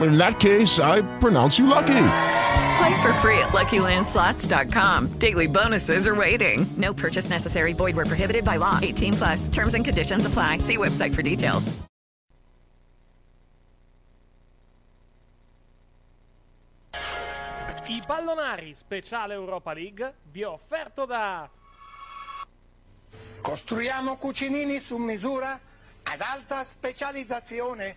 [0.00, 2.06] In that case, I pronounce you lucky.
[2.78, 5.08] Play for free at LuckyLandSlots.com.
[5.18, 6.66] Daily bonuses are waiting.
[6.76, 7.72] No purchase necessary.
[7.72, 8.78] Void were prohibited by law.
[8.80, 9.48] 18 plus.
[9.48, 10.58] Terms and conditions apply.
[10.58, 11.80] See website for details.
[17.90, 21.50] I pallonari speciale Europa League vi ho offerto da
[23.40, 25.58] Costruiamo cucinini su misura
[26.04, 27.96] ad alta specializzazione.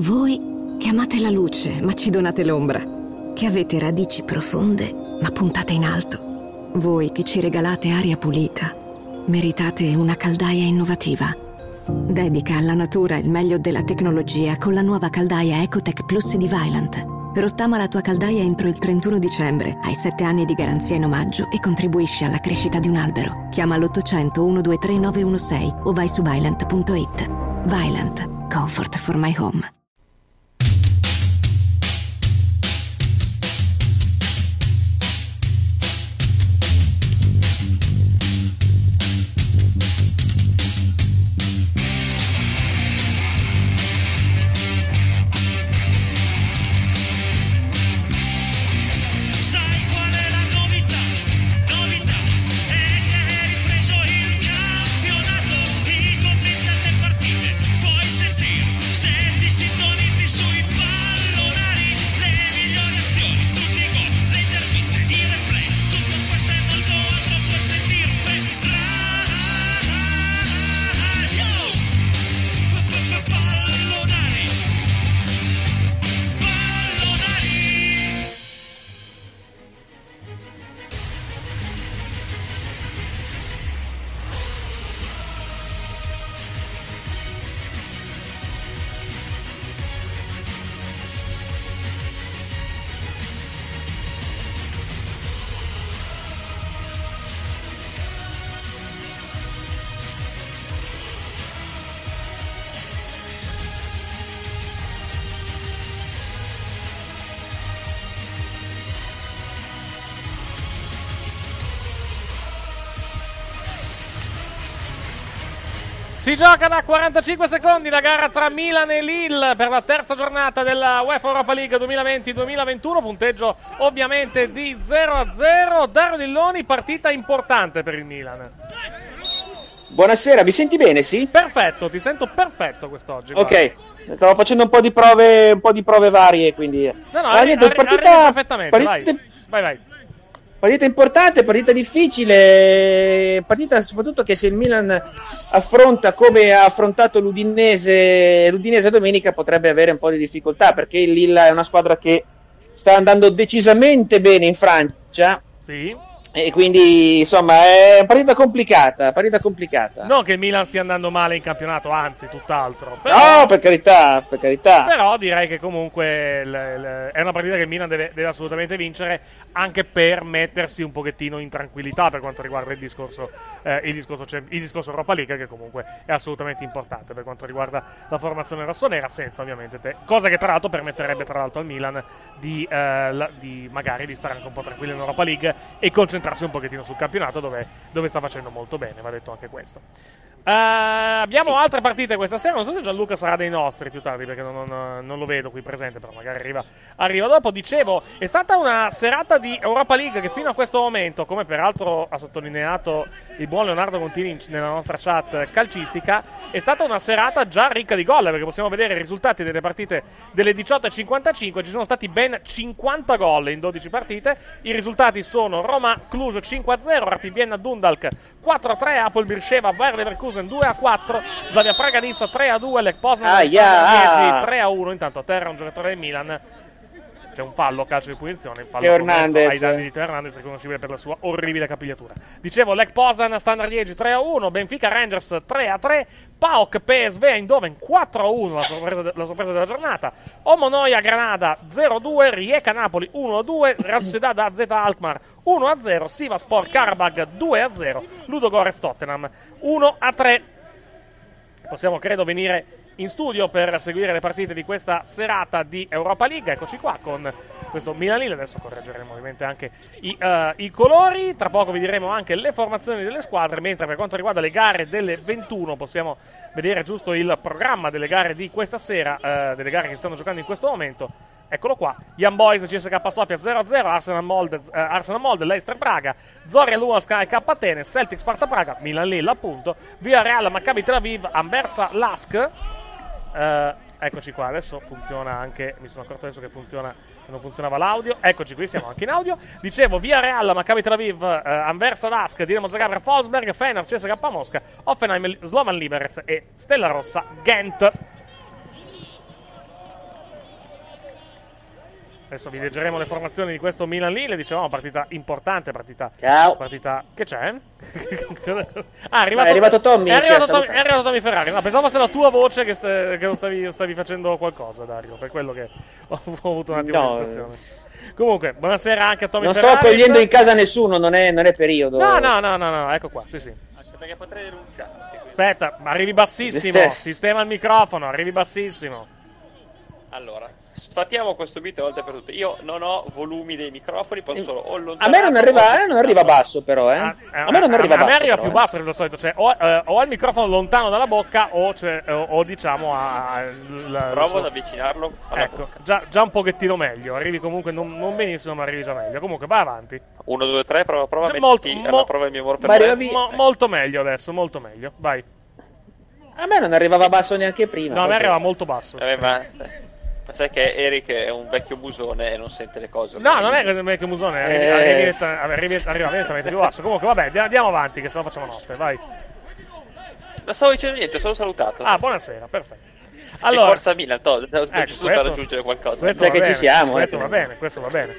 [0.00, 0.40] Voi
[0.78, 2.80] che amate la luce ma ci donate l'ombra,
[3.34, 8.76] che avete radici profonde ma puntate in alto, voi che ci regalate aria pulita,
[9.26, 11.36] meritate una caldaia innovativa.
[11.84, 17.04] Dedica alla natura il meglio della tecnologia con la nuova caldaia Ecotech Plus di Vylant.
[17.34, 21.50] Rottama la tua caldaia entro il 31 dicembre, hai 7 anni di garanzia in omaggio
[21.50, 23.48] e contribuisci alla crescita di un albero.
[23.50, 27.28] Chiama l'800 123 916 o vai su Vylant.it.
[27.66, 28.46] Vylant.
[28.48, 29.77] Comfort for my home.
[116.28, 120.62] Si gioca da 45 secondi la gara tra Milan e Lille per la terza giornata
[120.62, 125.88] della UEFA Europa League 2020-2021, punteggio ovviamente di 0-0.
[125.90, 128.46] Dario Lilloni, partita importante per il Milan.
[129.88, 131.26] Buonasera, mi senti bene, sì?
[131.32, 133.32] Perfetto, ti sento perfetto quest'oggi.
[133.32, 133.50] guarda.
[133.56, 133.74] Ok,
[134.14, 136.84] stavo facendo un po' di prove, un po' di prove varie, quindi...
[136.84, 139.30] No, no, Ah, arri- niente, arri- partita- perfettamente, partita- vai.
[139.48, 139.78] Vai, vai.
[140.58, 144.90] Partita importante, partita difficile, partita soprattutto che se il Milan
[145.50, 151.12] affronta come ha affrontato l'Udinese, l'Udinese domenica potrebbe avere un po' di difficoltà perché il
[151.12, 152.24] Lilla è una squadra che
[152.74, 155.96] sta andando decisamente bene in Francia Sì.
[156.46, 160.04] E quindi insomma è una partita complicata, partita complicata.
[160.04, 162.98] Non che il Milan stia andando male in campionato, anzi, tutt'altro.
[163.02, 164.84] Però, No, per carità, per carità.
[164.84, 168.76] però direi che comunque il- il- è una partita che il Milan deve, deve assolutamente
[168.76, 169.20] vincere,
[169.52, 173.30] anche per mettersi un pochettino in tranquillità per quanto riguarda il discorso,
[173.62, 177.82] eh, il discorso, il discorso Europa League, che comunque è assolutamente importante per quanto riguarda
[178.08, 179.96] la formazione rossonera, senza ovviamente te.
[180.04, 182.02] Cosa che tra l'altro permetterebbe tra l'altro al Milan
[182.38, 185.90] di, eh, la- di magari di stare anche un po' tranquillo in Europa League e
[185.90, 189.80] concentrarsi un pochettino sul campionato dove, dove sta facendo molto bene, va detto anche questo.
[190.44, 192.54] Eh, abbiamo altre partite questa sera.
[192.54, 195.50] Non so se Gianluca sarà dei nostri più tardi perché non, non- non lo vedo
[195.50, 196.64] qui presente, però magari arriva,
[196.96, 197.50] arriva dopo.
[197.50, 202.06] Dicevo, è stata una serata di Europa League che fino a questo momento, come peraltro
[202.08, 203.06] ha sottolineato
[203.38, 207.94] il buon Leonardo Contini in- nella nostra chat calcistica, è stata una serata già ricca
[207.94, 210.02] di gol perché possiamo vedere i risultati delle partite
[210.32, 211.62] delle 18.55.
[211.62, 214.38] Ci sono stati ben 50 gol in 12 partite.
[214.62, 215.60] I risultati sono
[216.18, 218.08] Roma-Cluj 5-0, Rapid Vienna-Dundalk
[218.42, 221.22] 4-3, Apol Birsheva, Bayer Leverkusen 2-4,
[221.52, 224.42] Slavia Praga Nizza 3-2, Lech Poznan Aia!
[224.44, 224.92] 3-1.
[224.92, 226.40] Intanto a terra un giocatore del Milan.
[227.38, 228.64] C'è un fallo, calcio di punizione.
[228.64, 229.48] Fallo Hernandez.
[229.48, 232.12] ai danni di Teo Hernandez, riconoscibile per la sua orribile capigliatura.
[232.40, 236.06] Dicevo, Lech Poznan, Standard Liegi 3-1, Benfica Rangers 3-3,
[236.36, 240.12] PAOK PSV Eindhoven 4-1, la sorpresa, la sorpresa della giornata.
[240.42, 248.80] Omonoia Granada 0-2, Rijeka Napoli 1-2, Real Sociedad AZ Alkmaar 1-0, Sivaspor Karabag 2-0, Ludogorets
[248.80, 249.30] Tottenham
[249.62, 250.42] 1-3
[251.68, 256.52] possiamo credo venire in studio per seguire le partite di questa serata di Europa League.
[256.52, 257.32] Eccoci qua con
[257.70, 258.34] questo Milan Lille.
[258.34, 261.36] Adesso correggeremo ovviamente anche i, eh, i colori.
[261.36, 263.60] Tra poco vi diremo anche le formazioni delle squadre.
[263.60, 266.16] Mentre per quanto riguarda le gare delle 21 possiamo
[266.54, 269.16] vedere giusto il programma delle gare di questa sera,
[269.52, 271.08] eh, delle gare che stanno giocando in questo momento.
[271.50, 276.14] Eccolo qua, Young Boys CSK Sofia 0-0, Arsenal Molde, eh, Arsenal Molde Leicester Praga,
[276.46, 281.26] Zoria Luas K Atene, Celtic Sparta Praga, Milan Lille appunto, Via Real Maccabi Tel Aviv,
[281.30, 282.50] Anversa Lask.
[283.34, 287.76] Eh, eccoci qua, adesso funziona anche, mi sono accorto adesso che funziona, che non funzionava
[287.78, 288.16] l'audio.
[288.20, 289.36] Eccoci qui, siamo anche in audio.
[289.60, 294.62] Dicevo, Via Real Maccabi Tel Aviv, eh, Anversa Lask, Dinamo Zagreb Wolfsberg, Fener CSK Mosca,
[294.84, 298.16] Offenheim Slovan Liberec e Stella Rossa Ghent.
[302.28, 304.36] Adesso vi leggeremo le formazioni di questo Milan Lille.
[304.36, 306.10] Dicevamo, partita importante, partita.
[306.18, 306.56] Ciao.
[306.56, 307.02] Partita.
[307.14, 307.54] Che c'è?
[307.54, 310.72] ah, è arrivato, No, è arrivato Tommy È arrivato, che salutato.
[310.72, 311.50] è arrivato Tommy Ferrari.
[311.50, 315.16] No, pensavo fosse la tua voce che, st- che lo stavi, stavi facendo qualcosa, Dario.
[315.16, 315.70] Per quello che
[316.08, 317.56] ho, ho avuto un attimo No, di situazione.
[318.14, 319.86] Comunque, buonasera anche a Tommy Non sto Ferrari.
[319.88, 321.98] togliendo in casa nessuno, non è, non è periodo.
[321.98, 323.22] No, no, no, no, no, ecco qua.
[323.26, 323.48] Sì, sì.
[323.48, 325.08] Anche perché potrei denunciarti.
[325.16, 325.28] quindi.
[325.28, 326.78] Aspetta, ma arrivi bassissimo.
[326.92, 329.06] Sistema il microfono, arrivi bassissimo.
[330.10, 330.47] Allora,
[330.90, 332.32] sfatiamo questo mito una volta per tutte.
[332.32, 335.86] Io non ho volumi dei microfoni, posso solo o A me non arriva, a me
[335.86, 336.96] non arriva basso, però, eh.
[336.96, 338.16] Ah, A me non arriva a me basso.
[338.18, 338.54] arriva però, più eh.
[338.54, 342.02] basso dello solito, cioè o, eh, o ha il microfono lontano dalla bocca o, c'è-
[342.08, 345.78] o- o diciamo a, a- il- Provo il- ad avvicinarlo alla Ecco, bocca.
[345.82, 347.14] già, già un pochettino meglio.
[347.14, 349.20] Arrivi comunque non, non benissimo, ma arrivi già meglio.
[349.20, 350.00] Comunque, vai avanti.
[350.24, 353.10] 1, 2, 3, prova, prova, metti molto- mo- prova il mio amore per me.
[353.10, 354.92] Mo- molto meglio adesso, molto meglio.
[354.96, 355.22] Vai.
[356.40, 357.94] A me non arrivava basso neanche prima.
[357.94, 358.28] No, a me proprio.
[358.30, 358.96] arriva molto basso.
[358.98, 359.44] Vabbè, ma,
[360.28, 363.16] ma sai che Eric è un vecchio musone e non sente le cose.
[363.18, 365.08] No, non è che, che musone, Eh.
[365.08, 366.82] arrivi- arriva direttamente più basso.
[366.82, 368.74] Comunque, vabbè, andiamo- andiamo avanti, che se no facciamo notte.
[368.74, 368.98] Vai.
[370.44, 371.82] Non stavo dicendo niente, ho solo salutato.
[371.82, 372.96] Ah, buonasera, perfetto.
[373.14, 376.04] E Allora, forza Milan, to, giusto Ecco, per questo- raggiungere qualcosa.
[376.04, 377.18] Questo Già che ci bene, siamo, Questo eh.
[377.20, 378.16] va bene, questo va bene.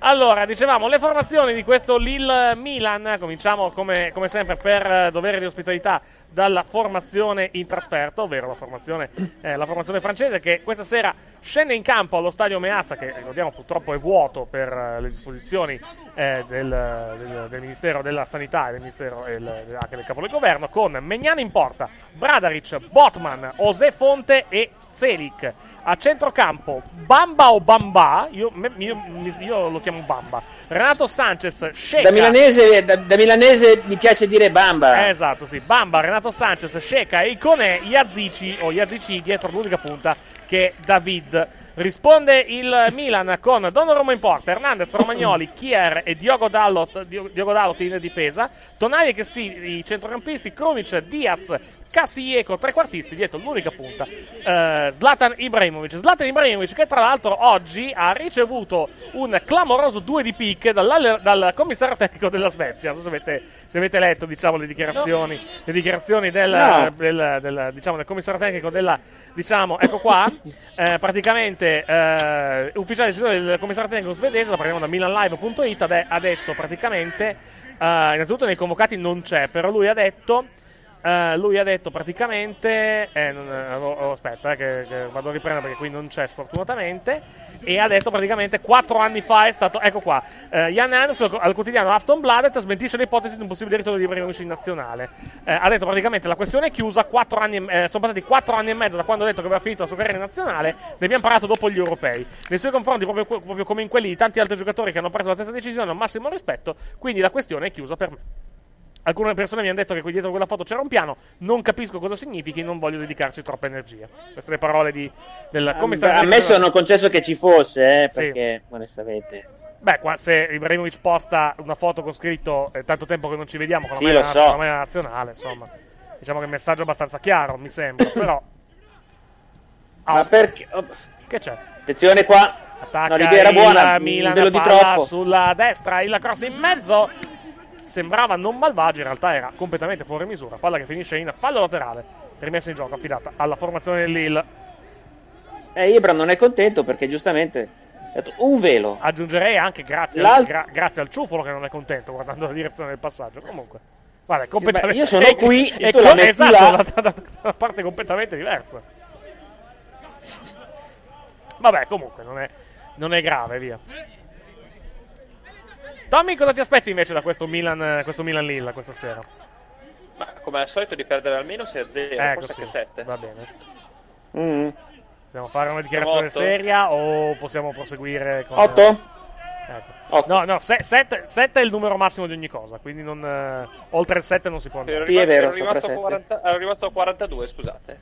[0.00, 5.44] Allora, dicevamo, le formazioni di questo Lille-Milan, cominciamo come, come sempre per eh, dovere di
[5.44, 6.00] ospitalità
[6.30, 11.74] dalla formazione in trasferta, ovvero la formazione, eh, la formazione francese che questa sera scende
[11.74, 15.76] in campo allo stadio Meazza, che ricordiamo purtroppo è vuoto per eh, le disposizioni
[16.14, 20.20] eh, del, del- del Ministero della Sanità e del Ministero e il- anche del Capo
[20.20, 25.52] del Governo, con Megnano in porta, Bradaric, Botman, José Fonte e Selic.
[25.90, 29.02] A centrocampo, Bamba o Bamba, io, io-
[29.38, 30.42] io lo chiamo Bamba.
[30.66, 32.02] Renato Sanchez, Sheka.
[32.02, 35.06] Da milanese, da, da milanese mi piace dire bamba.
[35.06, 35.60] Eh, esatto, sì.
[35.60, 40.14] Bamba, Renato Sanchez, Sheka e Iconè, Iazici o Iazici dietro l'unica punta
[40.46, 41.48] che è David.
[41.78, 47.52] Risponde il Milan con Donnarumma in porta, Hernandez, Romagnoli, Kier e Diogo Dallot, Dio- Diogo
[47.54, 48.50] Dallot in difesa.
[48.76, 51.54] Tonali che sì, i centrocampisti, Krunic, Diaz,
[51.90, 55.98] Castiglieco, trequartisti, dietro l'unica punta, eh, Zlatan Ibrahimovic.
[55.98, 61.96] Zlatan Ibrahimovic che tra l'altro oggi ha ricevuto un clamoroso 2 di picche dal, commissario
[61.96, 62.92] tecnico della Svezia.
[62.92, 66.92] Non so se avete, se avete letto diciamo, le dichiarazioni, le dichiarazioni del, No.
[66.94, 68.98] del, del, diciamo, del commissario tecnico della...
[69.32, 70.26] Diciamo, ecco qua,
[70.74, 77.36] eh, praticamente eh, ufficiale del commissario tecnico svedese, la prendiamo da milanlive.it, ha detto praticamente,
[77.78, 80.44] eh, innanzitutto nei convocati non c'è, però lui ha detto...
[81.08, 85.30] eh, lui ha detto praticamente, eh, non- eh, oh, oh, aspetta, eh, che, che vado
[85.30, 87.46] a riprendere perché qui non c'è sfortunatamente.
[87.64, 89.80] E ha detto praticamente 4 anni fa è stato.
[89.80, 90.22] Ecco qua.
[90.48, 94.48] Eh, Jan Anderson al quotidiano Aftonbladet smentisce l'ipotesi di un possibile ritorno di Ibrahimovic in
[94.48, 95.08] nazionale.
[95.44, 97.04] Ha detto praticamente la questione è chiusa.
[97.04, 99.82] quattro anni, sono passati 4 anni e mezzo da quando ha detto che aveva finito
[99.82, 100.74] la sua carriera in nazionale.
[100.98, 102.24] Ne abbiamo parlato dopo gli europei.
[102.48, 105.28] Nei suoi confronti, proprio, proprio come in quelli di tanti altri giocatori che hanno preso
[105.28, 106.76] la stessa decisione, ho massimo rispetto.
[106.98, 108.18] Quindi la questione è chiusa per me.
[109.08, 111.16] Alcune persone mi hanno detto che qui dietro quella foto c'era un piano.
[111.38, 114.06] Non capisco cosa significhi, non voglio dedicarci troppa energia.
[114.34, 115.10] Queste le parole di,
[115.50, 116.20] del commissario.
[116.20, 118.16] A me sono concesso che ci fosse, eh, Sì.
[118.20, 119.48] perché onestamente.
[119.80, 123.56] Beh, qua, se Ibrahimovic posta una foto con scritto "È tanto tempo che non ci
[123.56, 124.32] vediamo con la Sì, lo so.
[124.40, 125.66] con la maglia nazionale, insomma.
[126.18, 128.42] Diciamo che il messaggio è abbastanza chiaro, mi sembra, però...
[130.04, 130.66] Ma perché?
[130.72, 130.84] oh,
[131.26, 131.56] Che c'è?
[131.80, 132.54] Attenzione qua.
[132.80, 135.04] Attacca No, l'idea era buona, Milan, velo di palla troppo.
[135.04, 137.08] sulla destra, il cross in mezzo.
[137.88, 140.56] Sembrava non malvagio, in realtà era completamente fuori misura.
[140.56, 142.04] Palla che finisce in fallo laterale.
[142.38, 144.44] Rimessa in gioco, affidata alla formazione del Lille.
[145.72, 147.86] Eh, Ibra non è contento perché giustamente
[148.36, 148.98] un velo.
[149.00, 152.90] Aggiungerei anche grazie, L'al- gra- grazie al ciufolo che non è contento guardando la direzione
[152.90, 153.40] del passaggio.
[153.40, 153.78] Comunque,
[154.26, 154.94] guarda, è Sì, completamente.
[154.96, 158.36] ma io sono qui e è tu la metti esatto, da- da una parte completamente
[158.36, 158.80] diversa.
[161.58, 162.48] Vabbè, comunque, non è,
[162.96, 163.78] non è grave, via.
[166.08, 169.20] Tommy, cosa ti aspetti invece da questo Milan, questo Milan Lilla questa sera?
[170.16, 173.04] Ma come al solito di perdere almeno 6 a 0, Ecco, forse sì, anche 7.
[173.04, 173.46] Va bene.
[174.36, 174.68] Mm.
[175.24, 178.58] Possiamo fare una dichiarazione seria o possiamo proseguire con...
[178.58, 179.16] Otto?
[179.68, 180.24] Ecco.
[180.26, 184.24] No, no, 7 è il numero massimo di ogni cosa, quindi non, eh, oltre il
[184.24, 185.04] 7 non si può andare.
[185.04, 188.00] Sì, è vero, ero rimasto, sopra a 40 ero rimasto a 42, scusate.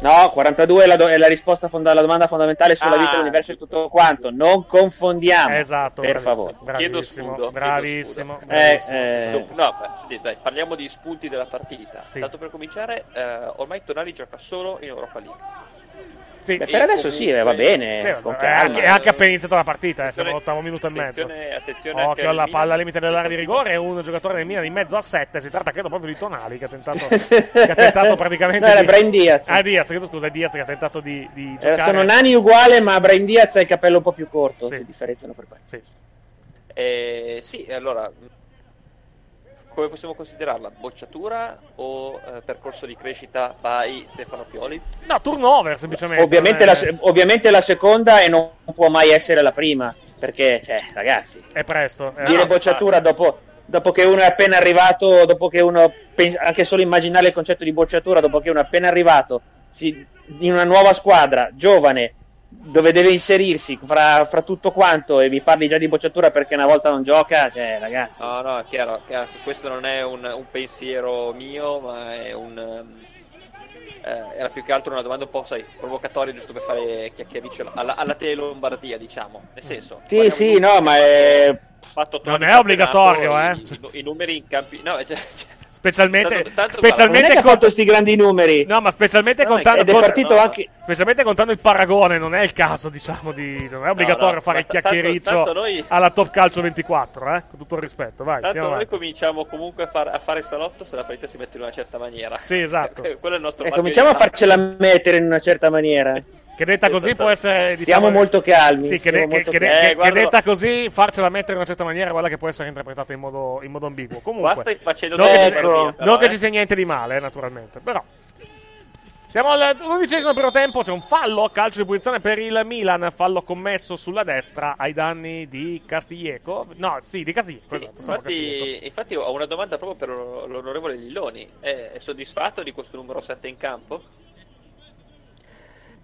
[0.00, 3.10] No, 42 è la, do- è la risposta fonda- alla domanda fondamentale sulla Ah, vita
[3.12, 4.30] dell'universo e tutto quanto.
[4.30, 5.54] Non confondiamo.
[5.56, 6.54] Esatto, per favore.
[6.74, 7.34] Chiedo Bravissimo, scudo.
[7.36, 8.46] chiedo bravissimo, scudo.
[8.46, 8.96] bravissimo.
[8.98, 9.74] Eh, No,
[10.08, 12.04] beh, dai, parliamo di spunti della partita.
[12.08, 12.20] Sì.
[12.20, 15.40] Tanto per cominciare, eh, ormai Tonali gioca solo in Europa League.
[16.44, 16.58] Sì.
[16.58, 18.14] Beh, per adesso sì, eh, va bene.
[18.16, 18.60] Sì, con è, calma.
[18.60, 21.22] anche, è anche appena iniziata la partita, eh, siamo all'ottavo minuto e mezzo.
[21.22, 24.46] Attenzione, attenzione Occhio al alla palla al limite dell'area di rigore e un giocatore del
[24.46, 25.40] Milan in mezzo a 7.
[25.40, 28.66] Si tratta credo proprio di Tonali che ha tentato, che ha tentato praticamente.
[28.66, 28.86] No, era di...
[28.86, 29.48] Brahim Diaz.
[29.48, 31.82] Ah, Diaz, chiedo scusa, è Diaz che ha tentato di, di Eh, giocare.
[31.82, 34.68] sono nani uguali, ma Brian Diaz ha il capello un po' più corto.
[34.68, 34.76] Sì.
[34.76, 35.62] Si differenziano per quello.
[35.64, 35.80] Sì.
[36.74, 38.10] Eh, sì, allora,
[39.74, 40.70] come possiamo considerarla?
[40.70, 44.80] Bocciatura o eh, percorso di crescita by Stefano Pioli?
[45.06, 46.22] No, turnover semplicemente.
[46.22, 49.94] Ovviamente la, è- se- ovviamente la seconda e non può mai essere la prima.
[50.18, 52.12] Perché, cioè, ragazzi, È presto.
[52.16, 52.24] eh.
[52.24, 56.64] dire no, bocciatura dopo, dopo che uno è appena arrivato, dopo che uno pensa, anche
[56.64, 59.40] solo immaginare il concetto di bocciatura, dopo che uno è appena arrivato
[59.70, 60.06] si-
[60.38, 62.14] in una nuova squadra, giovane,
[62.62, 66.66] dove deve inserirsi fra, fra tutto quanto e mi parli già di bocciatura perché una
[66.66, 68.22] volta non gioca, cioè, ragazzi.
[68.22, 72.32] No, no, è chiaro, chiaro che questo non è un, un pensiero mio, ma è
[72.32, 72.58] un...
[74.04, 77.72] eh, era più che altro una domanda un po', sai, provocatoria, giusto per fare chiacchiericcio
[77.74, 79.42] alla, alla tele Lombardia, diciamo.
[79.54, 80.00] Nel senso...
[80.06, 81.58] Sì, sì, no, ma è...
[81.80, 83.52] fatto Non è obbligatorio, eh.
[83.52, 84.80] I, i- i numeri in campi...
[84.82, 85.48] No, cioè, cioè,
[85.84, 88.64] Specialmente, Tanto- tanto- Non è specialmente che ha con- fatto sti grandi numeri.
[88.64, 90.68] No, ma specialmente No, contando, Ed è con- partito no, anche...
[90.82, 93.68] specialmente contando il paragone, non è il caso, diciamo, di.
[93.70, 97.42] Non è obbligatorio no, fare il chiacchiericcio tanto noi- alla Top Calcio 24, eh?
[97.50, 98.40] Con tutto il rispetto, vai.
[98.40, 98.86] Tanto noi avanti.
[98.86, 101.98] cominciamo comunque a, far- a fare salotto se la partita si mette in una certa
[101.98, 102.38] maniera.
[102.38, 103.02] Sì, esatto.
[103.20, 106.16] Quello è il nostro E cominciamo a farcela mettere in una certa maniera.
[106.56, 107.74] Che detta così può essere.
[107.76, 108.84] Diciamo, molto calmi.
[108.84, 109.84] Sì, che, de- molto che de- calmi.
[109.84, 112.68] Eh, che- guarda- detta così, farcela mettere in una certa maniera, quella che può essere
[112.68, 114.20] interpretata in modo, in modo ambiguo.
[114.20, 115.54] Comunque, Qua stai facendo non, che, Ecco.
[115.54, 116.28] parodia, non però, che eh.
[116.30, 117.80] ci sia niente di male, eh, naturalmente.
[117.80, 118.02] Però.
[119.28, 123.42] Siamo al undicesimo primo tempo, c'è un fallo, calcio di punizione per il Milan, fallo
[123.42, 126.68] commesso sulla destra ai danni di Castiglieco.
[126.76, 127.94] No, sì, di Castiglieco, Sì, esatto.
[127.98, 131.48] infatti, infatti ho una domanda proprio per l'on- l'onorevole Lilloni.
[131.58, 134.00] È, è soddisfatto di questo numero 7 in campo?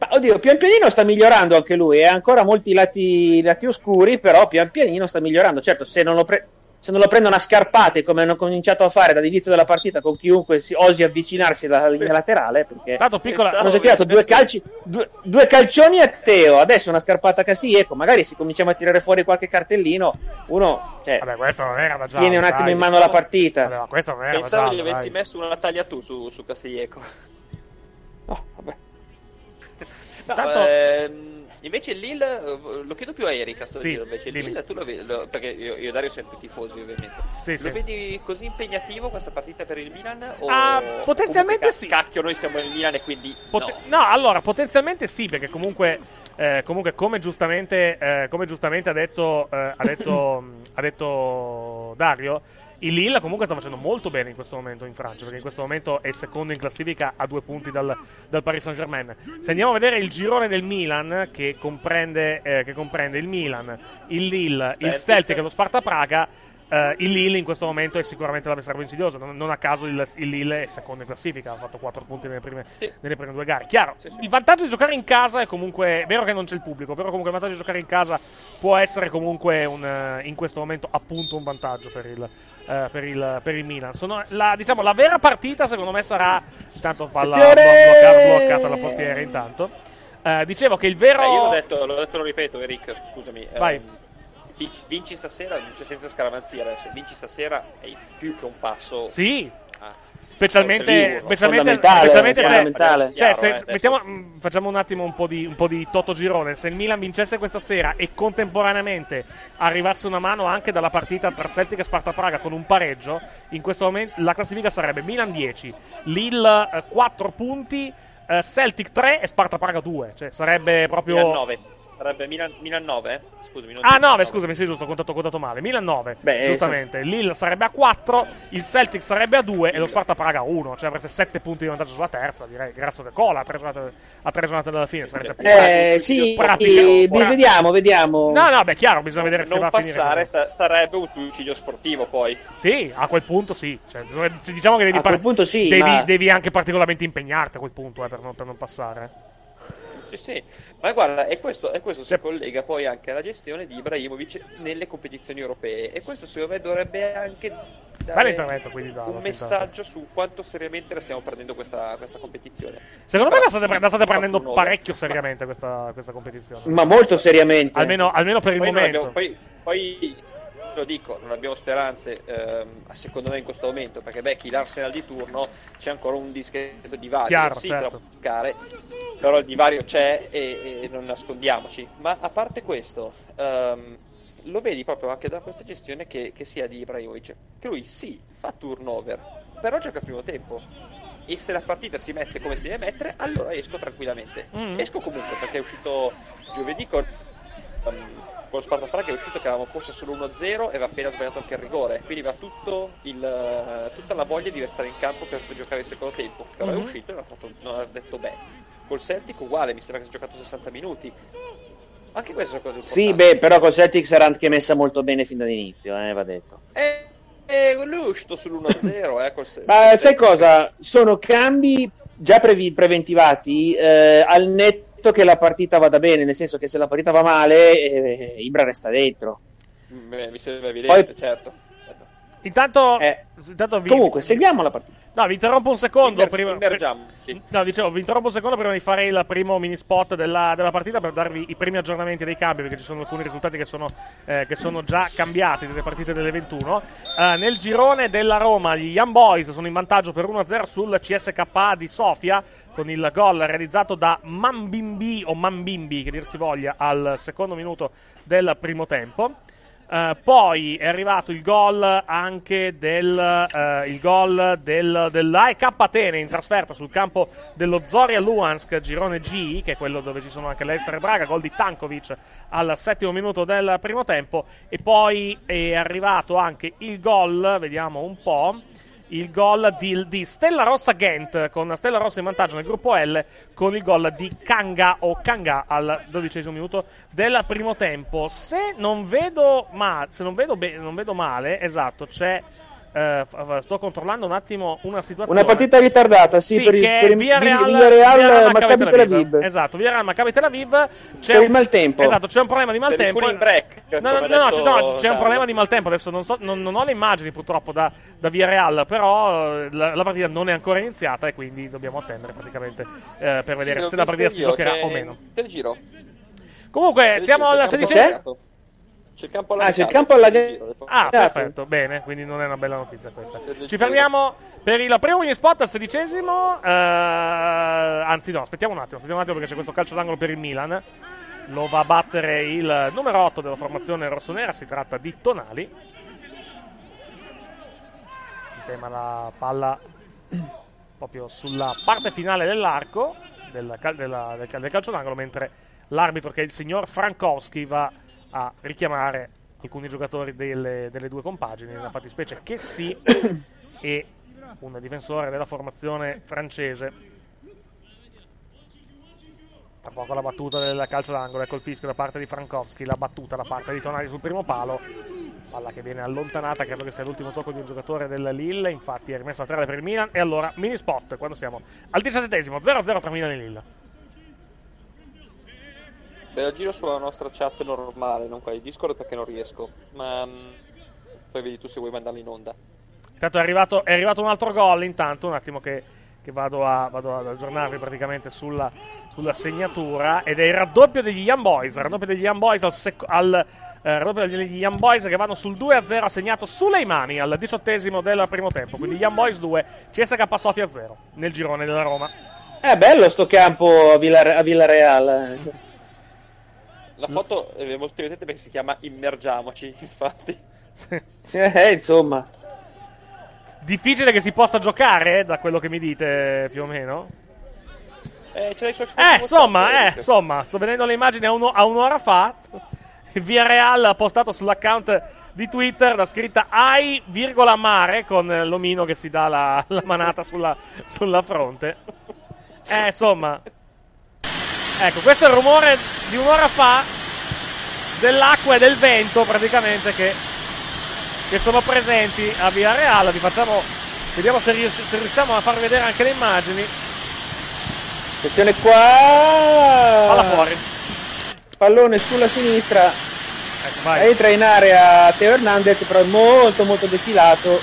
[0.00, 2.02] Ma, oddio, pian pianino sta migliorando anche lui.
[2.04, 5.61] Ha ancora molti lati, lati oscuri, però pian pianino sta migliorando.
[5.61, 8.88] Certo, se non lo, pre- se non lo prendono a scarpate come hanno cominciato a
[8.88, 13.50] fare dall'inizio della partita con chiunque si osi avvicinarsi alla linea laterale perché Tanto piccola-
[13.59, 17.95] hanno già tirato due, calci, due, due calcioni a Teo adesso una scarpata a Castiglieco
[17.95, 20.11] magari se cominciamo a tirare fuori qualche cartellino
[20.47, 22.19] uno cioè, Vabbè, questo non era già.
[22.19, 24.80] tiene un attimo in mano la partita Vabbè, ma questo non era Pensavo giallo, gli
[24.80, 25.11] avessi dai.
[25.11, 27.02] messo una taglia tu su, su Castiglieco.
[30.27, 34.47] Tanto- ehm, invece il Lille, eh, lo chiedo più a Erika, sto Sì, invece dimmi.
[34.47, 37.11] Lille, tu lo vedi, lo- perché io, io e Dario più tifosi ovviamente,
[37.43, 37.71] Sì, lo sì.
[37.71, 40.23] vedi così impegnativo questa partita per il Milan?
[40.41, 41.87] O Ah, potenzialmente comunque, sì.
[41.87, 43.99] Cacchio, noi siamo il Milan e quindi Pot- no.
[43.99, 44.05] no.
[44.07, 45.99] allora, potenzialmente sì, perché comunque,
[46.37, 50.43] eh, comunque come, giustamente, eh, come giustamente ha detto, eh, ha, detto,
[50.75, 52.43] ha detto Dario,
[52.80, 55.62] il Lille comunque sta facendo molto bene in questo momento in Francia, perché in questo
[55.62, 57.96] momento è secondo in classifica a due punti dal,
[58.28, 59.14] dal Paris Saint-Germain.
[59.40, 63.78] Se andiamo a vedere il girone del Milan, che comprende, eh, che comprende il Milan,
[64.08, 65.00] il Lille, il Celtic.
[65.00, 66.28] Celtic e lo Sparta Praga,
[66.72, 69.18] eh, il Lille in questo momento è sicuramente l'avversario insidioso.
[69.18, 72.28] Non, non a caso il, il Lille è secondo in classifica, ha fatto 4 punti
[72.28, 72.64] nelle prime,
[73.00, 73.66] nelle prime due gare.
[73.66, 76.02] Chiaro, il vantaggio di giocare in casa è comunque.
[76.02, 78.20] È vero che non c'è il pubblico, però comunque il vantaggio di giocare in casa
[78.60, 82.28] può essere comunque un, eh, in questo momento appunto un vantaggio per il.
[82.71, 86.41] Eh, per, il, per il Milan Sono- la, diciamo, la vera partita secondo me sarà
[86.73, 89.71] intanto palla bloccata, bloccata la portiere intanto
[90.23, 93.49] Eh, dicevo che il vero Eh, io l'ho detto, l'ho detto, lo ripeto, Eric, scusami.
[93.57, 93.77] Vai.
[93.77, 93.97] ehm,
[94.57, 99.09] vinci, vinci stasera, non c'è senza scaramanzia adesso, vinci stasera è più che un passo.
[99.09, 99.50] Sì.
[99.79, 99.95] Ah.
[100.47, 102.49] Specialmente, specialmente, Fondamentale, specialmente se,
[103.16, 105.87] cioè, Chiaro, se- eh, mettiamo- mh, facciamo un attimo un po, di, un po' di
[105.92, 106.56] Toto Girone.
[106.56, 109.25] Se il Milan vincesse questa sera e contemporaneamente
[109.59, 113.20] arrivasse una mano anche dalla partita tra Celtic e Sparta Praga con un pareggio,
[113.50, 115.73] in questo momento la classifica sarebbe Milan 10,
[116.04, 117.92] Lille eh, 4 punti,
[118.26, 120.12] eh, Celtic 3 e Sparta Praga 2.
[120.16, 121.16] Cioè, sarebbe proprio.
[121.16, 121.59] Milan 9.
[122.00, 123.21] Sarebbe Milan, Milan 9, eh?
[123.50, 123.75] Scusami.
[123.83, 125.61] Ah, 9, 9, scusami, sì, giusto, ho contato, ho contato male.
[125.61, 127.02] Milan 9, Beh, giustamente.
[127.02, 130.76] Lille sarebbe a 4, il Celtic sarebbe a 2 e lo Sparta Praga a 1.
[130.78, 132.73] Cioè avreste 7 punti di vantaggio sulla terza, direi.
[132.73, 133.92] Grasso che cola a 3 giornate,
[134.23, 135.09] a tre giornate dalla fine.
[135.09, 139.52] Sarebbe eh sì pratica- eh, pra- vediamo vediamo No, no, beh, chiaro, bisogna vedere se
[139.52, 139.95] Non va a finire.
[139.99, 140.30] passare così.
[140.30, 142.35] sa- sarebbe un suicidio sportivo poi.
[142.54, 143.78] Sì, a quel punto sì.
[143.87, 144.04] Cioè,
[144.47, 147.73] diciamo che devi, A quel punto sì, devi, ma- devi anche particolarmente impegnarti a quel
[147.75, 149.11] punto eh, per, non, per non passare.
[150.17, 150.43] Sì, sì.
[150.81, 154.87] Ma guarda, e questo, e questo si collega poi anche alla gestione di Ibrahimovic nelle
[154.87, 155.93] competizioni europee.
[155.93, 157.52] E questo secondo me dovrebbe anche
[158.05, 158.35] dare
[158.71, 162.79] quindi da un messaggio su quanto seriamente la stiamo prendendo questa, questa competizione.
[163.05, 166.62] Secondo me la state, la state prendendo parecchio seriamente questa, questa competizione.
[166.67, 169.07] ma molto seriamente Almeno, almeno per il Poi, non momento.
[169.07, 170.17] abbiamo- poi, poi
[170.73, 174.91] lo dico, non abbiamo speranze ehm, secondo me in questo momento, perché beh, chi l'Arsenal
[174.91, 177.76] di turno c'è ancora un discreto divario, Chiaro, sì, certo.
[177.76, 178.56] da bloccare,
[179.19, 181.91] però il divario c'è e, e non nascondiamoci.
[181.97, 183.99] Ma a parte questo, ehm,
[184.45, 188.23] lo vedi proprio anche da questa gestione che, che sia di Ibrahimovic, che lui sì,
[188.30, 189.26] fa turnover,
[189.59, 190.65] però gioca al primo tempo.
[191.25, 194.49] E se la partita si mette come si deve mettere, allora esco tranquillamente.
[194.56, 194.75] Mm.
[194.75, 197.04] Esco comunque perché è uscito giovedì con,
[197.85, 201.10] um, con lo Sparta Praga, è uscito che avevamo forse solo 1-0 e aveva appena
[201.10, 202.02] sbagliato anche il rigore.
[202.04, 205.86] Quindi va tutto il, eh, tutta la voglia di restare in campo per giocare il
[205.86, 206.45] secondo tempo.
[206.56, 206.76] Però Mhm.
[206.78, 208.32] è uscito e non ha, fatto- non ha detto beh.
[208.89, 211.13] Col Celtic uguale, mi sembra che si è giocato 60 minuti.
[212.13, 213.06] Anche queste sono cose importanti.
[213.06, 216.58] sì beh però con Celtic sarà anche messa molto bene fin dall'inizio eh, va detto
[216.73, 217.06] E,
[217.47, 220.73] e lui è uscito sull'1-0, eh, col Ma col sai cosa?
[220.80, 226.58] Sono cambi già previ- preventivati eh, al netto che la partita vada bene, nel senso
[226.58, 229.41] che se la partita va male, eh, Ibra resta dentro.
[229.93, 231.52] Mm, beh, mi sembra evidente, certo.
[232.43, 234.99] Intanto, Eh, intanto vi, Comunque, seguiamo la partita.
[235.13, 236.23] No, vi interrompo un secondo.
[236.23, 236.57] Inver- prima,
[237.21, 237.41] sì.
[237.49, 240.71] No, dicevo, vi interrompo un secondo prima di fare il primo mini spot della, della
[240.71, 243.87] partita per darvi i primi aggiornamenti dei cambi, perché ci sono alcuni risultati che sono,
[244.25, 246.81] eh, che sono già cambiati nelle partite delle 21.
[247.19, 251.75] Eh, nel girone della Roma, gli Young Boys sono in vantaggio per 1-0 sul CSKA
[251.76, 257.15] di Sofia, con il gol realizzato da Mambimbi o Mambimbi, che dir si voglia, al
[257.19, 257.91] secondo minuto
[258.23, 259.33] del primo tempo.
[259.93, 266.29] Eh, poi è arrivato il gol anche del, eh, il gol del, dell'AEK Atene in
[266.29, 270.63] trasferta sul campo dello Zoria Luhansk, girone G, che è quello dove ci sono anche
[270.63, 272.17] l'Ester e Braga, gol di Tankovic
[272.50, 274.45] al settimo minuto del primo tempo.
[274.69, 278.61] E poi è arrivato anche il gol, vediamo un po'.
[279.12, 283.25] Il gol di, di Stella Rossa Ghent con Stella Rossa in vantaggio nel gruppo L
[283.54, 288.28] con il gol di Kanga o Kanga al dodicesimo minuto del primo tempo.
[288.28, 292.40] Se non vedo, ma, se non vedo, be- non vedo male, esatto, c'è
[292.93, 293.25] eh,
[293.61, 295.39] sto controllando un attimo una situazione.
[295.41, 298.85] Una partita ritardata, sì, per, il- che per il Via Real, Via Real, Via Maccabi
[298.85, 299.35] Tel Aviv.
[299.43, 300.89] Esatto, Via Real Maccabi Tel Aviv.
[301.21, 302.03] C'è Per un- il maltempo.
[302.03, 303.39] Esatto, c'è un problema di Per il maltempo.
[303.39, 305.89] break, No, no, no, ha no, detto c'è, no, c'è un problema di maltempo.
[305.89, 309.69] Adesso non, so, non, non ho le immagini purtroppo da, da Via Real, però eh,
[309.73, 312.83] la, la partita non è ancora iniziata e quindi dobbiamo attendere praticamente
[313.19, 315.17] eh, per vedere Sì, se la partita si giocherà o meno.
[315.35, 315.76] Te il giro.
[316.71, 318.23] Comunque, siamo alla sedicesima.
[319.21, 320.75] C'è il campo Ah, c'è il campo giro.
[320.87, 323.39] Ah, perfetto, bene, quindi non è una bella notizia questa.
[323.67, 326.63] Ci fermiamo per il primo mini spot al sedicesimo.
[326.63, 330.30] eh, anzi, no, aspettiamo un attimo, aspettiamo un attimo perché c'è questo calcio d'angolo per
[330.30, 330.83] il Milan.
[331.49, 334.52] Lo va a battere il numero 8 della formazione rossonera.
[334.54, 335.71] Si tratta di Tonali.
[338.54, 339.78] Sistema la palla
[340.97, 343.17] proprio sulla parte finale dell'arco
[343.52, 345.50] del, cal- della- del cal- del calcio d'angolo, mentre
[345.89, 347.91] l'arbitro, che è il signor Frankowski, va
[348.30, 349.30] a richiamare
[349.62, 352.97] alcuni giocatori delle, delle due compagini, nella fattispecie che sì,
[353.80, 354.06] e
[354.60, 357.19] un difensore della formazione francese.
[359.80, 362.97] Tra poco la battuta del calcio d'angolo, ecco il fischio da parte di Frankowski, la
[362.99, 364.78] battuta da parte di Tonali sul primo palo,
[365.50, 369.12] palla che viene allontanata, credo che sia l'ultimo tocco di un giocatore del Lille, infatti
[369.12, 372.58] è rimessa a 3 per il Milan, e allora mini spot quando siamo al diciassettesimo,
[372.58, 373.79] 0-0 tra Milan e Lille.
[376.32, 379.69] Ve la giro sulla nostra chat normale, non qua di Discord perché non riesco.
[379.93, 380.49] Ma mm,
[381.32, 382.54] poi vedi tu se vuoi mandarla in onda.
[383.12, 384.84] Intanto è arrivato, è arrivato un altro gol.
[384.84, 385.82] Intanto, un attimo che,
[386.23, 388.71] che vado, a, vado ad aggiornarvi praticamente sulla,
[389.12, 390.23] sulla segnatura.
[390.23, 391.75] Ed è il raddoppio degli Young Boys.
[391.75, 393.34] Il raddoppio degli Young Boys al, sec- al
[393.82, 396.02] eh, raddoppio degli Young Boys che vanno sul 2-0.
[396.04, 398.76] Ha segnato Suleimani al diciottesimo del primo tempo.
[398.76, 402.08] Quindi Young Boys 2, CSK Sofia 0 nel girone della Roma.
[402.60, 405.69] È bello sto campo a, Villa, a Villareal.
[407.00, 410.39] La foto è molto divertente perché si chiama Immergiamoci, infatti.
[411.30, 412.28] Eh, insomma.
[413.60, 417.06] Difficile che si possa giocare, da quello che mi dite più o meno.
[418.32, 421.65] Eh, ce l'hai su Eh, insomma, eh, insomma, sto vedendo le immagini a, uno- a
[421.65, 422.34] un'ora fa.
[423.13, 428.95] Via Real ha postato sull'account di Twitter la scritta ai, virgola mare con l'omino che
[428.95, 431.76] si dà la, la manata sulla, sulla fronte.
[432.69, 433.41] Eh, insomma.
[434.82, 436.82] Ecco, questo è il rumore di un'ora fa
[437.99, 440.14] dell'acqua e del vento praticamente che,
[441.28, 443.12] che sono presenti a Via Real.
[443.12, 443.62] Vi facciamo.
[444.14, 446.66] Vediamo se, ries- se riusciamo a far vedere anche le immagini.
[448.19, 450.06] Attenzione qua.
[450.08, 450.56] Palla fuori.
[451.58, 452.90] Pallone sulla sinistra.
[453.62, 453.95] Ecco.
[453.97, 457.60] Entra in area Teo Hernandez, però è molto molto defilato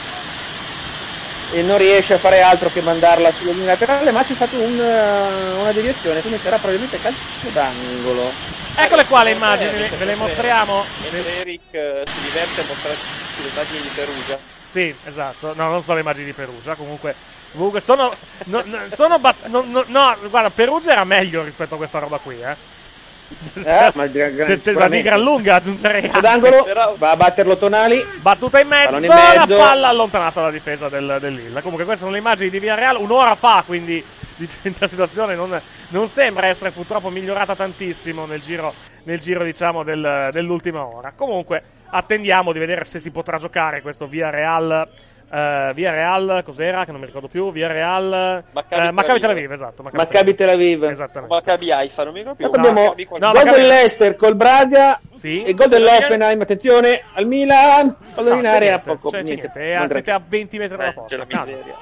[1.51, 4.79] e non riesce a fare altro che mandarla sulla linea laterale, ma c'è stata un,
[4.79, 8.31] eh, una deviazione, quindi sarà probabilmente calcio d'angolo.
[8.75, 10.83] Eccole qua le immagini, ve- ve le mostriamo.
[11.10, 13.05] Mentre Eric eh, si diverte a mostrarci
[13.41, 14.38] le immagini di Perugia.
[14.69, 15.53] Sì, esatto.
[15.55, 16.75] No, non sono le immagini di Perugia.
[16.75, 17.15] Comunque,
[17.53, 18.13] comunque sono.
[18.45, 22.17] no, no, sono bast- no, no, no, guarda, Perugia era meglio rispetto a questa roba
[22.17, 22.55] qui, eh.
[23.63, 26.10] Eh, ma di, gran- ma di lunga aggiungerei.
[26.22, 26.66] D'angolo,
[26.98, 28.04] va a batterlo Tonali.
[28.22, 29.58] Battuta in mezzo, in la mezzo.
[29.58, 31.62] palla allontanata dalla difesa del, del Lille.
[31.62, 34.04] Comunque, queste sono le immagini di Villarreal un'ora fa, quindi
[34.78, 35.60] la situazione non,
[35.90, 41.12] non sembra essere purtroppo migliorata tantissimo nel giro, nel giro diciamo, del- dell'ultima ora.
[41.16, 44.88] Comunque, attendiamo di vedere se si potrà giocare questo Villarreal.
[45.30, 46.86] Uh, Via Real, cos'era?
[46.86, 47.52] Che non mi ricordo più.
[47.52, 49.52] Via Real, Maccabi eh, Tel Maccabi Tel Aviv.
[49.52, 49.84] Esatto.
[49.92, 50.84] Maccabi Tel Aviv.
[50.86, 51.36] Esattamente.
[51.36, 52.48] Maccabi Haifa, non mi ricordo più.
[52.60, 55.44] Abbiamo Maccabi qualche- No, gol Maccabi- dell'Ester col Braga Sì.
[55.44, 59.52] e gol dell'Offenheim, attenzione, al Milan, pallone No, in area, niente, poco, c'è- c'è niente.
[59.56, 59.74] niente.
[59.74, 61.10] E non siete a 20 metri dalla Eh, porta.
[61.10, 61.76] c'è la miseria.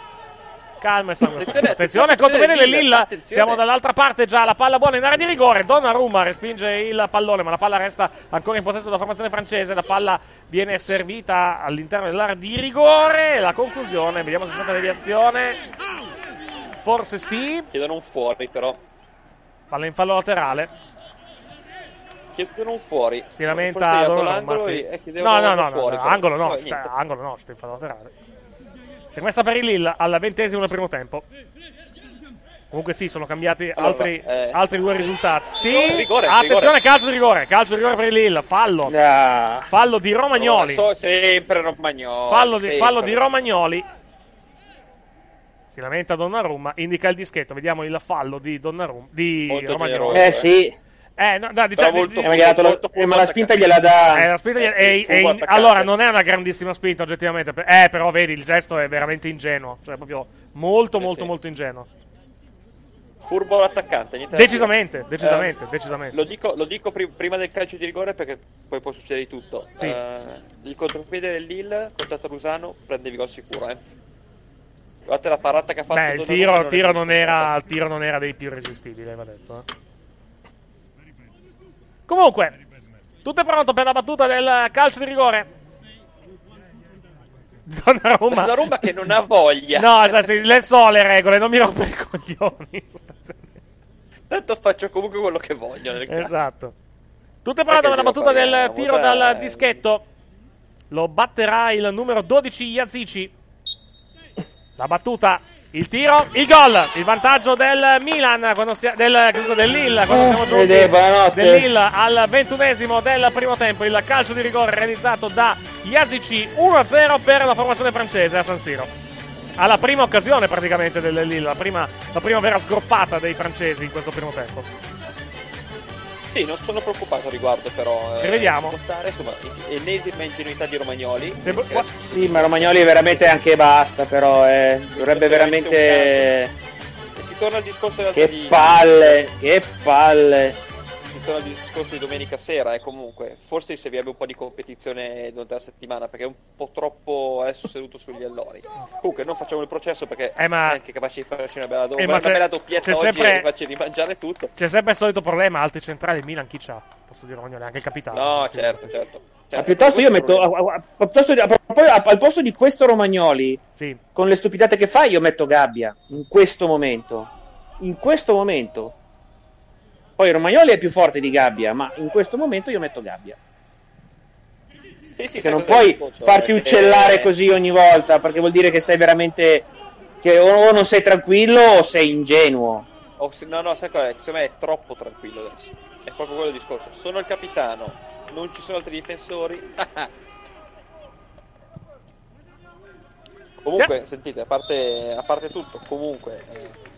[0.86, 1.69] Calma e sangue Attenzione.
[1.71, 3.00] Attenzione, conto bene Lilla.
[3.00, 3.34] attenzione.
[3.41, 4.45] Siamo dall'altra parte già.
[4.45, 5.65] La palla buona in area di rigore.
[5.65, 9.74] Donnarumma respinge il pallone, ma la palla resta ancora in possesso della formazione francese.
[9.74, 13.39] La palla viene servita all'interno dell'area di rigore.
[13.39, 15.56] La conclusione, vediamo se c'è stata deviazione.
[16.84, 17.63] Forse sì.
[17.71, 18.78] Chiedono un fuori, però.
[19.67, 20.69] Palla in fallo laterale.
[22.36, 23.24] Chiedono un fuori.
[23.26, 24.84] Si lamenta Forse è l'angolo sì.
[24.84, 27.58] e- No, no, no, no, fuori, no, angolo no, Poi sta- angolo no, sta in
[27.58, 28.12] fallo laterale.
[29.15, 31.23] Fermessa per il Lille al ventesimo del primo tempo.
[32.67, 35.45] Comunque sì, sono cambiati Allora, altri, eh, altri due risultati.
[35.95, 36.82] rigore, Attenzione, rigore.
[36.82, 38.91] calcio di rigore, calcio di rigore per il Lille, fallo.
[38.93, 40.73] Ah, Fallo di Romagnoli.
[40.73, 42.30] So- sempre Romagnoli.
[42.30, 42.78] Fallo di, sempre.
[42.78, 43.86] fallo di Romagnoli.
[45.67, 50.13] Si lamenta Donnarumma, indica il dischetto, vediamo il fallo di Donnarumma di Molto Romagnoli.
[50.13, 50.21] generoso.
[50.21, 50.75] eh sì,
[51.17, 54.28] Eh, no, no, diciamo, molto eh, la, molto eh, ma la spinta gliela Eh, dà.
[54.28, 57.54] la spinta gli- è- fu è in- allora, non è una grandissima spinta, oggettivamente.
[57.65, 59.78] Eh, però vedi, il gesto è veramente ingenuo.
[59.86, 61.28] Cioè, proprio molto, Eh, molto, sì.
[61.28, 61.88] molto ingenuo.
[63.17, 66.15] Furbo l'attaccante, Decisamente, decisamente, Eh, decisamente.
[66.15, 69.28] Lo dico, lo dico pri- prima del calcio di rigore perché poi può succedere di
[69.28, 69.65] tutto.
[69.75, 69.86] Sì.
[69.88, 70.19] Eh,
[70.63, 73.78] il contropiede del Lille contro Tarusano prendevi gol sicuro, eh.
[75.06, 77.88] Guardate la parata che ha fatto Beh, il tiro, è tiro non era, il tiro
[77.88, 79.63] non era dei più irresistibili, va detto.
[79.65, 79.73] eh.
[82.06, 82.68] Comunque,
[83.22, 85.54] tutto è pronto per la battuta del calcio di rigore.
[87.63, 88.41] Donnarumma.
[88.41, 89.80] Donnarumma che non ha voglia.
[89.80, 92.88] No, le so le regole, non mi rompere i coglioni.
[94.28, 96.22] Tanto faccio comunque quello che voglio nel caso.
[96.22, 96.74] Esatto.
[97.41, 100.06] Tutto è pronto per la battuta del tiro dal dischetto.
[100.89, 103.32] Lo batterà il numero 12 Iazici.
[104.76, 105.39] La battuta,
[105.78, 106.88] il tiro, il gol.
[106.94, 110.68] Il vantaggio del Milan, quando si- del, del Lille, quando Eh, siamo giunti
[111.34, 113.84] del Lille al ventunesimo del primo tempo.
[113.84, 118.88] Il calcio di rigore realizzato da Iazici 1-0 per la formazione francese a San Siro.
[119.58, 123.92] Alla prima occasione praticamente del Lille, la prima, la prima vera sgroppata dei francesi in
[123.92, 124.64] questo primo tempo.
[126.36, 128.17] Sì, non sono preoccupato a riguardo, però.
[128.17, 128.69] eh, Rivediamo.
[128.69, 129.34] ci può stare, insomma,
[129.69, 131.34] ennesima ingenuità di Romagnoli.
[131.41, 134.82] Se- Che- Sì, ma Romagnoli veramente anche basta, però eh.
[134.98, 135.78] dovrebbe veramente...
[135.78, 136.50] E
[137.21, 140.56] si torna al discorso della- Che di, palle, che palle.
[141.26, 145.32] Si torna al discorso di domenica sera e comunque forse servirebbe un po' di competizione
[145.32, 148.62] durante la settimana perché è un po' troppo adesso seduto sugli allori.
[149.02, 151.88] Comunque non facciamo il processo perché Eh, ma- è anche capace di farci una bella,
[151.88, 154.50] do- Eh, una bella doppietta c'è oggi sempre- e facci di mangiare tutto.
[154.54, 156.80] C'è sempre il solito problema, altri centrali, il Milan chi c'ha?
[157.08, 158.20] Posso dire Romagnoli, anche il capitano.
[158.42, 159.22] No, certo, certo.
[159.52, 163.98] Ma piuttosto io metto a- a- a- piuttosto al posto di questo Romagnoli, Sì.
[164.12, 167.28] con le stupidate che fa, io metto Gabbia in questo momento.
[167.80, 168.94] In questo momento.
[170.15, 173.36] Poi Romagnoli è più forte di Gabbia, ma in questo momento io metto Gabbia.
[175.17, 178.95] Sì, sì, sai non puoi farti uccellare così ogni volta, perché vuol dire che sei
[178.97, 179.63] veramente.
[180.21, 182.86] che o non sei tranquillo o sei ingenuo.
[183.17, 184.13] Oh, sì, no, no, sai è?
[184.17, 185.71] Secondo me è troppo tranquillo adesso.
[186.04, 186.89] È proprio quello il discorso.
[186.91, 187.93] Sono il capitano,
[188.34, 189.73] non ci sono altri difensori.
[193.63, 196.43] comunque, sentite, a parte, a parte tutto, comunque.
[196.51, 196.93] eh,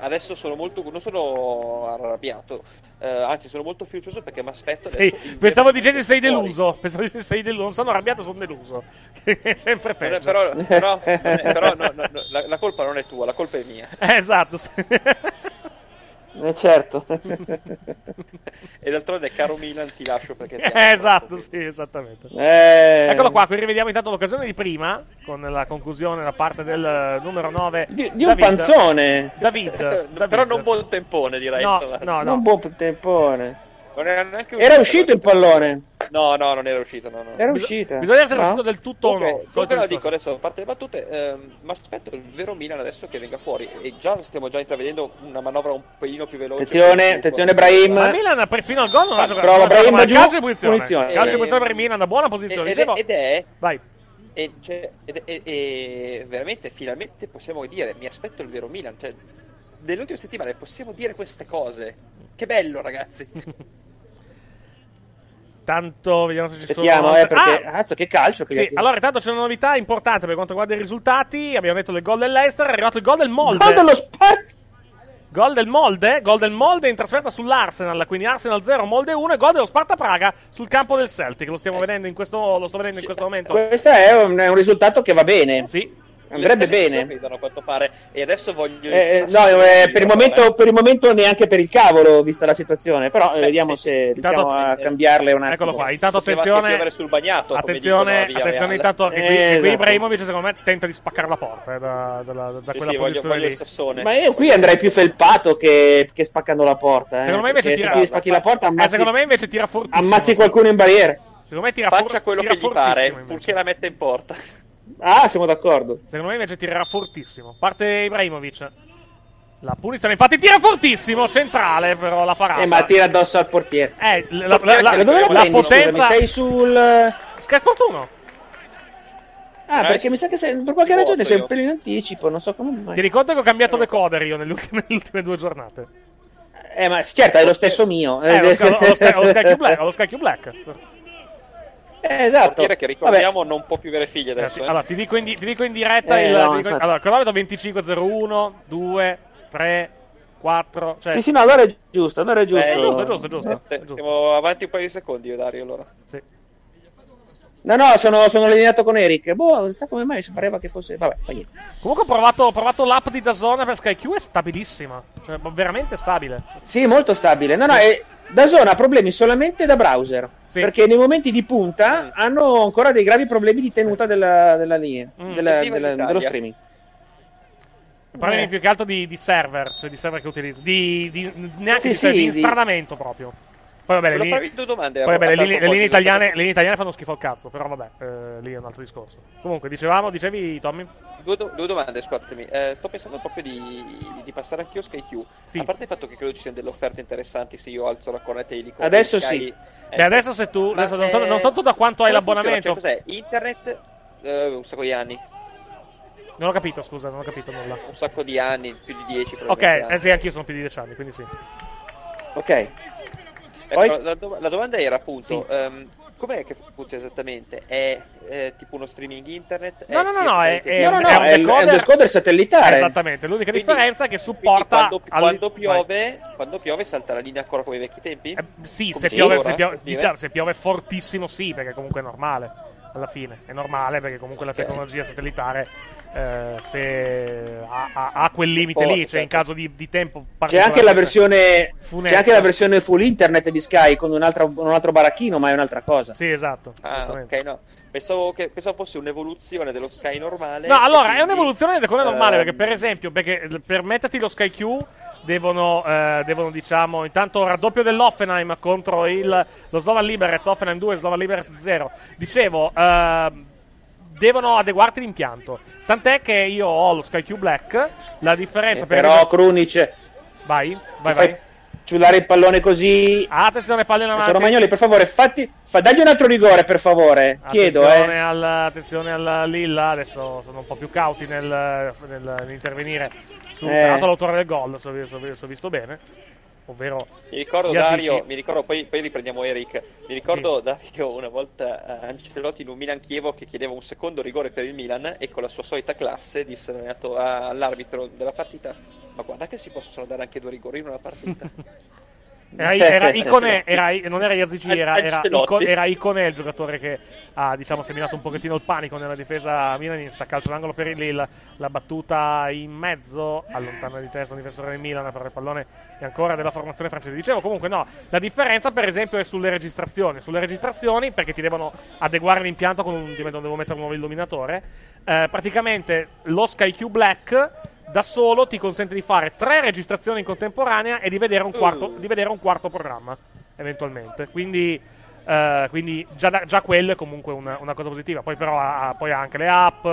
[0.00, 0.82] adesso sono molto.
[0.90, 2.62] non sono arrabbiato.
[2.98, 4.88] eh, anzi, sono molto fiducioso perché mi aspetto.
[4.88, 6.76] Sì, pensavo dicessi sei deluso.
[6.80, 7.62] Pensavo dicessi sei deluso.
[7.62, 8.82] Non sono arrabbiato, sono deluso.
[9.24, 10.24] È sempre peggio.
[10.24, 13.64] però, però, però no, no, no, la, la colpa non è tua, la colpa è
[13.64, 13.88] mia.
[13.98, 14.58] Eh, esatto.
[16.42, 17.04] Eh, certo.
[18.80, 22.28] E d'altronde, caro Milan, ti lascio perché ti Eh, esatto, sì, esattamente.
[22.36, 23.08] Eh.
[23.10, 27.50] Eccolo qua, qui rivediamo intanto l'occasione di prima, con la conclusione da parte del numero
[27.50, 27.88] 9.
[27.90, 29.32] Di, di un panzone.
[29.38, 29.76] David.
[29.76, 30.28] David.
[30.28, 31.62] Però non buon tempone, direi.
[31.62, 32.32] No, no, no.
[32.34, 33.66] Un buon tempone.
[33.94, 35.82] Non era Era uscito il pallone.
[36.10, 37.10] No, no, non era uscito.
[37.10, 37.30] No, no.
[37.36, 37.96] Era Bis- uscito.
[37.98, 38.44] Bisogna essere No?
[38.46, 39.18] uscito del tutto o no.
[39.18, 39.86] Comunque, discorso.
[39.86, 43.36] dico adesso, a parte le battute, ehm, ma aspetto il vero Milan adesso che venga
[43.38, 43.68] fuori.
[43.82, 46.62] E già stiamo già intravedendo una manovra un pelino più veloce.
[46.62, 47.92] Attenzione, attenzione Brahim.
[47.92, 49.46] Ma Milan per- fino al gol non ha giocato.
[49.46, 50.74] Prova Brahim giù, Calcio di punizione.
[50.76, 51.04] punizione.
[51.12, 52.68] Calcio di Eh, punizione per il Milan, da buona posizione.
[52.70, 53.80] Ed, Dicevo- ed è, Vai.
[54.32, 58.94] e, cioè, ed- e- e veramente finalmente possiamo dire, mi aspetto il vero Milan.
[58.98, 59.12] Cioè,
[59.80, 61.94] nelle ultime settimane possiamo dire queste cose.
[62.34, 63.26] Che bello, ragazzi.
[65.68, 67.18] Tanto vediamo se ci Aspettiamo, sono.
[67.18, 67.50] eh, perché.
[67.66, 67.70] Ah!
[67.72, 68.46] Cazzo, che calcio.
[68.46, 71.56] Che Sì, allora intanto c'è una novità importante per quanto riguarda i risultati.
[71.56, 73.62] Abbiamo detto del gol dell'Ester, è arrivato il gol del Molde.
[73.62, 74.56] Gol dello Sparta.
[75.28, 79.36] Gol del Molde, gol del Molde in trasferta sull'Arsenal, quindi Arsenal 0, Molde 1 e
[79.36, 81.48] gol dello Sparta Praga sul campo del Celtic.
[81.48, 83.52] Lo stiamo vedendo in questo, lo sto vedendo in questo momento.
[83.52, 85.66] Questo è un, è un risultato che va bene.
[85.66, 85.94] Sì.
[86.30, 87.18] Andrebbe Le stelle bene.
[87.34, 87.90] a quanto pare.
[88.12, 88.78] E adesso voglio.
[88.82, 90.54] il Eh, no, eh, per, il momento, eh.
[90.54, 93.10] per il momento neanche per il cavolo, vista la situazione.
[93.10, 93.82] Però eh, Beh, vediamo sì.
[93.82, 95.54] se Intanto- riusciamo a cambiarle un attimo.
[95.54, 96.90] Eccolo qua, intanto attenzione.
[96.90, 99.72] sul bagnato, Attenzione, attenzione intanto anche qui, Eh, che qui esatto.
[99.72, 102.96] Ibrahimovic secondo me tenta di spaccare la porta eh, da, dalla- da Sì, quella sì,
[102.98, 104.02] posizione voglio.
[104.02, 107.20] Ma io qui andrei più felpato che, che spaccando la porta.
[107.20, 109.66] eh, Secondo me invece tira se spacchi la porta Eh, ammazzi, secondo me invece tira
[109.66, 110.06] fortissimo.
[110.06, 111.16] ammazzi qualcuno in barriera.
[111.44, 114.34] Secondo me tira Faccia quello che gli pare, purché la metta in porta.
[115.00, 116.00] Ah, siamo d'accordo.
[116.04, 117.56] Secondo me invece tirerà fortissimo.
[117.58, 118.68] Parte Ibrahimovic.
[119.60, 122.60] La punizione, infatti tira fortissimo, centrale però la parata.
[122.60, 123.92] Eh, ma tira addosso al portiere.
[123.98, 125.50] Eh, la, la, la, Ma dove la, la prendi?
[125.50, 127.14] potenza Scusami, sei sul.
[127.38, 128.08] Sky Sport 1.
[129.70, 132.28] Ah, Eh, perché mi sa che sei, per qualche ragione sei un pelo in anticipo,
[132.28, 132.94] non so come mai.
[132.94, 135.86] Ti ricordo che ho cambiato decoder io nelle ultime, nelle ultime due giornate.
[136.76, 138.22] Eh, ma certo, è lo stesso mio.
[138.22, 139.80] Eh, lo, lo, lo Sky Q Black.
[139.80, 140.52] Lo Sky Q Black.
[142.00, 142.46] Eh, esatto.
[142.46, 144.60] Portiere che ricordiamo non può più avere figli adesso.
[144.62, 144.66] eh.
[144.66, 146.36] Allora, ti dico in, di- ti dico in diretta Eh, il.
[146.36, 149.18] no, dico- allora, cronometro 2501, 2,
[149.50, 149.90] 3,
[150.40, 150.96] 4.
[151.00, 152.66] Cioè, Sì, sì, no, allora è giusto, allora è giusto.
[152.66, 153.60] Eh, giusto, giusto, giusto.
[153.68, 155.86] Eh, Siamo avanti un paio di secondi io Dario allora.
[156.04, 156.20] Sì.
[157.60, 159.32] No, no, sono, sono allineato con Eric.
[159.32, 160.96] Boh, non sa come mai, si pareva che fosse...
[160.96, 161.50] Vabbè, fa niente.
[161.80, 165.02] Comunque ho provato, ho provato l'app di Dazon per SkyQ, è stabilissima.
[165.26, 166.38] Cioè, veramente stabile.
[166.62, 167.56] Sì, molto stabile.
[167.56, 167.74] No, no,
[168.28, 170.28] e Dazon ha problemi solamente da browser.
[170.46, 170.60] Sì.
[170.60, 175.08] Perché nei momenti di punta hanno ancora dei gravi problemi di tenuta della, della linea,
[175.22, 175.34] Mm.
[175.34, 176.54] della- della- dello streaming.
[178.10, 178.48] Problemi Eh.
[178.48, 180.60] più che altro di, di server, cioè di server che utilizzo.
[180.60, 183.32] Di, di- neanche Sì, di, sì, di di- instradamento proprio.
[183.88, 185.02] Poi vabbè, le linee, due domande.
[185.02, 187.68] poi, vabbè, le linee- le linee italiane, le linee italiane fanno schifo al cazzo, però
[187.68, 189.16] vabbè, eh, lì è un altro discorso.
[189.40, 190.84] Comunque, dicevamo, dicevi Tommy?
[191.22, 192.44] Due, do- due domande, scusatemi.
[192.44, 195.24] Eh, sto pensando proprio di, di passare anch'io a SkyQ.
[195.46, 195.58] Sì.
[195.60, 198.20] A parte il fatto che credo ci siano delle offerte interessanti se io alzo la
[198.20, 198.82] cornetta elico.
[198.82, 199.54] Adesso Sky- sì.
[199.88, 200.70] eh, Beh, adesso se tu.
[200.76, 202.42] adesso non, so, eh, non so tu da quanto hai funziona?
[202.42, 202.78] l'abbonamento.
[202.78, 203.16] Cioè, cos'è?
[203.16, 203.80] Internet?
[204.20, 205.18] eh, un sacco di anni.
[206.36, 207.78] Non ho capito, scusa, non ho capito nulla.
[207.86, 210.78] Un sacco di anni, più di 10 Ok, eh sì, anch'io sono più di 10
[210.78, 211.24] anni, quindi sì.
[212.34, 212.68] Ok.
[213.68, 215.44] Eh, Poi- la, do- la domanda era appunto, Sì.
[215.46, 217.62] ehm, com'è che funziona esattamente?
[217.66, 218.00] È
[218.30, 219.84] eh, tipo uno streaming internet?
[219.88, 221.38] No, È no, sia no, è- è- No, no, no, è un è, il- è
[221.38, 222.76] decoder- un decoder satellitare.
[222.76, 224.76] Esattamente, l'unica Quindi- differenza è che supporta.
[224.88, 228.32] quando, al- quando piove, quando piove salta la linea ancora come i vecchi tempi?
[228.32, 232.02] Eh, sì, se piove, ora, se, piove, diciamo, se piove fortissimo, sì, perché comunque è
[232.04, 232.50] normale.
[232.92, 235.66] Alla fine è normale perché comunque la tecnologia satellitare
[236.14, 240.24] eh, se ha, ha- ha quel limite Forte, lì, cioè in caso di, di tempo
[240.46, 241.74] C'è anche la versione.
[241.78, 242.08] Funesta.
[242.08, 245.50] C'è anche la versione full internet di Sky con un altro, un altro baracchino, ma
[245.50, 246.14] è un'altra cosa.
[246.14, 246.72] Sì, esatto.
[246.82, 247.58] Ah, ok, no.
[247.90, 250.66] Pensavo, che, pensavo fosse un'evoluzione dello Sky normale.
[250.66, 254.18] No, allora, è quindi, un'evoluzione del decone normale, ehm, perché per esempio, perché per metterti
[254.18, 254.76] lo Sky Q
[255.22, 261.18] devono, eh, devono diciamo, intanto raddoppio dell'Offenheim contro il, lo Slovan Liberec, Offenheim 2, Slovan
[261.18, 261.90] Liberec 0.
[262.16, 263.44] Dicevo, ehm,
[264.18, 265.60] devono adeguarti l'impianto.
[265.86, 267.88] Tant'è che io ho lo Sky Q Black,
[268.20, 269.92] la differenza Eh, per però Krunic,
[270.44, 271.36] Vai, vai, fai vai.
[271.84, 273.26] ciullare il pallone così.
[273.30, 274.42] Attenzione, palle in Adesso avanti.
[274.44, 277.40] Romagnoli, per favore, fatti, fa, dagli un altro rigore, per favore.
[277.48, 278.18] Chiedo, Attenzione eh.
[278.18, 283.10] al, attenzione al Lilla, adesso sono un po' più cauti nel, nel- nell'intervenire
[283.58, 283.98] sul Eh.
[283.98, 285.98] l'autore del gol, se ho, se ho- se ho visto bene.
[286.66, 286.98] Ovvero
[287.30, 289.82] Mi ricordo Dario, mi ricordo, poi, poi riprendiamo Eric.
[290.06, 294.20] Mi ricordo Dario una volta eh, Ancelotti in un Milan Chievo che chiedeva un secondo
[294.20, 296.70] rigore per il Milan e con la sua solita classe disse
[297.16, 298.74] all'arbitro della partita:
[299.14, 301.48] Ma guarda che si possono dare anche due rigori in una partita.
[302.56, 305.54] Era, era Icone, era, non era Iazici, era, era, Ancelotti.
[305.54, 306.98] Ico- era Icone il giocatore che
[307.34, 310.24] ha diciamo, seminato un pochettino il panico nella difesa milanista.
[310.24, 314.80] Calcio d'angolo per il Lille, la battuta in mezzo, allontana di testa un difensore del
[314.80, 315.66] Milan, però il pallone
[316.00, 317.14] è ancora della formazione francese.
[317.14, 320.20] Dicevo comunque no, la differenza per esempio è sulle registrazioni.
[320.20, 324.62] Sulle registrazioni, perché ti devono adeguare l'impianto, con un, devo mettere un nuovo illuminatore,
[325.04, 327.50] eh, praticamente lo Sky Q Black
[327.90, 331.94] da solo ti consente di fare tre registrazioni in contemporanea e di vedere un quarto,
[331.96, 333.16] di vedere un quarto programma,
[333.56, 334.28] eventualmente.
[334.28, 334.80] Quindi,
[335.24, 338.22] eh, quindi già, da- già quello è comunque una, una cosa positiva.
[338.22, 339.86] Poi però ha- poi ha anche le app,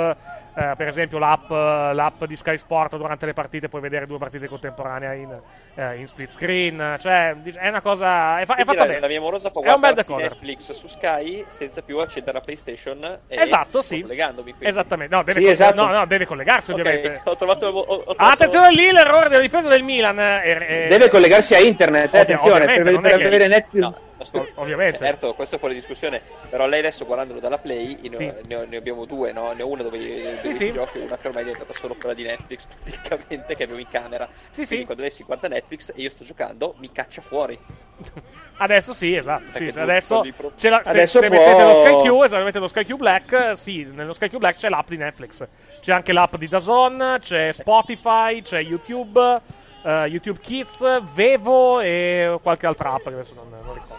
[0.58, 4.48] eh, per esempio l'app, l'app di Sky Sport durante le partite puoi vedere due partite
[4.48, 5.38] contemporanee in,
[5.76, 6.96] eh, in split screen.
[7.00, 8.40] Cioè, è una cosa...
[8.40, 9.00] È, fa- è fatta la, bene.
[9.00, 10.32] la mia morosa può È un bel decoder.
[10.32, 13.04] Netflix su Sky senza più accedere alla PlayStation.
[13.28, 14.02] E Esatto, sto sì.
[14.02, 14.68] collegandomi quindi.
[14.68, 15.14] Esattamente.
[15.16, 15.76] No, deve, Sì, co- esatto.
[15.86, 17.22] no, no, deve collegarsi Ok, ovviamente.
[17.26, 20.20] ho trovato, ho, ho trovato- Attenzione lì, l'errore della difesa del Milan.
[20.20, 23.84] eh, eh, Deve collegarsi a internet, eh, Ovvio- attenzione, ovviamente, per, per che- avere Netflix.
[23.84, 24.98] No, ascolta, ovviamente.
[25.00, 26.22] Certo, questo è fuori discussione.
[26.50, 28.34] Però lei adesso guardandolo dalla Play, ne, Sì.
[28.48, 29.52] ne ho- ne abbiamo due, no?
[29.52, 29.98] Ne ho una dove,
[30.42, 30.72] dove Sì, sì.
[30.72, 32.66] gioca e una che ormai è diventata solo quella di Netflix,
[33.08, 34.28] praticamente, che avevo in camera.
[34.32, 34.84] Sì, Quindi sì.
[34.86, 37.58] quando lei si guarda Netflix e io sto giocando, mi caccia fuori.
[38.58, 39.52] Adesso sì, esatto.
[39.52, 42.86] Sì, adesso pro- la- se, Adesso se può- mettete lo Sky Q, esattamente lo Sky
[42.86, 45.46] Q Black, sì, nello Sky Q Black c'è l'app di Netflix.
[45.82, 49.42] C'è anche l'app di Dazon, c'è Spotify, c'è YouTube,
[49.84, 53.95] eh, YouTube Kids, Vevo e qualche altra app che adesso non, non ricordo.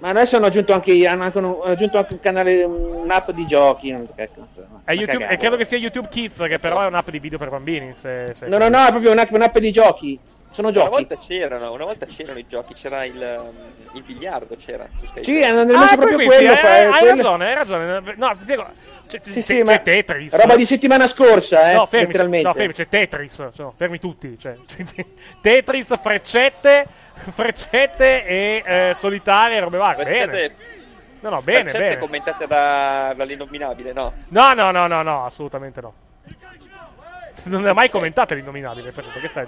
[0.00, 1.24] Ma adesso hanno aggiunto anche, hanno
[1.64, 3.90] aggiunto anche un canale, un'app di giochi.
[3.92, 4.80] non so che cazzo, no.
[4.84, 7.50] È YouTube- e credo che sia YouTube Kids, che però è un'app di video per
[7.50, 7.92] bambini.
[7.94, 10.18] Se, se- No, no, no, è proprio un'app, un'app di giochi.
[10.52, 10.90] Sono Una giochi.
[10.90, 13.56] volta c'erano, una volta c'erano i giochi, c'era il, um,
[13.94, 14.86] il biliardo, c'era.
[15.20, 16.50] Sì, hanno Ah, messo poi proprio qui, quello.
[16.54, 18.14] sì, fa- hai, hai quello- ragione, hai ragione.
[18.16, 18.66] No, ti spiego.
[19.06, 20.34] C'è, Sì, sì, c'è ma Tetris.
[20.34, 22.46] roba di settimana scorsa, eh, no, fermi, letteralmente.
[22.48, 23.48] no, fermi, c'è Tetris.
[23.52, 24.36] Cioè, fermi tutti.
[24.38, 24.56] Cioè,
[25.40, 26.86] Tetris, freccette,
[27.30, 30.04] freccette e eh, solitarie e robe varie.
[30.04, 30.54] Bene.
[31.20, 31.98] No, no, bene, freccette bene.
[31.98, 34.12] commentate da, dall'innominabile, no?
[34.28, 35.92] No, no, no, no, no, assolutamente no.
[37.44, 39.46] Non le ha mai commentate l'innominabile, che stai a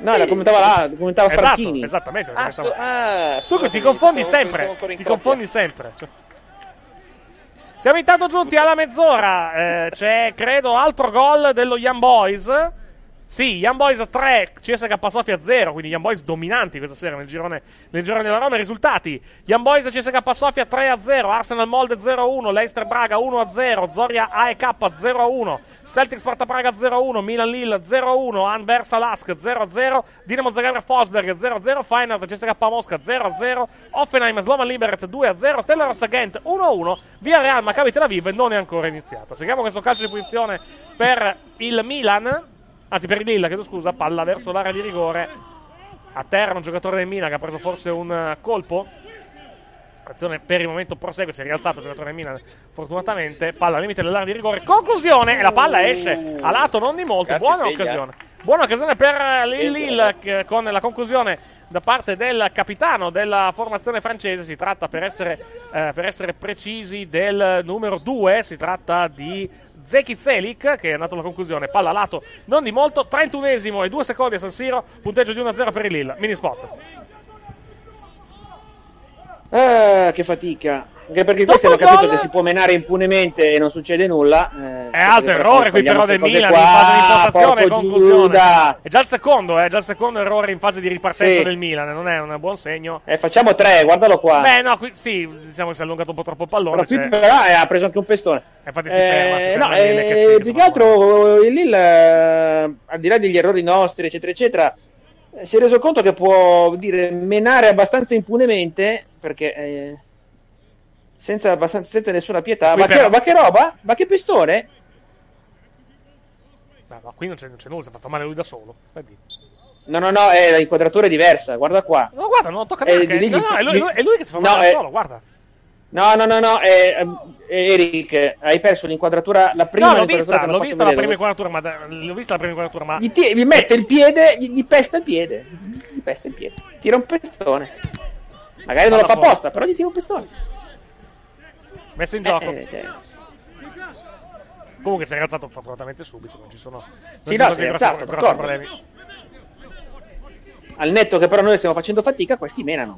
[0.00, 1.82] No, la commentava là, la commentava Esatto, Franchini.
[1.82, 2.32] esattamente.
[2.32, 4.66] la Ah, so- ah, tu scusami, ti confondi sempre.
[4.66, 5.04] Ti coppia.
[5.04, 5.92] confondi sempre.
[5.98, 6.08] Cioè.
[7.78, 9.52] Siamo intanto giunti alla mezz'ora.
[9.86, 12.48] eh, c'è, credo, altro gol dello Young Boys.
[13.30, 17.60] Sì, Young Boys 3, CSK Sofia 0, quindi Young Boys dominanti questa sera nel girone,
[17.90, 18.54] nel girone della Roma.
[18.54, 22.86] I risultati: Young Boys CSK Sofia 3 a 0, Arsenal Molde 0 a 1, Leicester
[22.86, 27.20] Braga 1 a 0, Zoria AEK 0 a 1, Celtic Sparta Praga 0 a 1,
[27.20, 31.60] Milan Lille 0 a 1, Anversa Lask 0 a 0, Dinamo Zagreb Forsberg 0 a
[31.62, 36.08] 0, Final CSK Mosca 0 a 0, Offenheim Slovan Liberec 2 a 0, Stella Rossa
[36.08, 39.34] Gent 1 a 1, Via Real Maccabi Tel Aviv non è ancora iniziato.
[39.34, 40.58] Seguiamo questo calcio di punizione
[40.96, 42.56] per il Milan.
[42.90, 45.28] Anzi, per il Lilla, chiedo scusa, palla verso l'area di rigore.
[46.14, 48.86] A terra un giocatore del Milan che ha preso forse un eh, colpo.
[50.04, 52.40] Azione per il momento prosegue, si è rialzato il giocatore del Milan
[52.72, 53.52] fortunatamente.
[53.52, 54.62] Palla al limite dell'area di rigore.
[54.62, 55.38] Conclusione!
[55.38, 57.32] E la palla esce a lato, non di molto.
[57.34, 57.82] Cazzo, Buona sveglia.
[57.82, 58.12] occasione.
[58.42, 59.16] Buona occasione per
[59.60, 64.44] il Lille con la conclusione da parte del capitano della formazione francese.
[64.44, 65.38] Si tratta, per essere,
[65.72, 68.42] eh, per essere precisi, del numero 2.
[68.42, 69.48] Si tratta di
[69.88, 71.68] Zeki Zelik che è andato alla conclusione.
[71.68, 73.08] Palla a lato, non di molto.
[73.10, 74.84] 31esimo e 2 secondi a San Siro.
[75.02, 76.14] Punteggio di 1-0 per il Lille.
[76.18, 76.68] Mini spot.
[79.50, 80.86] Ah, che fatica.
[81.08, 84.06] Anche perché Dopo questi hanno capito gol- che si può menare impunemente e non succede
[84.06, 84.50] nulla.
[84.50, 86.58] Eh, È perché errore qui però del Milan qua.
[86.60, 88.12] in fase di impostazione e conclusione.
[88.22, 88.78] Giuda.
[88.82, 91.42] È già il secondo, è già il secondo errore in fase di ripartenza Sì.
[91.44, 91.88] del Milan.
[91.94, 93.00] Non è un buon segno.
[93.06, 94.40] Eh, facciamo tre, guardalo qua.
[94.42, 96.84] Beh, no, qui sì, diciamo che si è allungato un po' troppo il pallone.
[96.84, 98.42] Però c'è- però, eh, ha preso anche un pestone.
[98.66, 102.98] infatti si ferma, si Eh, ferma no, eh, più che altro il Lille, eh, al
[103.00, 104.74] di là degli errori nostri, eccetera, eccetera,
[105.38, 109.98] eh, si è reso conto che può dire menare abbastanza impunemente perché eh,
[111.28, 112.74] senza, abbastanza- senza nessuna pietà.
[112.74, 113.74] Ma che, ma che roba?
[113.82, 114.68] Ma che pestone?
[116.88, 118.76] No, no, qui non c'è, non c'è nulla, si è fatto male lui da solo.
[118.86, 119.16] Stai lì.
[119.84, 121.56] No, no, no, eh, l'inquadratura è diversa.
[121.56, 122.10] Guarda qua.
[122.14, 123.18] No, guarda, non tocca Eh, neanche.
[123.18, 124.72] di- No, no, è lui, di- è lui che si fa no, male da eh,
[124.72, 125.20] solo, guarda.
[125.90, 127.06] No, no, no, no, eh,
[127.48, 129.52] eh, Eric, hai perso l'inquadratura.
[129.54, 132.38] La prima no, l'ho vista, l'ho vista la prima inquadratura, ma da- l'ho vista la
[132.38, 135.44] prima inquadratura, ma Gli, ti- gli mette il piede, gli, gli pesta il piede.
[135.90, 136.54] Gli, pesta il piede.
[136.80, 137.68] Tira un pestone.
[138.66, 140.26] Magari non lo fa apposta, però gli tira un pestone.
[141.98, 142.50] Messo in gioco.
[142.50, 142.84] Eh, cioè,
[144.80, 146.86] Comunque si è rialzato fortunatamente subito, non ci sono, non
[147.24, 148.66] Sì, ci no, sono rialzato, grossi problemi.
[150.76, 152.94] al netto che però noi stiamo facendo fatica, questi menano.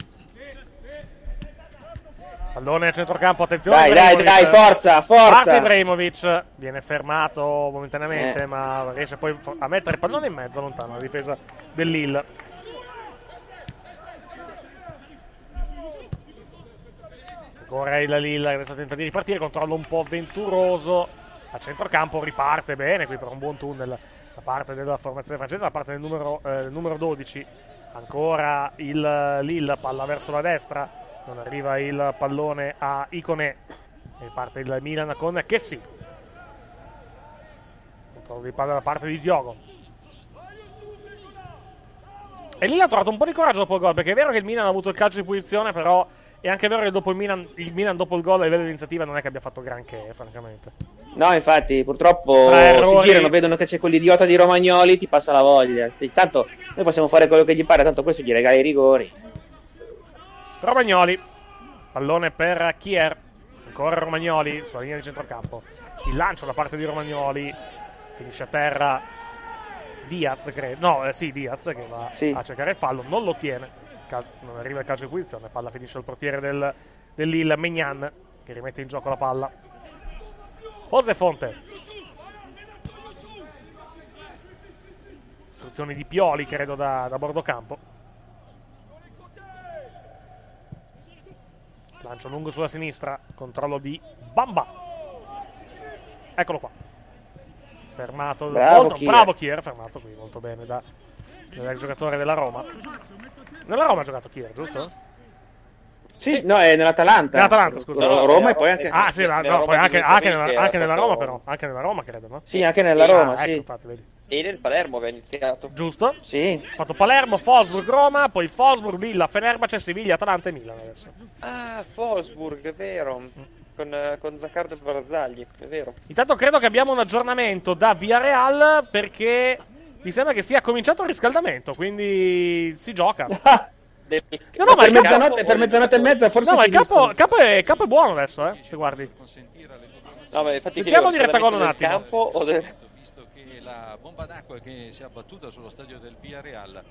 [2.53, 3.77] Pallone a centrocampo, attenzione.
[3.77, 5.31] Dai, dai, dai, forza, forza.
[5.31, 8.47] Parte Ibrahimovic, viene fermato momentaneamente, Eh.
[8.47, 11.37] ma riesce poi a mettere il pallone in mezzo, lontano, la difesa
[11.73, 12.25] del
[17.71, 21.07] Ancora il Lille che adesso tenta di ripartire, controllo un po' avventuroso.
[21.53, 23.97] A centrocampo riparte bene, qui per un buon tunnel
[24.35, 27.47] da parte della formazione francese, da parte del numero, eh, numero 12.
[27.93, 30.91] Ancora il Lille, palla verso la destra,
[31.27, 33.57] non arriva il pallone a Icone.
[34.19, 35.81] E parte il Milan con Chessy.
[38.15, 39.55] Controllo di palla da parte di Diogo.
[42.59, 44.39] E lì ha trovato un po' di coraggio dopo il gol, perché è vero che
[44.39, 46.05] il Milan ha avuto il calcio di punizione, però
[46.41, 48.69] è anche vero che dopo il Milan, il Milan dopo il gol a livello di
[48.69, 50.73] iniziativa non è che abbia fatto granché, francamente.
[51.15, 55.33] No, infatti, purtroppo Tra si errori- girano, vedono che c'è quell'idiota di Romagnoli, ti passa
[55.33, 55.91] la voglia.
[56.13, 59.11] Tanto noi possiamo fare quello che gli pare, tanto questo gli regala i rigori.
[60.61, 61.19] Romagnoli,
[61.93, 63.17] pallone per Kier,
[63.67, 65.63] ancora Romagnoli sulla linea di centrocampo.
[66.07, 67.53] Il lancio da parte di Romagnoli,
[68.17, 69.01] finisce a terra
[70.07, 70.77] Diaz, credo.
[70.87, 72.33] No, eh, sì, Diaz che va Sì.
[72.37, 73.69] a cercare il fallo, non lo tiene.
[74.11, 76.75] Cal- non arriva il calcio di punizione, palla finisce al portiere del,
[77.15, 78.11] del Lille, Megnan,
[78.43, 79.49] che rimette in gioco la palla.
[80.91, 81.55] Jose Fonte.
[85.53, 87.79] Istruzioni di Pioli, credo, da, da bordo campo.
[92.03, 94.01] Lancio lungo sulla sinistra, controllo di
[94.33, 94.67] Bamba.
[96.35, 96.71] Eccolo qua.
[97.95, 98.51] Fermato.
[98.51, 99.11] Bravo molto, Kier.
[99.11, 100.83] bravo Kier, fermato qui molto bene da,
[101.57, 102.65] dall'ex giocatore della Roma.
[103.67, 104.91] Nella Roma ha giocato Kier, giusto?
[106.17, 107.37] Sì, no, è nell'Atalanta.
[107.39, 108.05] Nell'Atalanta, scusa.
[108.07, 108.89] Ro- Roma e poi anche...
[108.89, 111.41] Ah, sì, la- nella no, poi Roma anche, anche nella, anche nella Roma, però.
[111.45, 112.41] Anche nella Roma, credo, no?
[112.45, 113.45] Sì, anche nella Roma, Ah, sì.
[113.51, 114.05] ecco, infatti, vedi.
[114.29, 115.71] E nel Palermo aveva iniziato.
[115.73, 116.15] Giusto?
[116.21, 116.61] Sì.
[116.63, 121.09] Ha fatto Palermo, Fosburg, Roma, poi Fosburg, Villa, Fenerbahce, Siviglia, Atalanta e Milan adesso.
[121.41, 123.23] Ah, Wolfsburg, è vero.
[123.75, 125.95] Con, con Zaccardo e Barzagli, è vero.
[126.09, 129.57] Intanto credo che abbiamo un aggiornamento da Villarreal perché
[130.03, 133.27] mi sembra che sia cominciato il riscaldamento, quindi si gioca.
[134.11, 136.73] No, no, ma per, il capo- mezzanotte, per mezzanotte e mezza forse No, ma il
[136.73, 139.09] capo, capo è, capo è buono adesso, eh, se guardi.
[140.33, 141.89] No, ma infatti Sentiamo diretta gol un attimo.
[141.89, 142.65] campo o del...
[142.99, 146.83] visto che la bomba d'acqua che si è abbattuta sullo stadio del Villarreal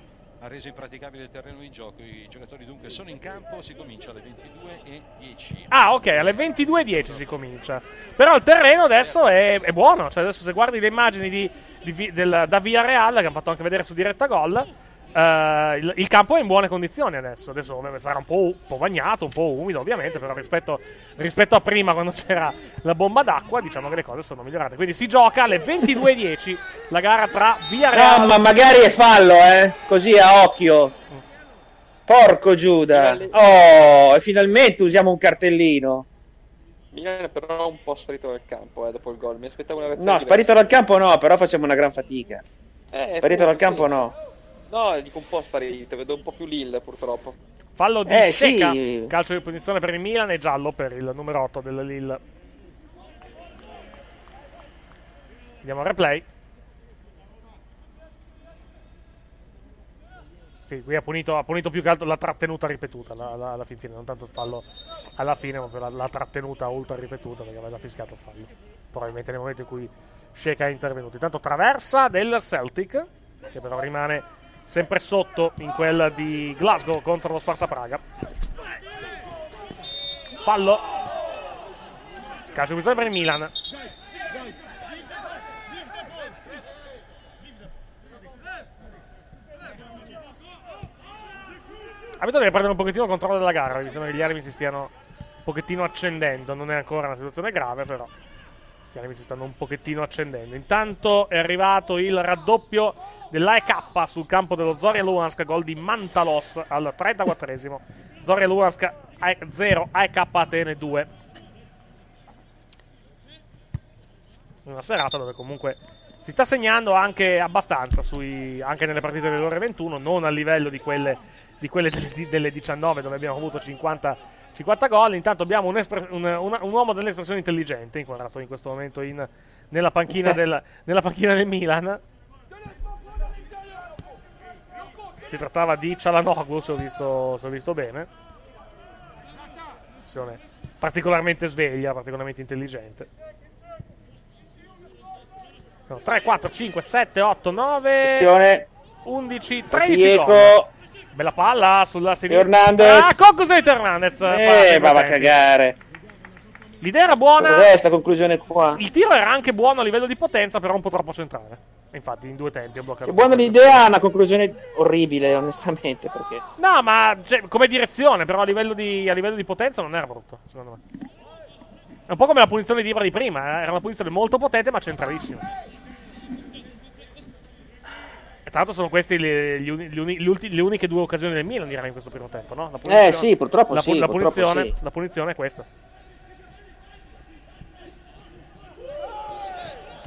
[0.42, 2.00] ha reso impraticabile il terreno di gioco.
[2.02, 5.64] I giocatori dunque sono in campo, si comincia alle 22.10.
[5.68, 7.80] Ah, ok, alle 22.10 si comincia.
[8.16, 10.08] Però il terreno adesso è, è buono.
[10.08, 11.50] Cioè, adesso se guardi le immagini di,
[11.82, 14.66] di del- da Via Real, che hanno fatto anche vedere su diretta gol,
[15.12, 17.50] eh, il, il campo è in buone condizioni adesso.
[17.50, 20.18] Adesso sarà un po', un po' bagnato, un po' umido, ovviamente.
[20.18, 20.80] Però rispetto,
[21.16, 22.52] rispetto a prima, quando c'era
[22.82, 24.76] la bomba d'acqua, diciamo che le cose sono migliorate.
[24.76, 26.56] Quindi si gioca alle 22.10
[26.88, 29.72] la gara tra Via Real No, ma magari è fallo, eh.
[29.86, 30.92] Così a occhio.
[32.04, 33.16] Porco Giuda.
[33.30, 36.06] Oh, e finalmente usiamo un cartellino.
[36.90, 39.38] Milan è però un po' sparito dal campo eh, dopo il gol.
[39.38, 42.42] Mi aspettavo una reazione No, sparito dal campo no, però facciamo una gran fatica.
[42.90, 43.90] Eh, Sparito dal campo sì.
[43.90, 44.14] no.
[44.70, 47.34] No, dico un po' sparito, vedo un po' più Lille purtroppo.
[47.74, 48.70] Fallo di Eh, Sheka.
[48.72, 49.04] sì.
[49.08, 52.18] Calcio di punizione per il Milan e giallo per il numero 8 del Lille.
[55.58, 56.22] Vediamo il replay.
[60.66, 63.64] Sì, qui ha punito, ha punito più che altro la trattenuta ripetuta la- la- alla
[63.64, 64.62] fin fine, non tanto il fallo
[65.16, 68.46] alla fine, ma per la, la trattenuta ultra ripetuta perché aveva fischiato il fallo.
[68.90, 69.88] Probabilmente nel momento in cui
[70.32, 71.14] Sheka è intervenuto.
[71.14, 73.04] Intanto traversa del Celtic,
[73.50, 74.22] che però rimane
[74.70, 77.98] sempre sotto in quella di Glasgow contro lo Sparta Praga.
[80.44, 80.78] Fallo.
[82.52, 83.50] Calcio di per il Milan.
[92.18, 93.80] Abito deve prendere un pochettino il controllo della gara.
[93.80, 96.54] Mi sembra che gli animi si stiano un pochettino accendendo.
[96.54, 98.06] Non è ancora una situazione grave, però.
[98.92, 100.54] Gli animi si stanno un pochettino accendendo.
[100.54, 102.94] Intanto è arrivato il raddoppio
[103.30, 105.44] dell'AEK sul campo dello Zoria Luhansk.
[105.44, 107.78] Gol di Mantalos al 34esimo.
[108.22, 108.92] Zoria Luhansk
[109.50, 111.06] 0, AEK Atene 2.
[114.64, 115.76] Una serata dove comunque
[116.22, 120.68] si sta segnando anche abbastanza sui- anche nelle partite delle ore 21, non a livello
[120.68, 121.16] di quelle,
[121.58, 124.16] di quelle delle, delle 19 dove abbiamo avuto 50,
[124.54, 125.14] 50 gol.
[125.14, 129.26] Intanto abbiamo un, espre- un- un- un uomo dell'espressione intelligente inquadrato in questo momento in-
[129.70, 131.98] nella, panchina del, nella panchina del Milan.
[135.30, 138.06] Si trattava di Cialanoglu, se ho visto, se ho visto bene.
[140.00, 140.48] Posizione
[140.80, 143.08] particolarmente sveglia, particolarmente intelligente.
[145.86, 148.66] No, 3, 4, 5, 7, 8, 9, Attenzione.
[149.04, 150.24] 11, 13 Diego.
[150.24, 150.66] gol.
[151.12, 152.44] Bella palla sulla sinistra.
[152.44, 153.02] Hernandez.
[153.02, 154.20] Ah, Cocos di Hernandez.
[154.20, 155.76] Eh, va a cagare.
[156.80, 157.54] L'idea era buona.
[157.54, 158.74] Cos'è sta conclusione qua?
[158.78, 161.78] Il tiro era anche buono a livello di potenza, però un po' troppo centrale.
[161.92, 163.06] Infatti, in due tempi ha bloccato.
[163.06, 166.40] Che buona l'idea, una conclusione orribile, onestamente, perché...
[166.56, 170.06] No, ma cioè, come direzione, però a livello, di, a livello di potenza non era
[170.06, 171.08] brutto, secondo me.
[172.06, 174.38] È un po' come la punizione di Ibra di prima, eh, era una punizione molto
[174.38, 175.40] potente ma centralissima.
[178.42, 181.34] E tra l'altro sono queste le, gli gli uni- le ulti- le uniche due occasioni
[181.34, 182.70] del Milan, direi, in questo primo tempo, no?
[182.88, 184.74] Eh, sì, purtroppo la, sì, la purtroppo punizione, sì.
[184.80, 185.64] la punizione è questa.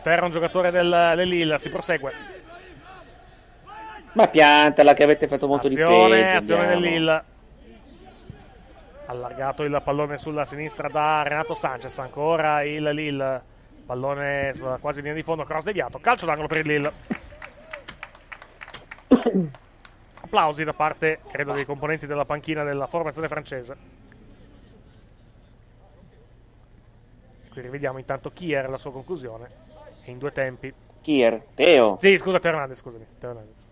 [0.03, 2.11] Terra un giocatore del, del Lille, si prosegue.
[4.11, 6.37] Ma piantala che avete fatto molto Azione, di peggio.
[6.37, 6.95] azione del andiamo.
[6.95, 7.23] Lille.
[9.05, 11.97] Allargato il pallone sulla sinistra da Renato Sanchez.
[11.99, 13.41] Ancora il Lille.
[13.85, 15.45] Pallone quasi linea di fondo.
[15.45, 15.99] Cross deviato.
[15.99, 16.93] Calcio d'angolo per il Lille.
[20.21, 23.75] Applausi da parte, credo, dei componenti della panchina della formazione francese.
[27.51, 29.62] Qui rivediamo intanto chi era la sua conclusione.
[30.05, 30.73] E in due tempi.
[31.01, 31.97] Kier, Teo.
[31.99, 33.05] Sì, scusa, Teo Hernandez, scusami.
[33.19, 33.67] Teo Hernandez.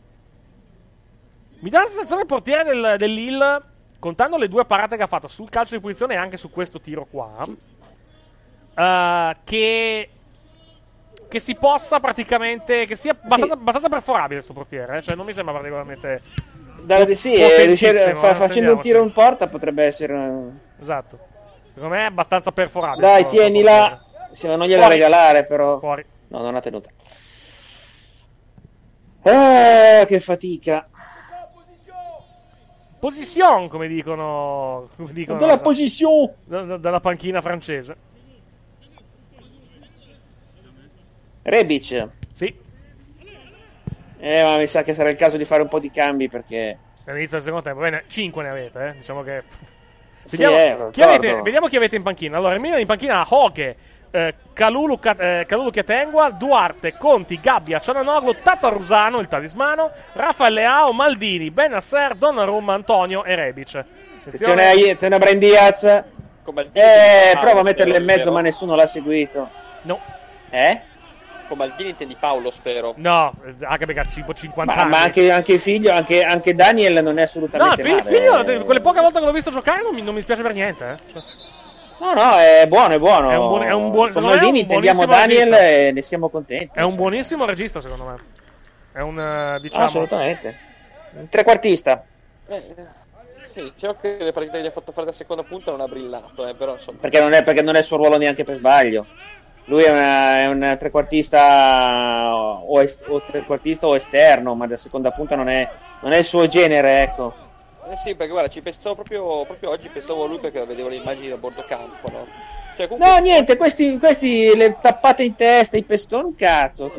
[1.59, 3.61] Mi dà la sensazione il portiere del, del Lille,
[3.99, 6.81] contando le due parate che ha fatto sul calcio di punizione e anche su questo
[6.81, 7.45] tiro qua,
[8.75, 10.09] eh, che,
[11.27, 15.33] che si possa praticamente, che sia abbastanza, abbastanza perforabile questo portiere, eh, cioè non mi
[15.33, 16.21] sembra particolarmente...
[16.81, 20.13] Da, sì, eh, riuscire- fa- eh, facendo un tiro in porta potrebbe essere...
[20.13, 21.19] una- Esatto.
[21.75, 23.05] Secondo me è abbastanza perforabile.
[23.05, 24.03] Dai, tienila.
[24.31, 24.95] Se no, non gliela Fuori.
[24.95, 25.77] regalare, però.
[25.77, 26.03] Fuori.
[26.31, 26.89] No, non ha tenuta.
[29.23, 30.87] Ah, che fatica.
[32.99, 36.31] Position, come dicono, come dicono Della position.
[36.45, 37.95] da- da- dalla panchina francese.
[41.43, 42.07] Rebic.
[42.31, 42.55] Sì.
[44.23, 46.77] Eh, ma mi sa che sarà il caso di fare un po' di cambi perché...
[47.05, 47.81] All'inizio del secondo tempo.
[47.81, 48.91] Bene, 5 ne avete, eh.
[48.93, 49.43] Diciamo che.
[50.25, 52.37] Sì, Vediamo, eh, chi avete, vediamo chi avete in panchina.
[52.37, 53.75] Allora, il Milan in panchina ha Hoche,
[54.11, 60.91] eh, Calulu, Ca- eh, Calulu Chiatengua, Duarte, Conti, Gabbia, Ciananoglu, Tatarusano, il talismano, Rafael Leao,
[60.93, 63.83] Maldini, Benasser, Donnarumma, Antonio e Rebic.
[64.25, 65.83] Attenzione, a- attenzione a Brian Diaz.
[65.83, 69.49] Eh, prova a metterla in mezzo, ma nessuno l'ha seguito.
[69.83, 69.99] No.
[70.49, 70.81] Eh?
[71.47, 72.93] con Maldini intendi Paolo, spero.
[72.95, 73.33] No,
[73.63, 74.89] anche perché ha tipo 50 Ma, anni.
[74.91, 78.59] ma anche, anche il figlio, anche, anche Daniel non è No, assolutamente il figlio, male.
[78.63, 80.97] quelle poche volte che l'ho visto giocare non mi, non mi spiace per niente.
[81.13, 81.21] eh.
[82.01, 83.29] No, no, è buono, è buono.
[83.29, 85.67] È un buon- è un buon- Con Maldini intendiamo Daniel regista.
[85.67, 86.79] e ne siamo contenti.
[86.79, 88.15] È un buonissimo regista, secondo me.
[88.91, 89.85] È un, eh, No, diciamo...
[89.85, 90.57] assolutamente.
[91.11, 92.03] Un trequartista.
[92.47, 92.61] Eh,
[93.43, 95.85] sì, diciamo che le partite che gli ha fatto fare da seconda punta non ha
[95.85, 96.97] brillato, eh, però insomma.
[97.01, 99.05] Perché non, è, perché non è il suo ruolo neanche per sbaglio.
[99.65, 105.11] Lui è, una- è un trequartista o, est- o trequartista o esterno, ma da seconda
[105.11, 107.49] punta non è, non è il suo genere, ecco.
[107.89, 110.95] Eh sì, perché guarda, ci pensavo proprio, proprio oggi, pensavo a lui perché vedevo le
[110.95, 112.25] immagini da bordo campo, no?
[112.77, 116.91] Cioè, comunque, No, niente, questi, questi le tappate in testa, i pestoni, un cazzo.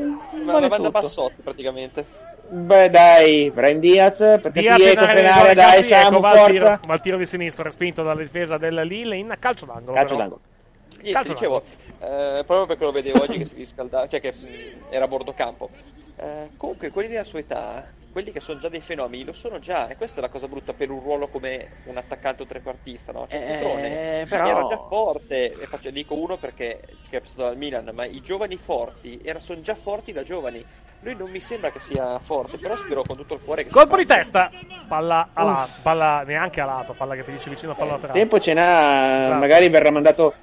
[0.45, 0.91] ma Vale la banda.
[0.91, 2.05] Bassotti praticamente.
[2.49, 6.81] Beh, dai, Brian Diaz, per Diaz frenare, rigore, dai, Samu, va al tiro, forza.
[6.87, 9.93] va al tiro di sinistro, respinto dalla difesa del Lille in calcio d'angolo.
[9.93, 10.19] Calcio però.
[10.19, 10.41] d'angolo.
[11.01, 11.63] Niente, Calcio dicevo,
[12.01, 14.47] eh, proprio perché lo vedevo oggi che si riscaldava, cioè che mh,
[14.91, 15.71] era a bordo campo.
[16.17, 17.83] Eh, comunque, quelli della sua età,
[18.13, 20.75] quelli che sono già dei fenomeni, lo sono già, e questa è la cosa brutta
[20.75, 23.27] per un ruolo come un attaccante o trequartista, no?
[23.29, 27.43] Cioè, Eh, Cutrone però- era già forte, e faccio, dico uno perché che è passato
[27.43, 30.65] dal Milan, ma i giovani forti era, sono già forti da giovani.
[31.05, 33.97] Lui non mi sembra che sia forte, però spero con tutto il cuore che Colpo
[33.97, 34.51] di testa,
[34.87, 38.19] palla, a lato, palla neanche a lato, palla che finisce vicino al fallo laterale.
[38.21, 39.39] Tempo ce n'ha, Esatto.
[39.41, 40.35] magari verrà mandato.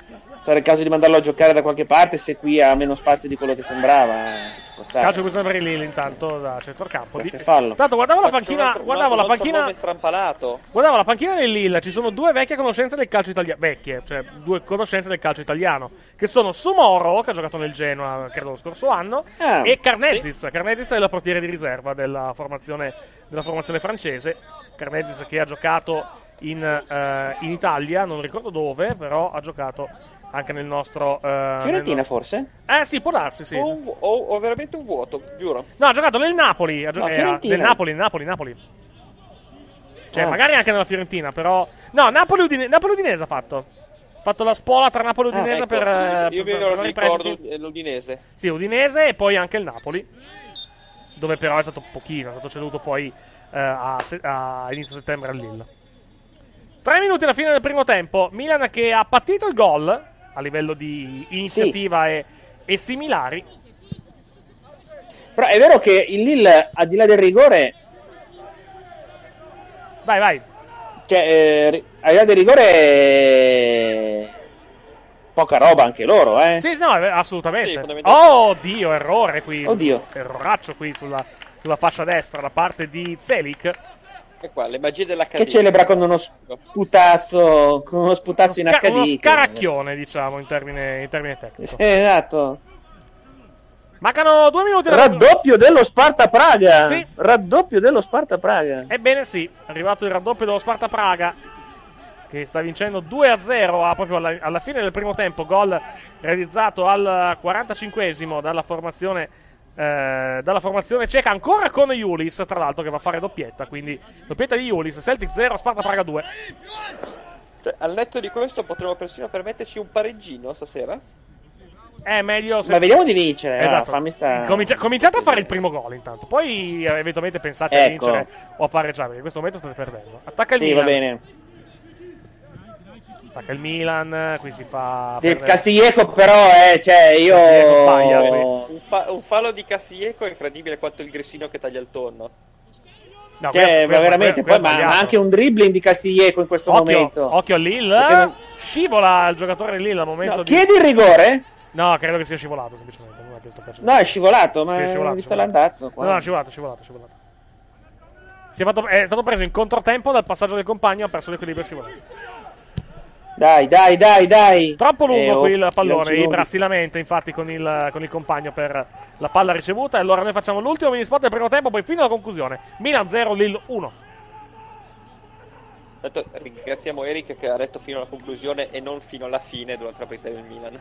[0.49, 3.29] Sarà il caso di mandarlo a giocare da qualche parte se qui ha meno spazio
[3.29, 4.15] di quello che sembrava.
[4.33, 4.67] eh.
[4.91, 7.21] Calcio questo per il Lille intanto da centrocampo.
[7.21, 7.75] Di- fallo.
[7.75, 10.59] Tanto guardavo la Faccio panchina, altro- guardavo la panchina, strampalato.
[10.71, 14.23] guardavo la panchina del Lille, ci sono due vecchie conoscenze del calcio italiano, vecchie, cioè
[14.37, 18.55] due conoscenze del calcio italiano, che sono Sumoro, che ha giocato nel Genoa, credo lo
[18.55, 20.47] scorso anno, Ah, e Carnezis.
[20.51, 22.91] Carnezis è la portiere di riserva della formazione,
[23.27, 24.35] della formazione francese.
[24.75, 26.03] Carnezis che ha giocato
[26.39, 29.87] in, eh, in Italia, non ricordo dove, però ha giocato
[30.31, 31.17] anche nel nostro...
[31.23, 32.45] eh, Fiorentina, nel- forse?
[32.65, 33.55] Eh sì, può darsi, sì.
[33.55, 35.65] O, un vu- o- o veramente un vuoto, giuro.
[35.77, 36.85] No, ha giocato nel Napoli.
[36.85, 37.55] Ha gio- No, eh, Fiorentina.
[37.55, 38.55] nel Napoli, Napoli, Napoli.
[40.11, 40.27] Cioè, Ah.
[40.29, 41.67] magari anche nella Fiorentina, però.
[41.91, 43.57] No, Napoli Udine- Napoli Udinese ha fatto.
[44.17, 45.87] Ha fatto la spola tra Napoli e Udinese Ecco, per.
[45.87, 47.47] eh, io per- mi per vari ricordo prestiti.
[47.49, 48.19] eh, l'Udinese.
[48.35, 50.05] Sì, Udinese e poi anche il Napoli.
[51.15, 53.11] Dove però è stato pochino, è stato ceduto poi
[53.51, 55.65] eh, a, se- a inizio settembre al Lille.
[56.81, 58.29] Tre minuti alla fine del primo tempo.
[58.31, 60.01] Milan che ha patito il gol
[60.39, 62.25] a livello di iniziativa e,
[62.65, 63.43] e similari.
[65.35, 67.73] Però è vero che il Lille, al di là del rigore,
[70.03, 70.41] Vai, vai.
[71.05, 74.33] cioè, eh, al di là del rigore,
[75.33, 76.59] poca roba anche loro, eh.
[76.59, 77.69] Sì, sì, no, assolutamente.
[77.69, 78.31] Sì, fondamentalmente.
[78.31, 79.65] oh, Dio, errore qui.
[79.65, 80.07] Oddio.
[80.13, 81.23] Erroraccio qui sulla,
[81.61, 83.71] sulla fascia destra da parte di Zelik.
[84.41, 85.51] E qua, le magie Che dell'Accademia.
[85.51, 89.19] celebra con uno sputazzo, con uno sputazzo in Sca- uno HD.
[89.19, 91.75] scaracchione, diciamo, in termine, in termine tecnico.
[91.79, 92.59] Esatto.
[93.99, 94.87] Mancano due minuti.
[94.89, 96.85] Raddoppio dello Sparta Praga.
[96.87, 97.05] Sì.
[97.15, 98.85] Raddoppio dello Sparta Praga.
[98.87, 101.33] Ebbene sì, è arrivato il raddoppio dello Sparta Praga
[102.29, 105.77] che sta vincendo 2-0 a- proprio alla, alla fine del primo tempo, gol
[106.21, 109.27] realizzato al 45esimo dalla formazione
[109.75, 113.99] eh, dalla formazione ceca ancora con Julis, tra l'altro che va a fare doppietta, quindi
[114.27, 116.23] doppietta di Julis, Celtic 0, Sparta Praga 2.
[117.61, 120.99] Cioè, al netto di questo potremmo persino permetterci un pareggino stasera.
[122.01, 123.59] È meglio se Ma vediamo di vincere.
[123.65, 123.89] Esatto.
[123.89, 127.75] ah, fammi sta- Comincia- cominciate a fare il primo gol intanto, poi eh, eventualmente pensate
[127.75, 128.05] a Ecco.
[128.05, 130.21] vincere o a pareggiare, perché in questo momento state perdendo.
[130.23, 130.85] Attacca il Sì, Milan.
[130.85, 131.19] va bene.
[133.39, 137.37] Attacca il Milan, qui si fa Del Castiglieco però, eh, cioè, io...
[137.37, 138.19] Sbaglia.
[138.21, 142.29] Un, fa- un fallo di Castiglieco è incredibile quanto il grissino che taglia il tonno.
[143.41, 146.41] No, Cioè, questo- ma veramente, questo poi, è ma, ma anche un dribbling di Castiglieco
[146.41, 147.33] in questo occhio, momento.
[147.35, 147.95] occhio al Lille.
[147.97, 150.51] Perché non- Scivola il giocatore Lille al momento No, di...
[150.53, 151.43] chiedi il rigore?
[151.71, 153.21] No, credo che sia scivolato semplicemente.
[153.21, 153.61] Non è che sto.
[153.81, 155.51] No, è scivolato, ma Sì, è ho scivolato, visto scivolato.
[155.57, 155.89] l'andazzo.
[155.91, 156.03] qua.
[156.03, 157.11] No, no, è scivolato, è scivolato, è scivolato.
[158.51, 161.63] Si è, fatto- è stato preso in controtempo dal passaggio del compagno, ha perso l'equilibrio
[161.63, 162.01] e è scivolato.
[163.39, 164.75] Dai, dai, dai, dai.
[164.75, 166.13] Troppo lungo Eh, oh, qui il pallone.
[166.13, 168.85] Ibra si lamenta infatti con il, con il compagno per
[169.17, 169.97] la palla ricevuta.
[169.97, 172.59] E allora noi facciamo l'ultimo mini spot del primo tempo, poi fino alla conclusione.
[172.79, 173.91] Milan 0, Lille 1.
[176.01, 180.01] Tanto ringraziamo Eric che ha detto fino alla conclusione e non fino alla fine durante
[180.01, 180.77] la partita del Milan.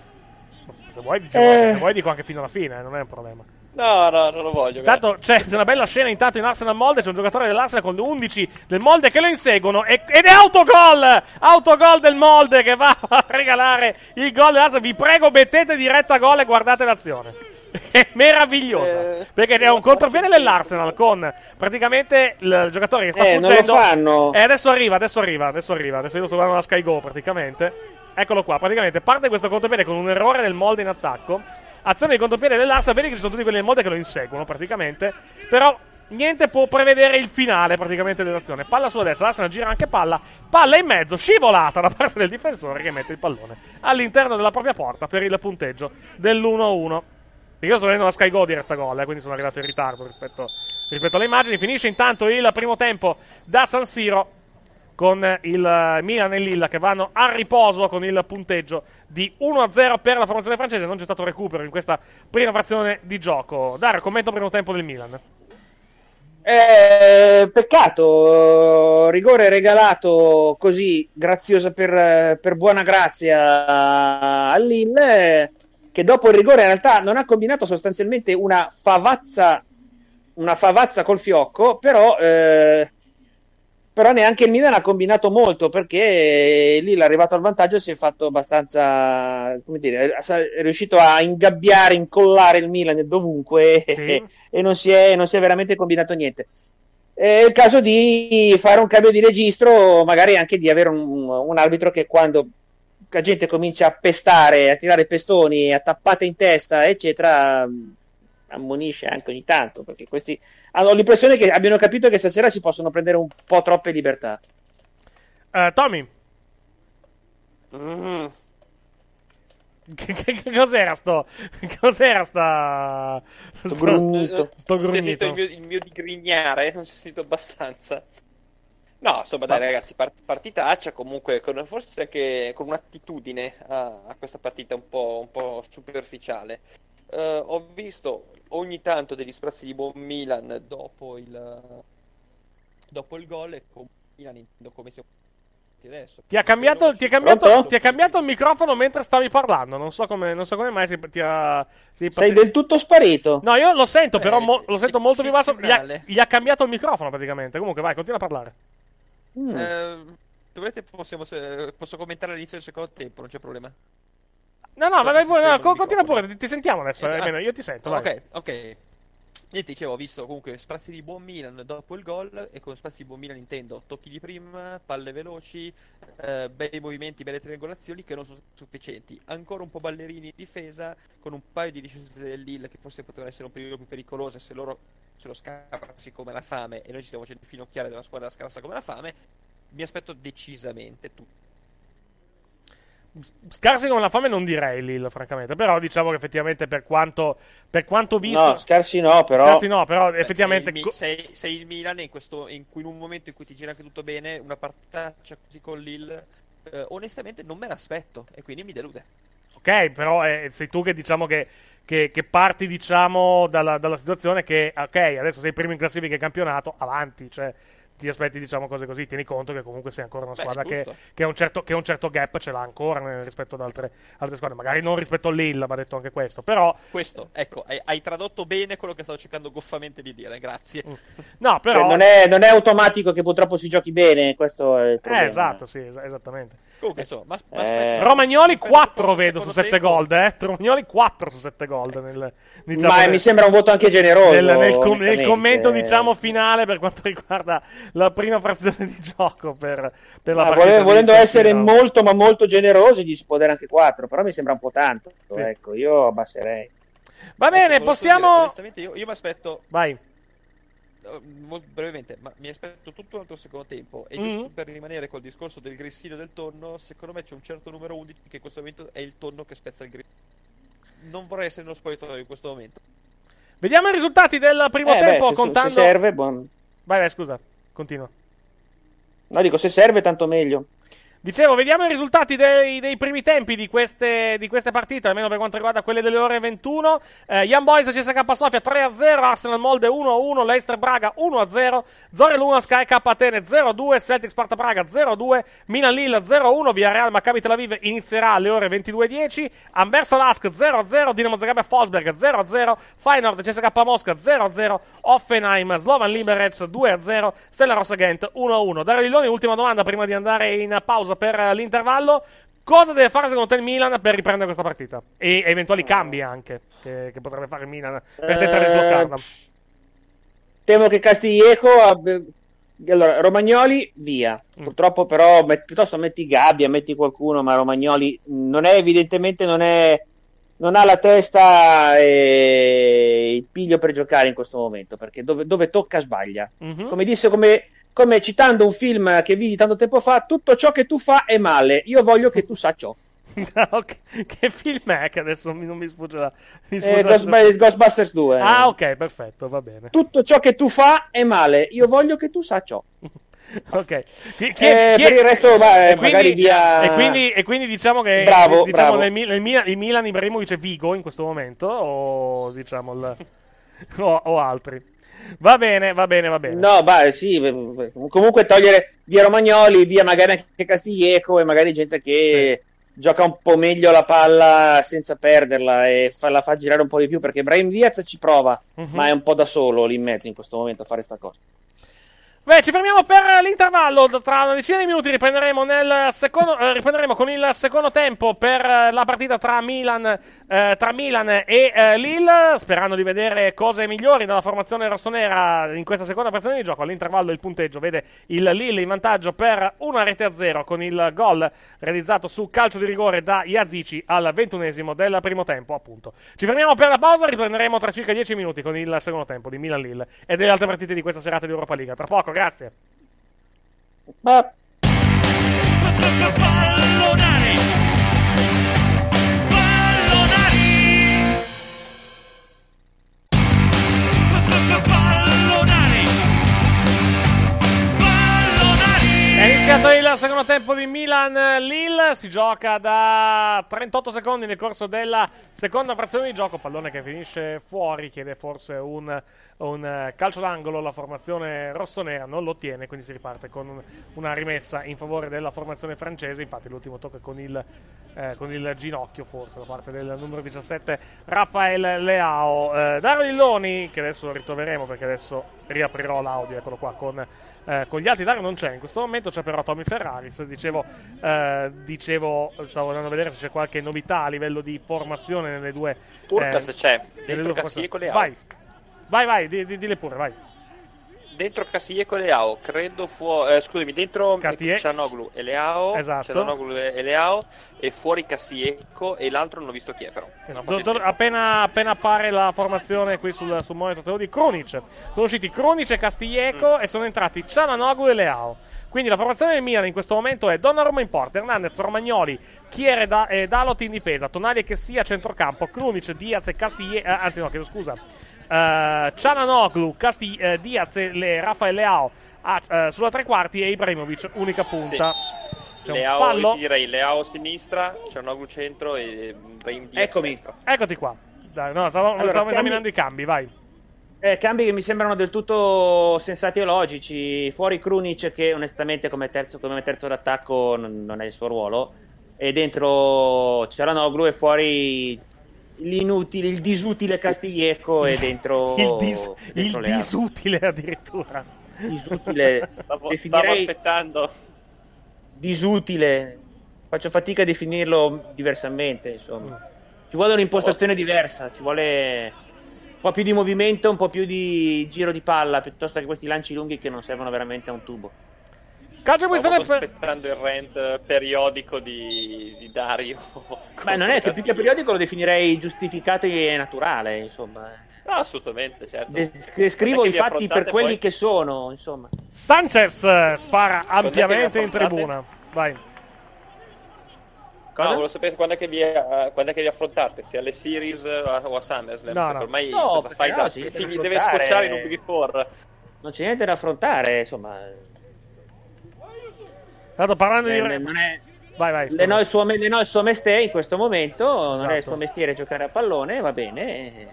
[0.95, 1.73] Se vuoi, dicevo, Eh.
[1.75, 3.45] se vuoi dico anche fino alla fine, eh, non è un problema.
[3.79, 4.79] No, no, non lo voglio.
[4.81, 8.01] Intanto c'è una bella scena intanto in Arsenal Molde, c'è un giocatore dell'Arsenal con le
[8.01, 11.23] 11 del Molde che lo inseguono e- ed è autogol!
[11.39, 14.81] Autogol del Molde che va a regalare il gol dell'Arsenal.
[14.81, 17.33] Vi prego mettete diretta gol e guardate l'azione.
[17.93, 23.33] È meravigliosa Eh, perché è un contropiede dell'Arsenal con praticamente il giocatore che sta Eh,
[23.35, 24.33] non lo fuggendo fanno.
[24.33, 25.99] e adesso arriva, adesso arriva, adesso arriva.
[25.99, 27.73] Adesso io sto guardando la Sky Go praticamente.
[28.15, 31.41] Eccolo qua, praticamente parte questo contropiede con un errore del Molde in attacco.
[31.89, 32.95] Azione di contropiede dell'Arsenal.
[32.95, 35.13] Vedi che ci sono tutti quelli del Molde che lo inseguono praticamente.
[35.49, 35.77] Però
[36.09, 38.65] niente può prevedere il finale praticamente dell'azione.
[38.65, 40.21] Palla sulla destra, l'Arsenal gira anche palla.
[40.49, 44.75] Palla in mezzo, scivolata da parte del difensore che mette il pallone all'interno della propria
[44.75, 47.01] porta per il punteggio dell'1-1.
[47.61, 50.47] Io sto vedendo la Sky Go diretta gol, eh, quindi sono arrivato in ritardo rispetto,
[50.91, 51.59] rispetto alle immagini.
[51.59, 54.37] Finisce intanto il primo tempo da San Siro
[54.95, 59.99] con il eh, Milan e Lilla che vanno a riposo con il punteggio di 1-0
[60.01, 60.85] per la formazione francese.
[60.87, 61.99] Non c'è stato recupero in questa
[62.31, 63.77] prima frazione di gioco.
[63.79, 65.19] Dario, commento primo tempo del Milan.
[66.51, 75.53] Eh, peccato, rigore regalato così grazioso per, per buona grazia al Lille,
[75.93, 79.63] che dopo il rigore in realtà non ha combinato sostanzialmente una favazza,
[80.35, 82.93] una favazza col fiocco, però, eh,
[83.99, 88.27] però neanche il Milan ha combinato molto perché Lille arrivato al vantaggio si è fatto
[88.27, 93.95] abbastanza, come dire, è riuscito a ingabbiare, incollare il Milan dovunque Sì.
[93.95, 96.47] e, e non, si è, non si è veramente combinato niente.
[97.13, 101.59] È il caso di fare un cambio di registro, magari anche di avere un, un
[101.59, 102.47] arbitro che quando
[103.11, 107.69] la gente comincia a pestare, a tirare pestoni, a tappate in testa, eccetera,
[108.49, 110.39] ammonisce anche ogni tanto, perché questi
[110.73, 114.41] hanno l'impressione che abbiano capito che stasera si possono prendere un po' troppe libertà.
[115.51, 116.07] Eh, Tommy,
[117.75, 118.27] Mm.
[119.95, 121.27] che, che- che cos'era sto.
[121.81, 123.23] Cos'era sta.
[123.65, 124.51] Sto, grugnito.
[124.57, 125.41] Sto Non si è sentito grugnito.
[125.43, 128.05] il mio, il mio digrignare, non si è sentito abbastanza.
[129.01, 134.39] No, insomma, dai ragazzi, part- partitaccia comunque, con, forse anche con un'attitudine a, a questa
[134.39, 136.61] partita un po', un po' superficiale.
[137.11, 141.63] Eh, ho visto ogni tanto degli sprazzi di buon Milan dopo il,
[142.89, 143.87] dopo il gol e con
[144.17, 145.09] Milan intendo come siamo
[145.85, 146.23] adesso.
[146.27, 149.77] Ti ha, cambiato, ti, ha cambiato, ti ha cambiato il microfono mentre stavi parlando.
[149.77, 151.67] Non so come, non so come mai si, ti ha.
[151.93, 153.41] si- Sei del tutto sparito.
[153.43, 155.55] No, io lo sento, però Eh, mo- lo sento molto più basso.
[155.55, 157.59] Gli ha, gli ha cambiato il microfono praticamente.
[157.59, 158.55] Comunque, vai, continua a parlare.
[159.39, 159.57] Mm.
[159.57, 159.97] Eh,
[160.53, 161.25] dovete, possiamo,
[161.77, 163.73] posso commentare all'inizio del secondo tempo, non c'è problema.
[164.79, 166.27] No, no, ma vai, sistema no, continua pure.
[166.29, 167.05] Ti, ti sentiamo adesso.
[167.05, 167.91] Ah, almeno io ti sento.
[167.91, 167.99] vai.
[167.99, 168.77] Ok, ok.
[169.51, 172.99] Niente, dicevo, ho visto comunque sprazzi di buon Milan dopo il gol e con sprazzi
[172.99, 175.73] di buon Milan intendo tocchi di prima, palle veloci,
[176.17, 179.19] eh, bei movimenti, belle triangolazioni che non sono sufficienti.
[179.27, 183.03] Ancora un po' ballerini in difesa con un paio di discese del Lille che forse
[183.03, 184.79] potevano essere un pelino più pericolose se loro
[185.17, 188.61] se lo scarsi come la fame e noi ci stiamo facendo finocchiare della squadra scarsa
[188.61, 189.15] come la fame.
[189.71, 191.48] Mi aspetto decisamente tutto.
[193.49, 195.55] Scarsi come la fame non direi Lille, francamente.
[195.55, 197.39] Però diciamo che effettivamente per quanto,
[197.69, 198.51] per quanto visto...
[198.51, 199.45] No, scarsi no, però.
[199.47, 200.71] Scarsi no, però Beh, effettivamente...
[200.73, 203.35] sei il, sei, sei il Milan e in, questo, in, cui in un momento in
[203.35, 206.27] cui ti gira anche tutto bene, una partitaccia così con Lille,
[206.71, 209.05] eh, onestamente non me l'aspetto e quindi mi delude.
[209.55, 211.47] Ok, però eh, sei tu che diciamo che,
[211.85, 216.21] che- che parti diciamo dalla, dalla situazione che ok, adesso sei primo in classifica in
[216.21, 217.53] campionato, avanti, cioè
[217.99, 220.75] ti aspetti diciamo cose così, tieni conto che comunque sei ancora una Beh, squadra che,
[220.85, 220.97] giusto.
[221.13, 224.37] che, ha un certo, che un certo gap, ce l'ha ancora rispetto ad altre, altre
[224.37, 228.01] squadre, magari non rispetto a Lille, va detto anche questo, però Questo, ecco, hai, hai
[228.01, 230.83] tradotto bene quello che stavo cercando goffamente di dire, grazie.
[231.39, 231.81] no, però...
[231.81, 235.25] Cioè, non, è, non è automatico che purtroppo si giochi bene, questo è il problema.
[235.25, 236.57] eh, esatto, sì, es- esattamente.
[236.79, 238.03] Comunque, insomma, ma, ma Eh.
[238.03, 239.89] Romagnoli aspetta 4 un po' vedo su secondo 7 tempo.
[239.89, 240.35] gold, eh?
[240.39, 242.33] Romagnoli 4 su 7 gold nel,
[242.65, 244.33] diciamo, Ma nel- mi sembra un voto anche generoso.
[244.33, 247.63] nel, nel com- nel commento diciamo finale per quanto riguarda
[247.93, 251.53] la prima frazione di gioco per, per la Ah, partita vole- di volendo San essere
[251.53, 254.71] molto ma molto generosi gli si può dare anche 4 però mi sembra un po'
[254.71, 255.41] tanto Sì.
[255.41, 256.71] ecco io abbasserei
[257.37, 259.97] va bene Ecco, dire, possiamo onestamente, io, io mi aspetto, vai
[261.47, 264.07] molto brevemente, ma mi aspetto tutto un altro secondo tempo.
[264.09, 264.23] E Mhm.
[264.29, 267.97] giusto per rimanere col discorso del grissino del tonno, secondo me c'è un certo numero
[267.97, 270.15] 11 che in questo momento è il tonno che spezza il grissino.
[271.11, 272.81] Non vorrei essere uno spogliatoio in questo momento.
[273.61, 276.49] vediamo i risultati del primo Eh, beh, tempo se- contando se serve buon...
[276.85, 277.37] vai vai scusa
[277.73, 278.09] continua
[279.27, 280.65] no dico se serve tanto meglio
[281.21, 285.37] Dicevo, vediamo i risultati dei, dei primi tempi di queste, di queste partite, almeno per
[285.37, 287.01] quanto riguarda quelle delle ore 21.
[287.27, 291.83] Eh, Young Boys CSK Sofia 3-0, Arsenal Molde 1-1, Leicester Braga 1-0,
[292.15, 297.41] Zorel 1, Sky K Atene 0-2, Celtic Sparta Praga 0-2, Milan Lille 0-1, Villarreal Maccabi
[297.41, 303.73] Tel Aviv inizierà alle ore 22.10, Anversa Lask 0-0, Dinamo Zagreb Fosberg 0-0, Feyenoord CSK
[303.85, 308.85] Mosca 0-0, Offenheim Slovan Liberec 2-0, Stella Rossa Ghent 1-1.
[308.85, 312.25] Dario Lilloni, ultima domanda prima di andare in pausa per eh, l'intervallo.
[312.65, 315.03] Cosa deve fare secondo te il Milan per riprendere questa partita?
[315.17, 319.17] E eventuali cambi anche che, che potrebbe fare il Milan per tentare di Eh, sbloccarla.
[320.65, 322.21] temo che Castiglieco abbia-
[322.89, 324.63] allora Romagnoli via Mm.
[324.65, 330.01] purtroppo però met- piuttosto metti Gabbia metti qualcuno ma Romagnoli non è evidentemente non è
[330.59, 335.71] non ha la testa e il piglio per giocare in questo momento, perché dove, dove
[335.71, 336.51] tocca sbaglia.
[336.59, 336.89] Mhm.
[336.89, 337.63] Come disse, come,
[337.99, 341.37] come citando un film che vidi tanto tempo fa, tutto ciò che tu fa è
[341.37, 342.95] male, io voglio che tu sa ciò.
[343.71, 346.33] Ok, Che film è che adesso mi- non mi sfugge la...
[346.69, 348.41] mi Eh, sfugge la- Ghostbusters, Ghostbusters 2.
[348.41, 349.91] Ah, ok, perfetto, va bene.
[349.91, 352.81] Tutto ciò che tu fa è male, io voglio che tu sa ciò.
[353.71, 354.03] Ok.
[354.37, 356.91] Chi- chi Eh, è- chi per è- il resto, beh, e quindi- magari via- E
[356.93, 359.11] quindi, e quindi diciamo che Bravo, diciamo bravo.
[359.11, 363.17] nel, nel Milan, il Milan Ibrahimovic è Vigo in questo momento o diciamo il-
[364.01, 364.97] o, o altri.
[365.39, 366.55] Va bene, va bene, va bene.
[366.55, 367.39] No, beh, sì,
[368.09, 372.63] comunque togliere via Romagnoli, via magari anche Castiglieco e magari gente che
[372.95, 376.99] gioca un po' meglio la palla senza perderla e fa- la fa girare un po'
[376.99, 378.89] di più perché Brahim Diaz ci prova, Mhm.
[378.93, 381.17] ma è un po' da solo lì in mezzo in questo momento a fare sta
[381.17, 381.39] cosa.
[382.49, 384.09] Beh, ci fermiamo per l'intervallo.
[384.23, 385.67] Tra una decina di minuti riprenderemo,
[386.09, 390.19] secondo, eh, riprenderemo con il secondo tempo per eh, la partita tra Milan,
[390.49, 392.55] eh, tra Milan e eh, Lille.
[392.57, 396.81] Sperando di vedere cose migliori dalla formazione rossonera in questa seconda frazione di gioco.
[396.81, 401.11] All'intervallo il punteggio vede il Lille in vantaggio per una rete a zero con il
[401.13, 405.75] gol realizzato su calcio di rigore da Iazici al ventunesimo del primo tempo.
[405.75, 406.15] Appunto.
[406.35, 407.27] Ci fermiamo per la pausa.
[407.27, 410.95] Riprenderemo tra circa 10 minuti con il secondo tempo di Milan-Lille e delle altre partite
[410.95, 411.95] di questa serata di Europa League.
[411.95, 412.71] Tra poco, grazie.
[414.21, 414.53] Ma
[429.69, 435.95] Iniziato il secondo tempo di Milan-Lille, si gioca da 38 secondi nel corso della seconda
[435.95, 439.23] frazione di gioco, pallone che finisce fuori, chiede forse un,
[439.59, 443.83] un, calcio d'angolo, la formazione rossonera non lo ottiene, quindi si riparte con un-
[444.15, 447.63] una rimessa in favore della formazione francese, infatti l'ultimo tocco è con il,
[448.15, 452.73] eh, con il ginocchio forse da parte del numero 17 Raffaele Leao.
[452.73, 457.27] Eh, Dario Lilloni, che adesso ritroveremo perché adesso riaprirò l'audio, eccolo qua, con
[457.69, 460.43] eh, con gli altri Dario non c'è in questo momento, c'è però Tommy Ferraris.
[460.45, 460.85] Dicevo,
[461.21, 465.73] eh, dicevo, stavo andando a vedere se c'è qualche novità a livello di formazione nelle
[465.73, 465.95] due.
[466.31, 467.53] Urcas eh, c'è, nelle due
[468.11, 468.35] Vai,
[469.09, 470.33] vai, vai, di, di- dille pure, vai.
[471.39, 473.55] Dentro Cassier con Leao, credo fuori.
[473.55, 474.41] Eh, scusami, dentro.
[474.77, 475.95] Cianoglu e Leao.
[475.95, 476.33] Esatto.
[476.33, 477.41] Cianoglu e Leao.
[477.79, 479.17] E fuori Cassiecco.
[479.17, 480.27] E l'altro non ho visto chi è, però.
[480.53, 484.67] Ho Do- appena, appena appare la formazione qui sul, sul monitor te lo di Krunic.
[484.67, 484.83] Sono
[485.15, 488.57] usciti Krunic e Castiglieco e sono entrati Cialanoglu e Leao.
[488.89, 492.37] Quindi la formazione del Milan in questo momento è Donnarumma in porta, Hernandez, Romagnoli,
[492.69, 497.09] Chiere da, e Dalot in difesa, Tonali che sia a centrocampo, Krunic, Diaz e Castiglieco,
[497.09, 497.95] anzi no, chiedo scusa,
[498.49, 502.11] uh, Cialanoglu, Casti- eh, Diaz e le, Rafael Leao
[502.43, 505.13] a- eh, sulla tre quarti e Ibrahimovic, unica punta.
[505.85, 506.55] C'è un Leao, fallo.
[506.57, 510.27] direi Leao a sinistra, Cianoglu centro e Brahim Diaz Eccomi.
[510.29, 510.55] a destra.
[510.65, 511.15] Eccoti qua.
[511.53, 513.49] Dai, no, stavo, Allora, stavo cambi- esaminando i cambi, vai.
[514.21, 517.51] Eh, cambi che mi sembrano del tutto sensati e logici.
[517.53, 521.93] Fuori Krunic, che onestamente come terzo, come terzo d'attacco non, non è il suo ruolo.
[522.37, 525.21] E dentro Cialanoglu e fuori
[525.79, 528.77] l'inutile, il disutile Castiglieco e dentro.
[528.79, 531.45] il dis- dentro il disutile addirittura.
[531.77, 532.71] Disutile.
[532.83, 534.31] Stavo, stavo aspettando.
[535.33, 536.39] disutile.
[536.89, 539.61] Faccio fatica a definirlo diversamente, insomma.
[540.09, 542.33] Ci vuole un'impostazione diversa, ci vuole
[542.99, 546.27] un po' più di movimento, un po' più di giro di palla, piuttosto che questi
[546.27, 548.11] lanci lunghi che non servono veramente a un tubo.
[549.03, 549.53] Calcio per...
[549.53, 553.19] aspettando il rant periodico di, di Dario.
[553.83, 557.71] Beh, non è che più che periodico lo definirei giustificato e naturale, insomma.
[558.05, 559.13] No, assolutamente, certo.
[559.13, 562.09] De- descrivo i fatti per quelli poi- che sono, insomma.
[562.29, 565.23] Sanchez eh, spara ampiamente in tribuna.
[565.53, 565.77] Vai.
[567.77, 570.53] No, volevo sapere quando è che vi, eh, quando è che vi affrontate, se alle
[570.53, 572.15] Series eh, o a SummerSlam.
[572.15, 572.43] No, perché no.
[572.45, 573.51] ormai No, cosa fai no, da...
[573.51, 575.47] si deve scocciare in un Big Four.
[576.01, 577.57] Non c'è niente da affrontare, insomma.
[579.99, 580.57] Tanto parlando di...
[580.59, 581.19] Eh, non è-
[581.57, 581.91] Vai, vai.
[581.91, 584.77] Le no, il suo, le no il suo mestiere in questo momento, non è il
[584.77, 584.81] Esatto.
[584.91, 587.09] suo mestiere giocare a pallone, va bene.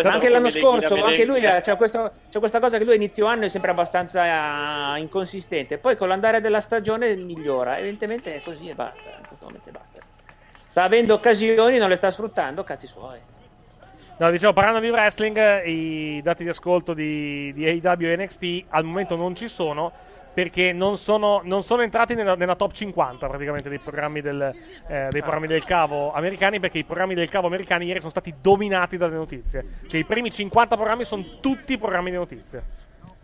[0.00, 2.96] Ma anche che l'anno scorso, anche lui c'è, questo- c'è questa cosa che lui a
[2.96, 8.68] inizio anno è sempre abbastanza inconsistente, poi con l'andare della stagione migliora, evidentemente è così
[8.68, 9.02] e basta,
[9.40, 9.98] basta.
[10.68, 13.18] Sta avendo occasioni, non le sta sfruttando, cazzi suoi.
[14.18, 18.84] No, dicevo, parlando di wrestling, i dati di ascolto di, di AEW e NXT al
[18.84, 19.90] momento non ci sono
[20.34, 24.42] perché non sono, non sono entrati nella, nella top 50 praticamente dei programmi del,
[24.88, 28.34] eh, dei programmi del cavo americani perché i programmi del cavo americani ieri sono stati
[28.42, 29.64] dominati dalle notizie.
[29.88, 32.64] Cioè i primi 50 programmi sono tutti programmi di notizie.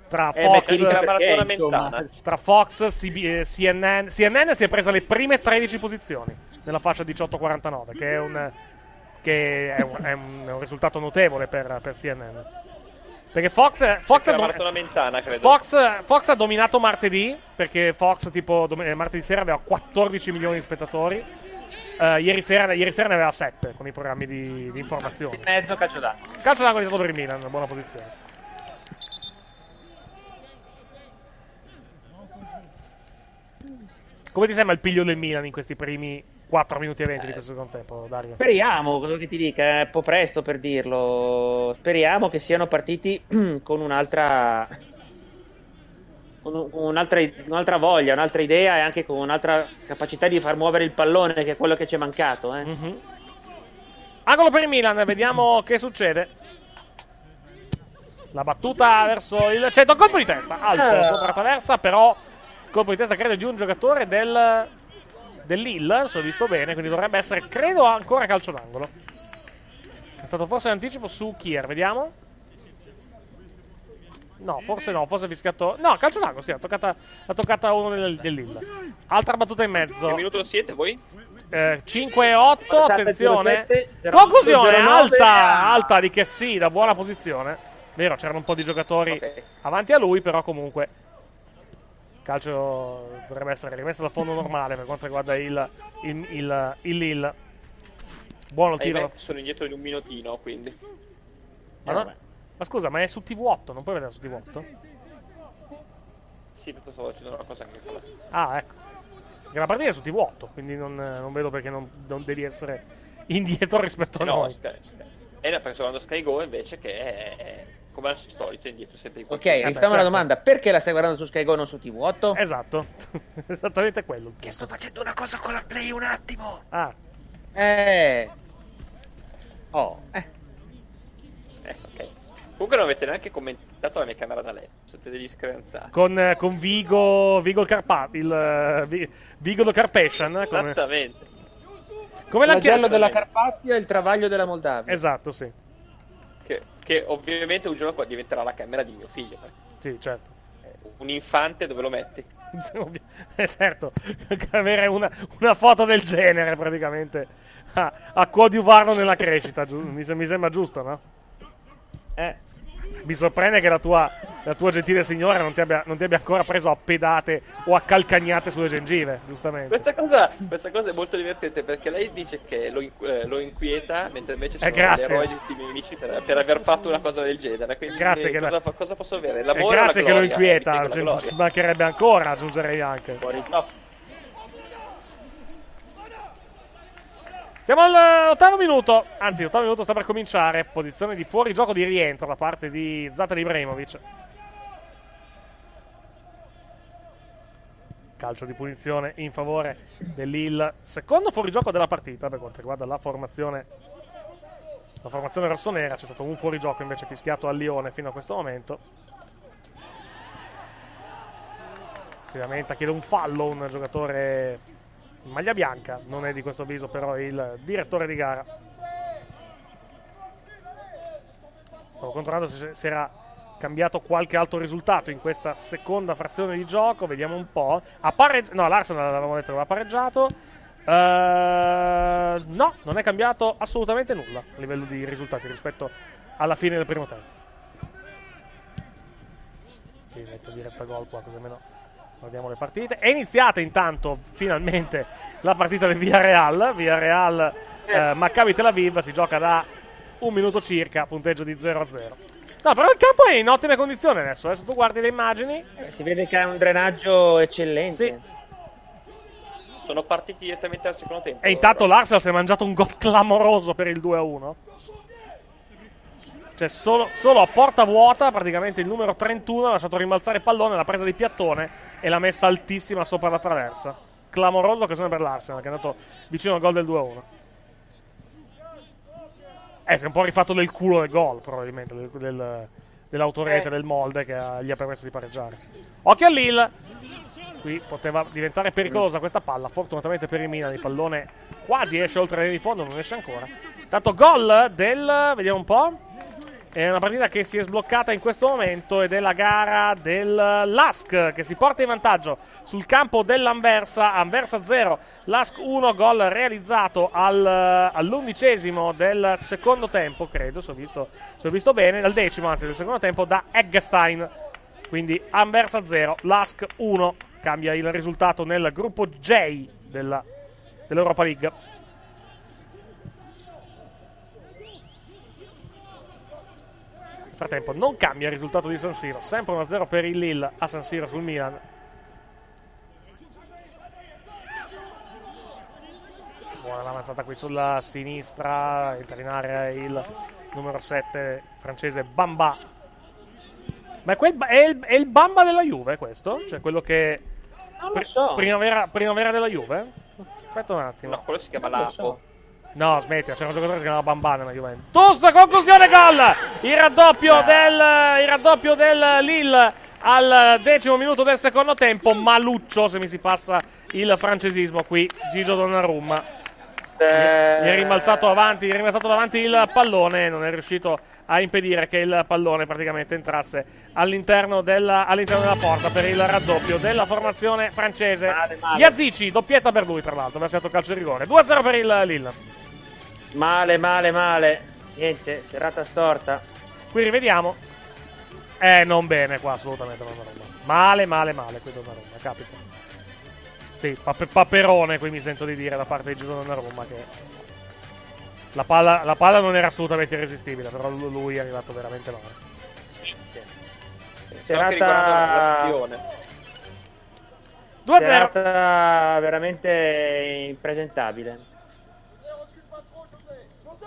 [0.08, 4.90] Tra Eh, Fox, beh, maratona perché, tra Fox, CB, eh, CNN, CNN si è presa
[4.90, 6.34] le prime 13 posizioni
[6.64, 8.50] nella fascia 18-49, che è un,
[9.22, 12.36] che è un, è un- è un risultato notevole per, per CNN.
[13.33, 15.39] Perché Fox, Fox, ha credo.
[15.39, 20.57] Fox, Fox ha dominato martedì, perché Fox tipo dom- eh, martedì sera aveva 14 milioni
[20.57, 21.24] di spettatori.
[22.01, 25.39] Eh, ieri, sera, ieri sera ne aveva 7 con i programmi di, di informazione.
[25.45, 26.28] Mezzo calcio d'angolo.
[26.43, 28.28] Calcio d'angolo tirato per il Milan, buona posizione.
[34.33, 37.32] Come ti sembra il piglio del Milan in questi primi 4 minuti e 20 di
[37.32, 38.34] questo secondo tempo, Dario?
[38.34, 41.72] Speriamo, quello che ti dica, è un po' presto per dirlo.
[41.76, 43.22] Speriamo che siano partiti
[43.62, 44.66] con un'altra.
[46.42, 50.57] con un- con un'altra, un'altra voglia, un'altra idea e anche con un'altra capacità di far
[50.57, 52.55] muovere il pallone, che è quello che ci è mancato.
[52.55, 52.98] Eh.
[54.24, 56.28] Angolo per il Milan, vediamo che succede.
[58.32, 61.03] La battuta verso il centro, colpo di testa, alto Ah.
[61.03, 62.14] sopra traversa, però
[62.70, 64.68] colpo di testa credo di un giocatore del,
[65.51, 68.88] del Lille, se ho visto bene, quindi dovrebbe essere, credo, ancora calcio d'angolo.
[70.20, 72.12] È stato forse in anticipo su Kier, vediamo.
[74.36, 75.74] No, forse no, forse ha fischiato...
[75.80, 76.94] No, calcio d'angolo, sì, ha toccata,
[77.26, 78.61] ha toccata uno del, del Lille.
[79.09, 80.07] Altra battuta in mezzo.
[80.07, 80.96] Che minuto siete voi?
[81.48, 83.66] Eh, 5-8, 47, attenzione.
[83.66, 85.72] 07, Conclusione 09, alta, ah.
[85.72, 87.59] alta di che sì, da buona posizione.
[87.94, 89.20] Vero, c'erano un po' di giocatori
[89.62, 91.09] avanti a lui, però comunque
[92.22, 95.70] calcio dovrebbe essere rimesso da fondo normale per quanto riguarda il,
[96.04, 97.34] il, il, il Lille.
[98.52, 99.10] Buono il Ahimè, tiro.
[99.14, 100.76] sono indietro di un minutino, quindi.
[101.84, 102.14] Ma, non-
[102.56, 104.64] ma scusa, ma è su TV8, non puoi vedere su TV8?
[106.52, 108.00] Sì, tanto stavo facendo una cosa anche quella.
[108.30, 108.74] Ah, ecco.
[109.42, 112.84] Perché la partita è su TV8, quindi non, non vedo perché non, non devi essere
[113.28, 114.50] indietro rispetto a no, noi.
[114.50, 115.04] Sky, Sky.
[115.40, 119.20] Eh, no, perché sto guardando Sky Go invece che è come al solito indietro sempre
[119.22, 121.76] di Ok, qualche- rifacciamo la domanda: perché la stai guardando su Sky Go non su
[121.76, 122.38] TV8?
[122.38, 122.86] Esatto,
[123.49, 124.32] esattamente quello.
[124.38, 126.62] Che sto facendo una cosa con la Play un attimo.
[126.70, 126.93] Ah,
[127.53, 128.30] Eh.
[129.70, 130.24] Oh, eh.
[131.62, 132.09] Eh, ok.
[132.53, 134.68] Comunque non avete neanche commentato la mia camera da letto.
[134.84, 135.91] Siete degli screnzati.
[135.91, 140.30] con, eh, con Vigo, Vigo il Carpa, il eh, Vi- Vigo lo Carpathian.
[140.32, 141.26] Come, Esattamente.
[142.28, 142.93] come l'ha L'agello chiamato?
[142.93, 144.93] della Carpazia e il travaglio della Moldavia.
[144.93, 145.51] Esatto, sì.
[146.43, 149.38] Che, che ovviamente un giorno qua diventerà la camera di mio figlio.
[149.78, 150.38] Sì, certo.
[150.99, 152.24] Un infante dove lo metti?
[153.36, 153.93] Eh, certo,
[154.51, 157.26] avere una, una foto del genere praticamente
[157.74, 161.01] a, a coadiuvarlo nella crescita, mi, mi sembra giusto, no?
[162.14, 162.36] Eh.
[163.03, 164.11] Mi sorprende che la tua,
[164.44, 167.74] la tua gentile signora non ti, abbia, non ti abbia ancora preso a pedate o
[167.74, 169.68] a calcagnate sulle gengive, giustamente.
[169.68, 174.09] Questa cosa, questa cosa è molto divertente perché lei dice che lo, eh, lo inquieta,
[174.12, 176.88] mentre invece sono Eh, gli eroi di tutti i miei amici per, per aver fatto
[176.88, 177.76] una cosa del genere.
[177.76, 179.40] Quindi Grazie eh, cosa, la- cosa posso avere?
[179.40, 183.18] Eh, L'amore la grazie che lo inquieta, Eh, cioè, ci mancherebbe ancora, aggiungerei anche.
[187.70, 192.34] Siamo all'ottavo minuto, anzi l'ottavo minuto sta per cominciare, posizione di fuorigioco di rientro da
[192.34, 194.00] parte di Zlatan Ibrahimovic.
[198.16, 203.66] Calcio di punizione in favore dell'Ill, secondo fuorigioco della partita per quanto riguarda la formazione
[205.02, 208.80] la formazione rossonera, c'è stato un fuorigioco invece fischiato al Lione fino a questo momento.
[212.24, 214.58] Si lamenta, chiede un fallo un giocatore
[215.24, 218.44] maglia bianca, non è di questo avviso però il direttore di gara.
[221.96, 223.10] Stavo controllando se, se era
[223.58, 227.82] cambiato qualche altro risultato in questa seconda frazione di gioco, vediamo un po'.
[228.00, 228.14] Ha
[228.52, 230.26] no, l'Arsenal avevamo detto che aveva pareggiato.
[230.82, 235.90] Eh, no, non è cambiato assolutamente nulla a livello di risultati rispetto
[236.38, 237.38] alla fine del primo tempo.
[240.12, 241.60] Sì, metto diretta gol qua così almeno
[242.20, 242.98] guardiamo le partite.
[242.98, 245.04] È iniziata intanto finalmente
[245.40, 246.72] la partita del Villarreal.
[246.76, 247.52] Villarreal
[247.86, 249.64] eh, Maccabi Tel Aviv si gioca da
[250.20, 252.16] un minuto circa, punteggio di 0 a 0.
[252.62, 254.48] No, però il campo è in ottime condizioni adesso.
[254.48, 255.64] Adesso tu guardi le immagini.
[255.76, 257.94] Eh, Si vede che ha un drenaggio eccellente.
[257.94, 258.38] Sì.
[259.80, 261.44] Sono partiti direttamente al secondo tempo.
[261.44, 264.56] E intanto l'Arsenal si è mangiato un gol clamoroso per il 2 a 1.
[266.61, 270.76] Cioè, solo, solo a porta vuota, praticamente il numero 31 ha lasciato rimbalzare il pallone,
[270.76, 273.96] l'ha presa di piattone e l'ha messa altissima sopra la traversa.
[274.28, 275.94] Clamorosa occasione per l'Arsenal, che è andato
[276.28, 277.22] vicino al gol del 2 a 1.
[279.86, 282.68] Eh, si è un po' rifatto del culo del gol, probabilmente, del, del-
[283.08, 283.70] dell'autorete Eh.
[283.70, 285.56] del molde che ha- gli ha permesso di pareggiare.
[286.02, 286.70] Occhio a Lille!
[287.62, 289.68] Qui poteva diventare pericolosa questa palla.
[289.68, 291.26] Fortunatamente per il Milan il pallone
[291.64, 293.46] quasi esce oltre la linea di fondo, non esce ancora.
[293.88, 295.32] Tanto gol del.
[295.36, 295.98] Vediamo un po'.
[296.72, 300.32] È una partita che si è sbloccata in questo momento ed è la gara del
[300.36, 304.14] Lask che si porta in vantaggio sul campo dell'Anversa.
[304.14, 307.44] Anversa 0, Lask 1, gol realizzato al,
[307.92, 312.66] all'undicesimo del secondo tempo, credo, se ho, visto, se ho visto bene, al decimo anzi
[312.66, 314.28] del secondo tempo da Eggestein.
[314.88, 317.14] Quindi Anversa 0, Lask 1.
[317.40, 320.22] Cambia il risultato nel gruppo J della,
[320.86, 321.50] dell'Europa League.
[327.41, 330.82] Frattempo non cambia il risultato di San Siro, sempre 1-0 per il Lille a San
[330.82, 331.59] Siro sul Milan.
[336.61, 340.05] Buona l'avanzata qui sulla sinistra, entra in area il
[340.53, 342.55] numero 7 francese Bamba.
[344.03, 346.41] Ma è, quel, è, il, è il Bamba della Juve questo?
[346.47, 347.22] Cioè quello che...
[348.03, 348.34] So.
[348.34, 349.91] Primavera, primavera della Juve?
[350.47, 351.14] Aspetta un attimo.
[351.14, 352.20] No, quello si chiama Lapo.
[352.72, 355.30] No, smettila, c'era un giocatore che si chiamava Bamba nella Juventus.
[355.32, 356.70] Conclusione gol!
[356.70, 362.12] Il raddoppio del, il raddoppio del Lille al decimo minuto del secondo tempo.
[362.12, 363.60] Maluccio, se mi si passa
[363.92, 366.38] il francesismo qui, Gigio Donnarumma.
[366.96, 371.88] Gli è rimbalzato avanti, gli è rimbalzato davanti il pallone, non è riuscito a impedire
[371.88, 373.64] che il pallone praticamente entrasse
[373.94, 378.28] all'interno della, all'interno della porta per il raddoppio della formazione francese.
[378.30, 378.78] Male, male.
[378.78, 381.26] Iazici, doppietta per lui tra l'altro, versato calcio di rigore.
[381.26, 382.59] 2-0 per il Lille.
[383.33, 384.62] Male, male, male.
[384.95, 386.41] Niente, serata storta.
[386.91, 387.55] Qui rivediamo.
[388.59, 390.45] Eh, non bene qua, assolutamente Donnarumma.
[390.64, 392.57] Male, male, male qui Donnarumma, capita.
[393.72, 397.05] Sì, pape- paperone qui mi sento di dire da parte di Gino Donnarumma che
[398.53, 402.49] la palla, la palla non era assolutamente irresistibile, però lu- lui è arrivato veramente male.
[404.43, 406.18] Serata, situazione.
[407.85, 407.99] 2-0.
[407.99, 411.49] serata veramente impresentabile.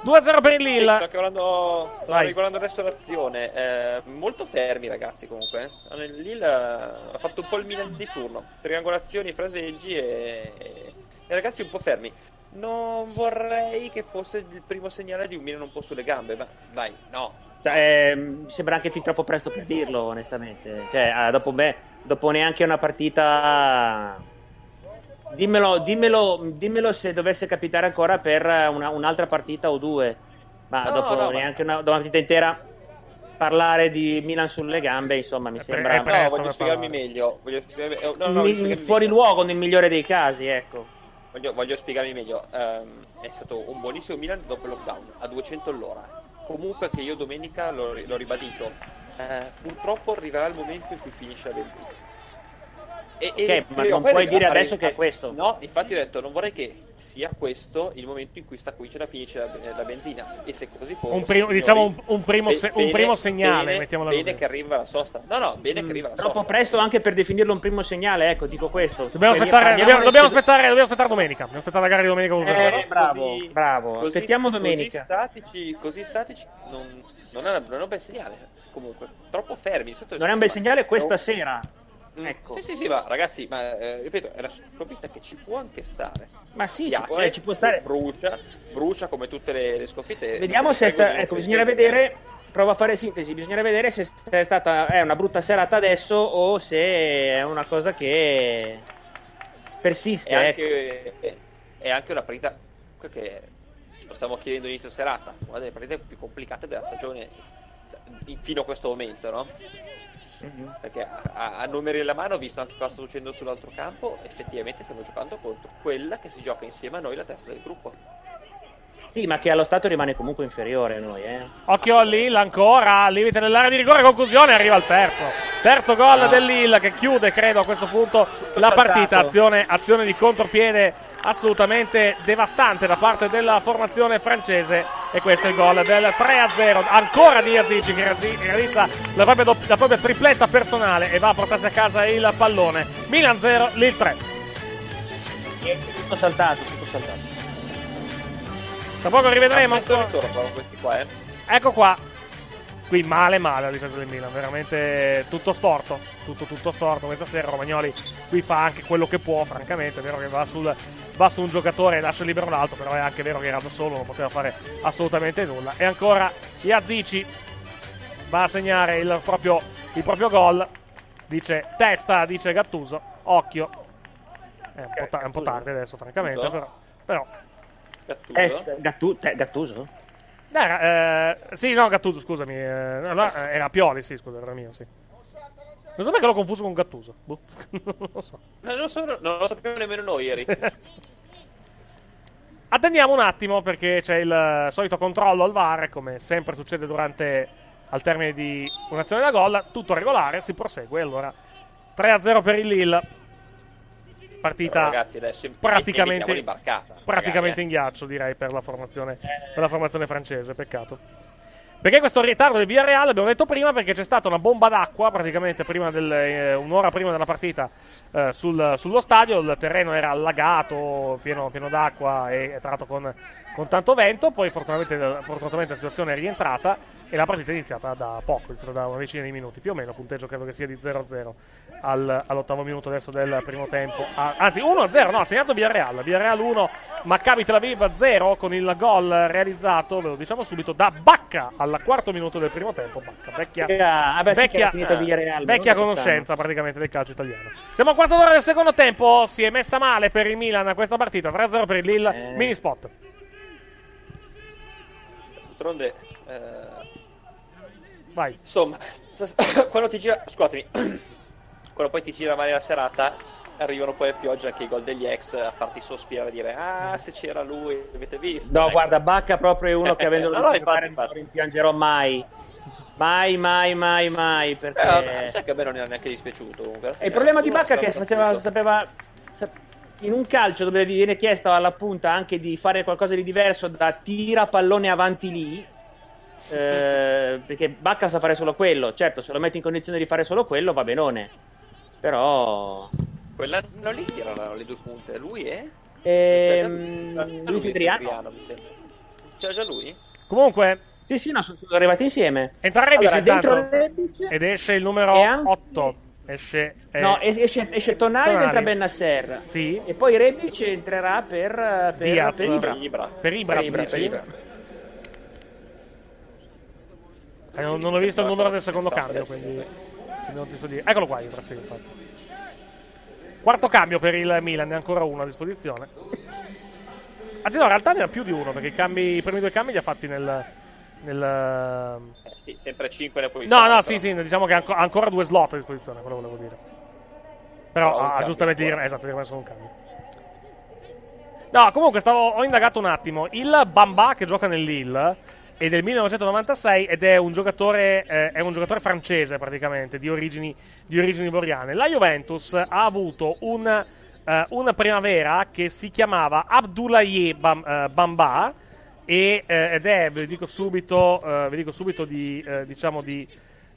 [0.04, 0.96] 2-0 per il Sì, Lille.
[0.96, 3.52] sto guardando, sto riguardando adesso l'azione.
[3.52, 5.28] Eh, molto fermi, ragazzi.
[5.28, 6.04] Comunque, eh.
[6.04, 8.44] il Lille ha fatto un po' il Milan di turno.
[8.62, 12.12] Triangolazioni, fraseggi e, e ragazzi un po' fermi.
[12.56, 16.46] Non vorrei che fosse il primo segnale di un Milan un po' sulle gambe, ma
[16.72, 17.34] dai, no.
[17.64, 20.88] Cioè, ehm, mi sembra anche fin troppo presto per dirlo, onestamente.
[20.92, 24.32] Cioè, ah, dopo, me- dopo neanche una partita.
[25.36, 30.18] Dimmelo, dimmelo, dimmelo se dovesse capitare ancora per una- un'altra partita o due.
[30.68, 32.66] Ma No, dopo no, ma- neanche una, dopo una partita intera
[33.36, 37.04] parlare di Milan sulle gambe, insomma, mi pre- sembra presto no, voglio spiegarmi parlare.
[37.04, 37.40] meglio.
[37.44, 39.20] Voglio spiegarmi, eh, no, no, mi- voglio spiegarmi fuori meglio.
[39.22, 40.86] luogo nel migliore dei casi, ecco.
[41.32, 42.50] Voglio, voglio spiegarmi meglio.
[42.52, 46.08] Ehm, è stato un buonissimo Milan dopo il lockdown, a 200 all'ora.
[46.44, 48.72] Comunque che io domenica l'ho, l'ho ribadito.
[49.16, 51.93] eh, purtroppo arriverà il momento in cui finisce la benzina.
[53.24, 55.32] E, Ok, e ma non puoi dire adesso che è questo.
[55.32, 59.06] No, infatti ho detto, non vorrei che sia questo il momento in cui sta cominciando
[59.06, 60.44] a finisce la, la benzina.
[60.44, 61.14] E se così fosse...
[61.14, 64.24] Un primo- signori, diciamo un- un primo be- se- un primo segnale, bene, mettiamola bene
[64.24, 64.36] così.
[64.36, 65.22] che arriva la sosta.
[65.28, 66.48] No, no, bene che Mm, arriva la Troppo sosta.
[66.52, 69.10] presto anche per definirlo un primo segnale, ecco, dico questo.
[69.12, 71.44] Dobbiamo aspettare, dobbiamo, dobbiamo aspettare, dobbiamo aspettare domenica.
[71.44, 72.88] Dobbiamo aspettare la gara di domenica con Eh, Usain.
[72.88, 73.92] bravo, Così- bravo.
[73.94, 74.84] così- Aspettiamo domenica.
[74.84, 77.04] Così statici, così statici non,
[77.34, 78.36] non, è, non è un bel segnale.
[78.72, 79.94] Comunque, troppo fermi.
[79.94, 81.60] Sotto- Non è un bel segnale questa sera.
[82.20, 82.56] Mm, Ecco.
[82.56, 85.82] Sì, sì, sì, ma ragazzi, ma eh, ripeto, è una sconfitta che ci può anche
[85.82, 86.28] stare.
[86.56, 87.82] Ma sì, ci, Piace, cioè, ci può stare.
[87.82, 88.38] Brucia,
[88.72, 90.38] brucia come tutte le, le sconfitte.
[90.38, 92.18] Vediamo se è sta- ecco, bisognerà vedere.
[92.52, 93.34] Prova a fare sintesi.
[93.34, 97.94] Bisognerà vedere se è stata è una brutta serata adesso o se è una cosa
[97.94, 98.80] che
[99.82, 100.30] persiste.
[100.30, 100.62] È ecco.
[100.62, 101.40] anche,
[101.80, 102.56] è anche una partita
[103.10, 103.42] che
[104.08, 107.28] lo stiamo chiedendo inizio serata, una delle partite più complicate della stagione
[108.42, 109.48] fino a questo momento, no?
[110.80, 115.02] Perché a, a numeri alla mano, visto anche cosa sta succedendo sull'altro campo, effettivamente stiamo
[115.02, 117.94] giocando contro quella che si gioca insieme a noi la testa del gruppo.
[119.14, 121.22] Sì, ma che allo stato rimane comunque inferiore a noi.
[121.22, 121.40] Eh.
[121.66, 125.24] Occhio al Lille ancora, limite dell'area di rigore, conclusione, arriva il terzo.
[125.62, 128.74] Terzo gol del Lille che chiude, credo, a questo punto la saltato.
[128.76, 129.20] partita.
[129.20, 130.94] Azione, azione di contropiede
[131.26, 134.84] assolutamente devastante da parte della formazione francese.
[135.12, 136.84] E questo è il gol del 3-0.
[136.90, 141.34] Ancora di Azici che realizza la propria, dopp- la propria tripletta personale e va a
[141.36, 142.88] portarsi a casa il pallone.
[143.10, 144.16] Milan 0, Lille 3.
[145.62, 147.33] Niente, tutto saltato, tutto saltato.
[149.04, 150.08] Tra poco rivedremo il ancora.
[150.80, 151.06] qua, eh.
[151.48, 151.98] Ecco qua.
[152.88, 157.50] Qui male male la difesa del Milan, veramente tutto storto, tutto tutto storto questa sera
[157.50, 157.94] Romagnoli
[158.30, 160.74] qui fa anche quello che può, francamente, è vero che va, sul,
[161.18, 163.68] va su un giocatore e lascia libero l'altro, però è anche vero che era da
[163.68, 165.74] solo, non poteva fare assolutamente nulla.
[165.76, 166.32] E ancora
[166.62, 167.26] Iazici
[168.30, 169.60] va a segnare il proprio,
[169.96, 170.66] il proprio gol,
[171.26, 173.70] dice testa, dice Gattuso, occhio.
[174.76, 176.74] È un po', ta- è un po' tardi adesso, francamente, però,
[177.04, 177.28] però
[178.06, 178.40] Gattuso.
[178.40, 179.88] Eh, Gattu- te- Gattuso?
[180.52, 182.54] Era, eh, sì, no, Gattuso, scusami.
[182.54, 184.86] eh, allora, eh, era Pioli, sì, scusa, era mio, sì.
[185.96, 187.14] Non so perché l'ho confuso con Gattuso.
[187.24, 187.40] Boh,
[187.84, 188.40] non lo so.
[188.62, 190.46] Non lo, so- non lo sappiamo nemmeno noi ieri.
[192.70, 197.48] Attendiamo un attimo perché c'è il solito controllo al VAR, come sempre succede durante
[197.90, 201.00] al termine di un'azione da gol, tutto regolare, si prosegue.
[201.02, 201.32] Allora
[201.96, 203.02] 3-0 per il Lille.
[204.44, 206.44] Partita ragazzi, adesso praticamente,
[207.06, 210.54] praticamente magari, in ghiaccio, direi, per la formazione, per la formazione francese.
[210.54, 211.00] Peccato.
[211.80, 215.64] Perché questo ritardo del Villarreal, abbiamo detto prima, perché c'è stata una bomba d'acqua praticamente
[215.64, 217.70] prima del, eh, un'ora prima della partita
[218.12, 223.14] eh, sul- sullo stadio, il terreno era allagato, pieno, pieno d'acqua e tra l'altro con,
[223.56, 226.78] con tanto vento, poi fortunatamente, fortunatamente la situazione è rientrata
[227.10, 229.94] e la partita è iniziata da poco, da una decina di minuti, più o meno,
[229.94, 231.34] punteggio credo che sia di 0-0
[231.82, 236.40] al- all'ottavo minuto adesso del primo tempo, Ah, anzi 1-0, no, ha segnato Villarreal, Villarreal
[236.40, 236.70] 1,
[237.04, 241.80] Maccabi Tel Aviv 0 con il gol realizzato, ve lo diciamo subito, da Bacca al
[241.84, 246.36] quarto minuto del primo tempo, Bacca, vecchia, Ah, beh, sì che vecchia, Villarreal, vecchia conoscenza
[246.36, 247.52] praticamente del calcio italiano.
[247.76, 250.98] Siamo a quarto d'ora del secondo tempo, si è messa male per il Milan questa
[250.98, 252.36] partita, 3-0 per il Lille, Eh.
[252.36, 252.90] mini spot.
[255.64, 255.96] D'altronde,
[256.28, 256.86] eh,
[258.14, 258.38] Vai.
[258.40, 258.78] insomma,
[259.72, 260.66] quando ti gira, scusatemi,
[261.74, 263.14] quando poi ti gira male la serata,
[263.58, 266.98] arrivano poi a pioggia anche i gol degli ex a farti sospirare e dire ah
[266.98, 268.54] se c'era lui, avete visto?
[268.54, 268.72] No, Ecco.
[268.74, 272.26] guarda, Bacca proprio è uno che avendolo No, no, giocare non lo rimpiangerò mai.
[272.96, 274.56] Mai, mai, mai, mai.
[274.56, 274.82] Perché...
[274.82, 276.96] Eh, vabbè, sai che a me non era neanche dispiaciuto comunque.
[277.00, 278.88] E il problema di Bacca che faceva, sapeva,
[279.36, 279.50] sa-
[280.06, 283.68] in un calcio dove vi viene chiesto alla punta anche di fare qualcosa di diverso
[283.68, 285.66] da tira pallone avanti lì.
[286.50, 288.94] eh, perché Bacca sa fare solo quello.
[288.94, 291.30] Certo, se lo metti in condizione di fare solo quello va benone.
[292.00, 292.90] Però.
[293.36, 295.66] Quell'anno lì erano le due punte, lui è?
[296.02, 297.14] Ehm,
[297.46, 298.22] Luis lui, sembra.
[299.38, 299.96] C'era già lui?
[300.28, 302.54] Comunque, Sì, sì, no, sono arrivati insieme.
[302.60, 305.96] entra Rebic Allora, dentro intanto, Rebic- ed esce il numero E anche- 8.
[306.26, 308.44] Esce, eh, No, es- esce, esce Tonali Tonali.
[308.46, 309.42] entra Bennasser.
[309.44, 309.82] Sì.
[309.86, 313.08] E poi Rebic entrerà per, per, per Ibra.
[313.08, 314.24] Per Ibra, Per Ibra, per Ibra.
[317.56, 320.66] Eh, non, non ho visto il numero del secondo cambio, quindi quindi non ti so
[320.68, 320.84] dire.
[320.86, 322.12] Eccolo qua, Ibra, sì, infatti.
[323.42, 325.88] Quarto cambio per il Milan, ne ha ancora uno a disposizione.
[327.42, 329.52] Anzi, no, in realtà ne ha più di uno, perché i, cambi- i primi due
[329.52, 330.46] cambi li ha fatti nel...
[331.04, 332.12] nel...
[332.24, 334.80] Eh, sì, sempre 5 ne puoi No, no, sì, sì, diciamo che ha anco- ha
[334.80, 336.58] ancora due slot a disposizione, quello volevo dire.
[337.72, 339.70] Però ha cambio giustamente dire, esatto, dire solo un cambio.
[341.52, 343.28] No, comunque stavo, ho indagato un attimo.
[343.32, 345.16] Il Bamba che gioca nel Lille
[345.58, 350.56] è del 1996 ed è un giocatore, eh, è un giocatore francese praticamente, di origini,
[350.86, 351.74] di origini ivoriane.
[351.74, 358.54] La Juventus ha avuto un, eh, una primavera che si chiamava Abdoulaye eh, Bamba
[359.06, 363.28] e, eh, ed è, ve lo dico subito, eh, dico subito di, eh, diciamo di,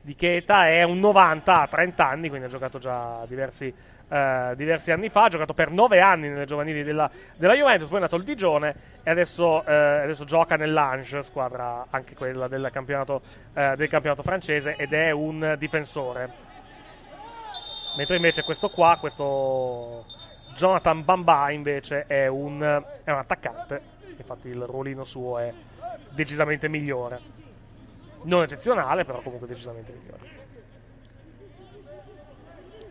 [0.00, 3.72] di che età è, un 90 a 30 anni, quindi ha giocato già diversi,
[4.08, 7.98] eh, diversi anni fa, ha giocato per 9 anni nelle giovanili della, della Juventus, poi
[7.98, 13.22] è andato al Digione e adesso, eh, adesso gioca nell'Ange, squadra anche quella del campionato,
[13.52, 16.54] del campionato francese, ed è un difensore.
[17.96, 20.04] Mentre invece questo qua, questo
[20.56, 22.60] Jonathan Bamba invece è un,
[23.04, 23.80] è un attaccante,
[24.22, 25.52] infatti il ruolino suo è
[26.10, 27.20] decisamente migliore.
[28.22, 30.44] Non eccezionale, però comunque decisamente migliore.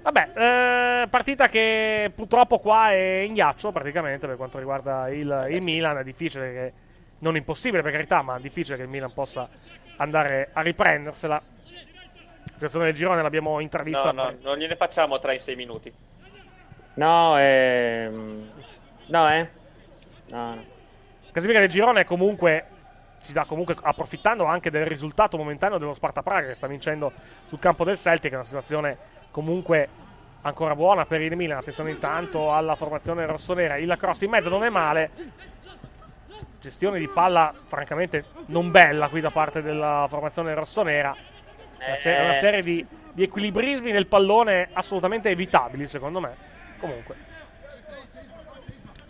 [0.01, 5.63] Vabbè, eh, partita che purtroppo qua è in ghiaccio praticamente per quanto riguarda il, il
[5.63, 5.97] Milan.
[5.97, 6.73] È difficile che,
[7.19, 9.49] non impossibile per carità, ma è difficile che il Milan possa
[9.97, 11.41] andare a riprendersela.
[11.43, 14.11] La situazione del girone l'abbiamo intravista.
[14.11, 15.93] No, no, non gliene facciamo 3 in 6 minuti.
[16.93, 18.49] No, ehm...
[19.07, 19.49] No, eh?
[20.29, 20.61] No, no.
[21.35, 22.65] Classifica del girone comunque
[23.21, 27.11] ci dà comunque approfittando anche del risultato momentaneo dello Sparta Praga che sta vincendo
[27.49, 28.97] sul campo del Celtic, è una situazione
[29.31, 29.89] comunque
[30.43, 31.57] ancora buona per il Milan.
[31.57, 35.11] Attenzione intanto alla formazione rossonera, il cross in mezzo non è male.
[36.61, 41.13] Gestione di palla francamente non bella qui da parte della formazione rossonera.
[41.85, 46.33] Una, se- una serie di, di equilibrismi nel pallone assolutamente evitabili secondo me.
[46.79, 47.24] Comunque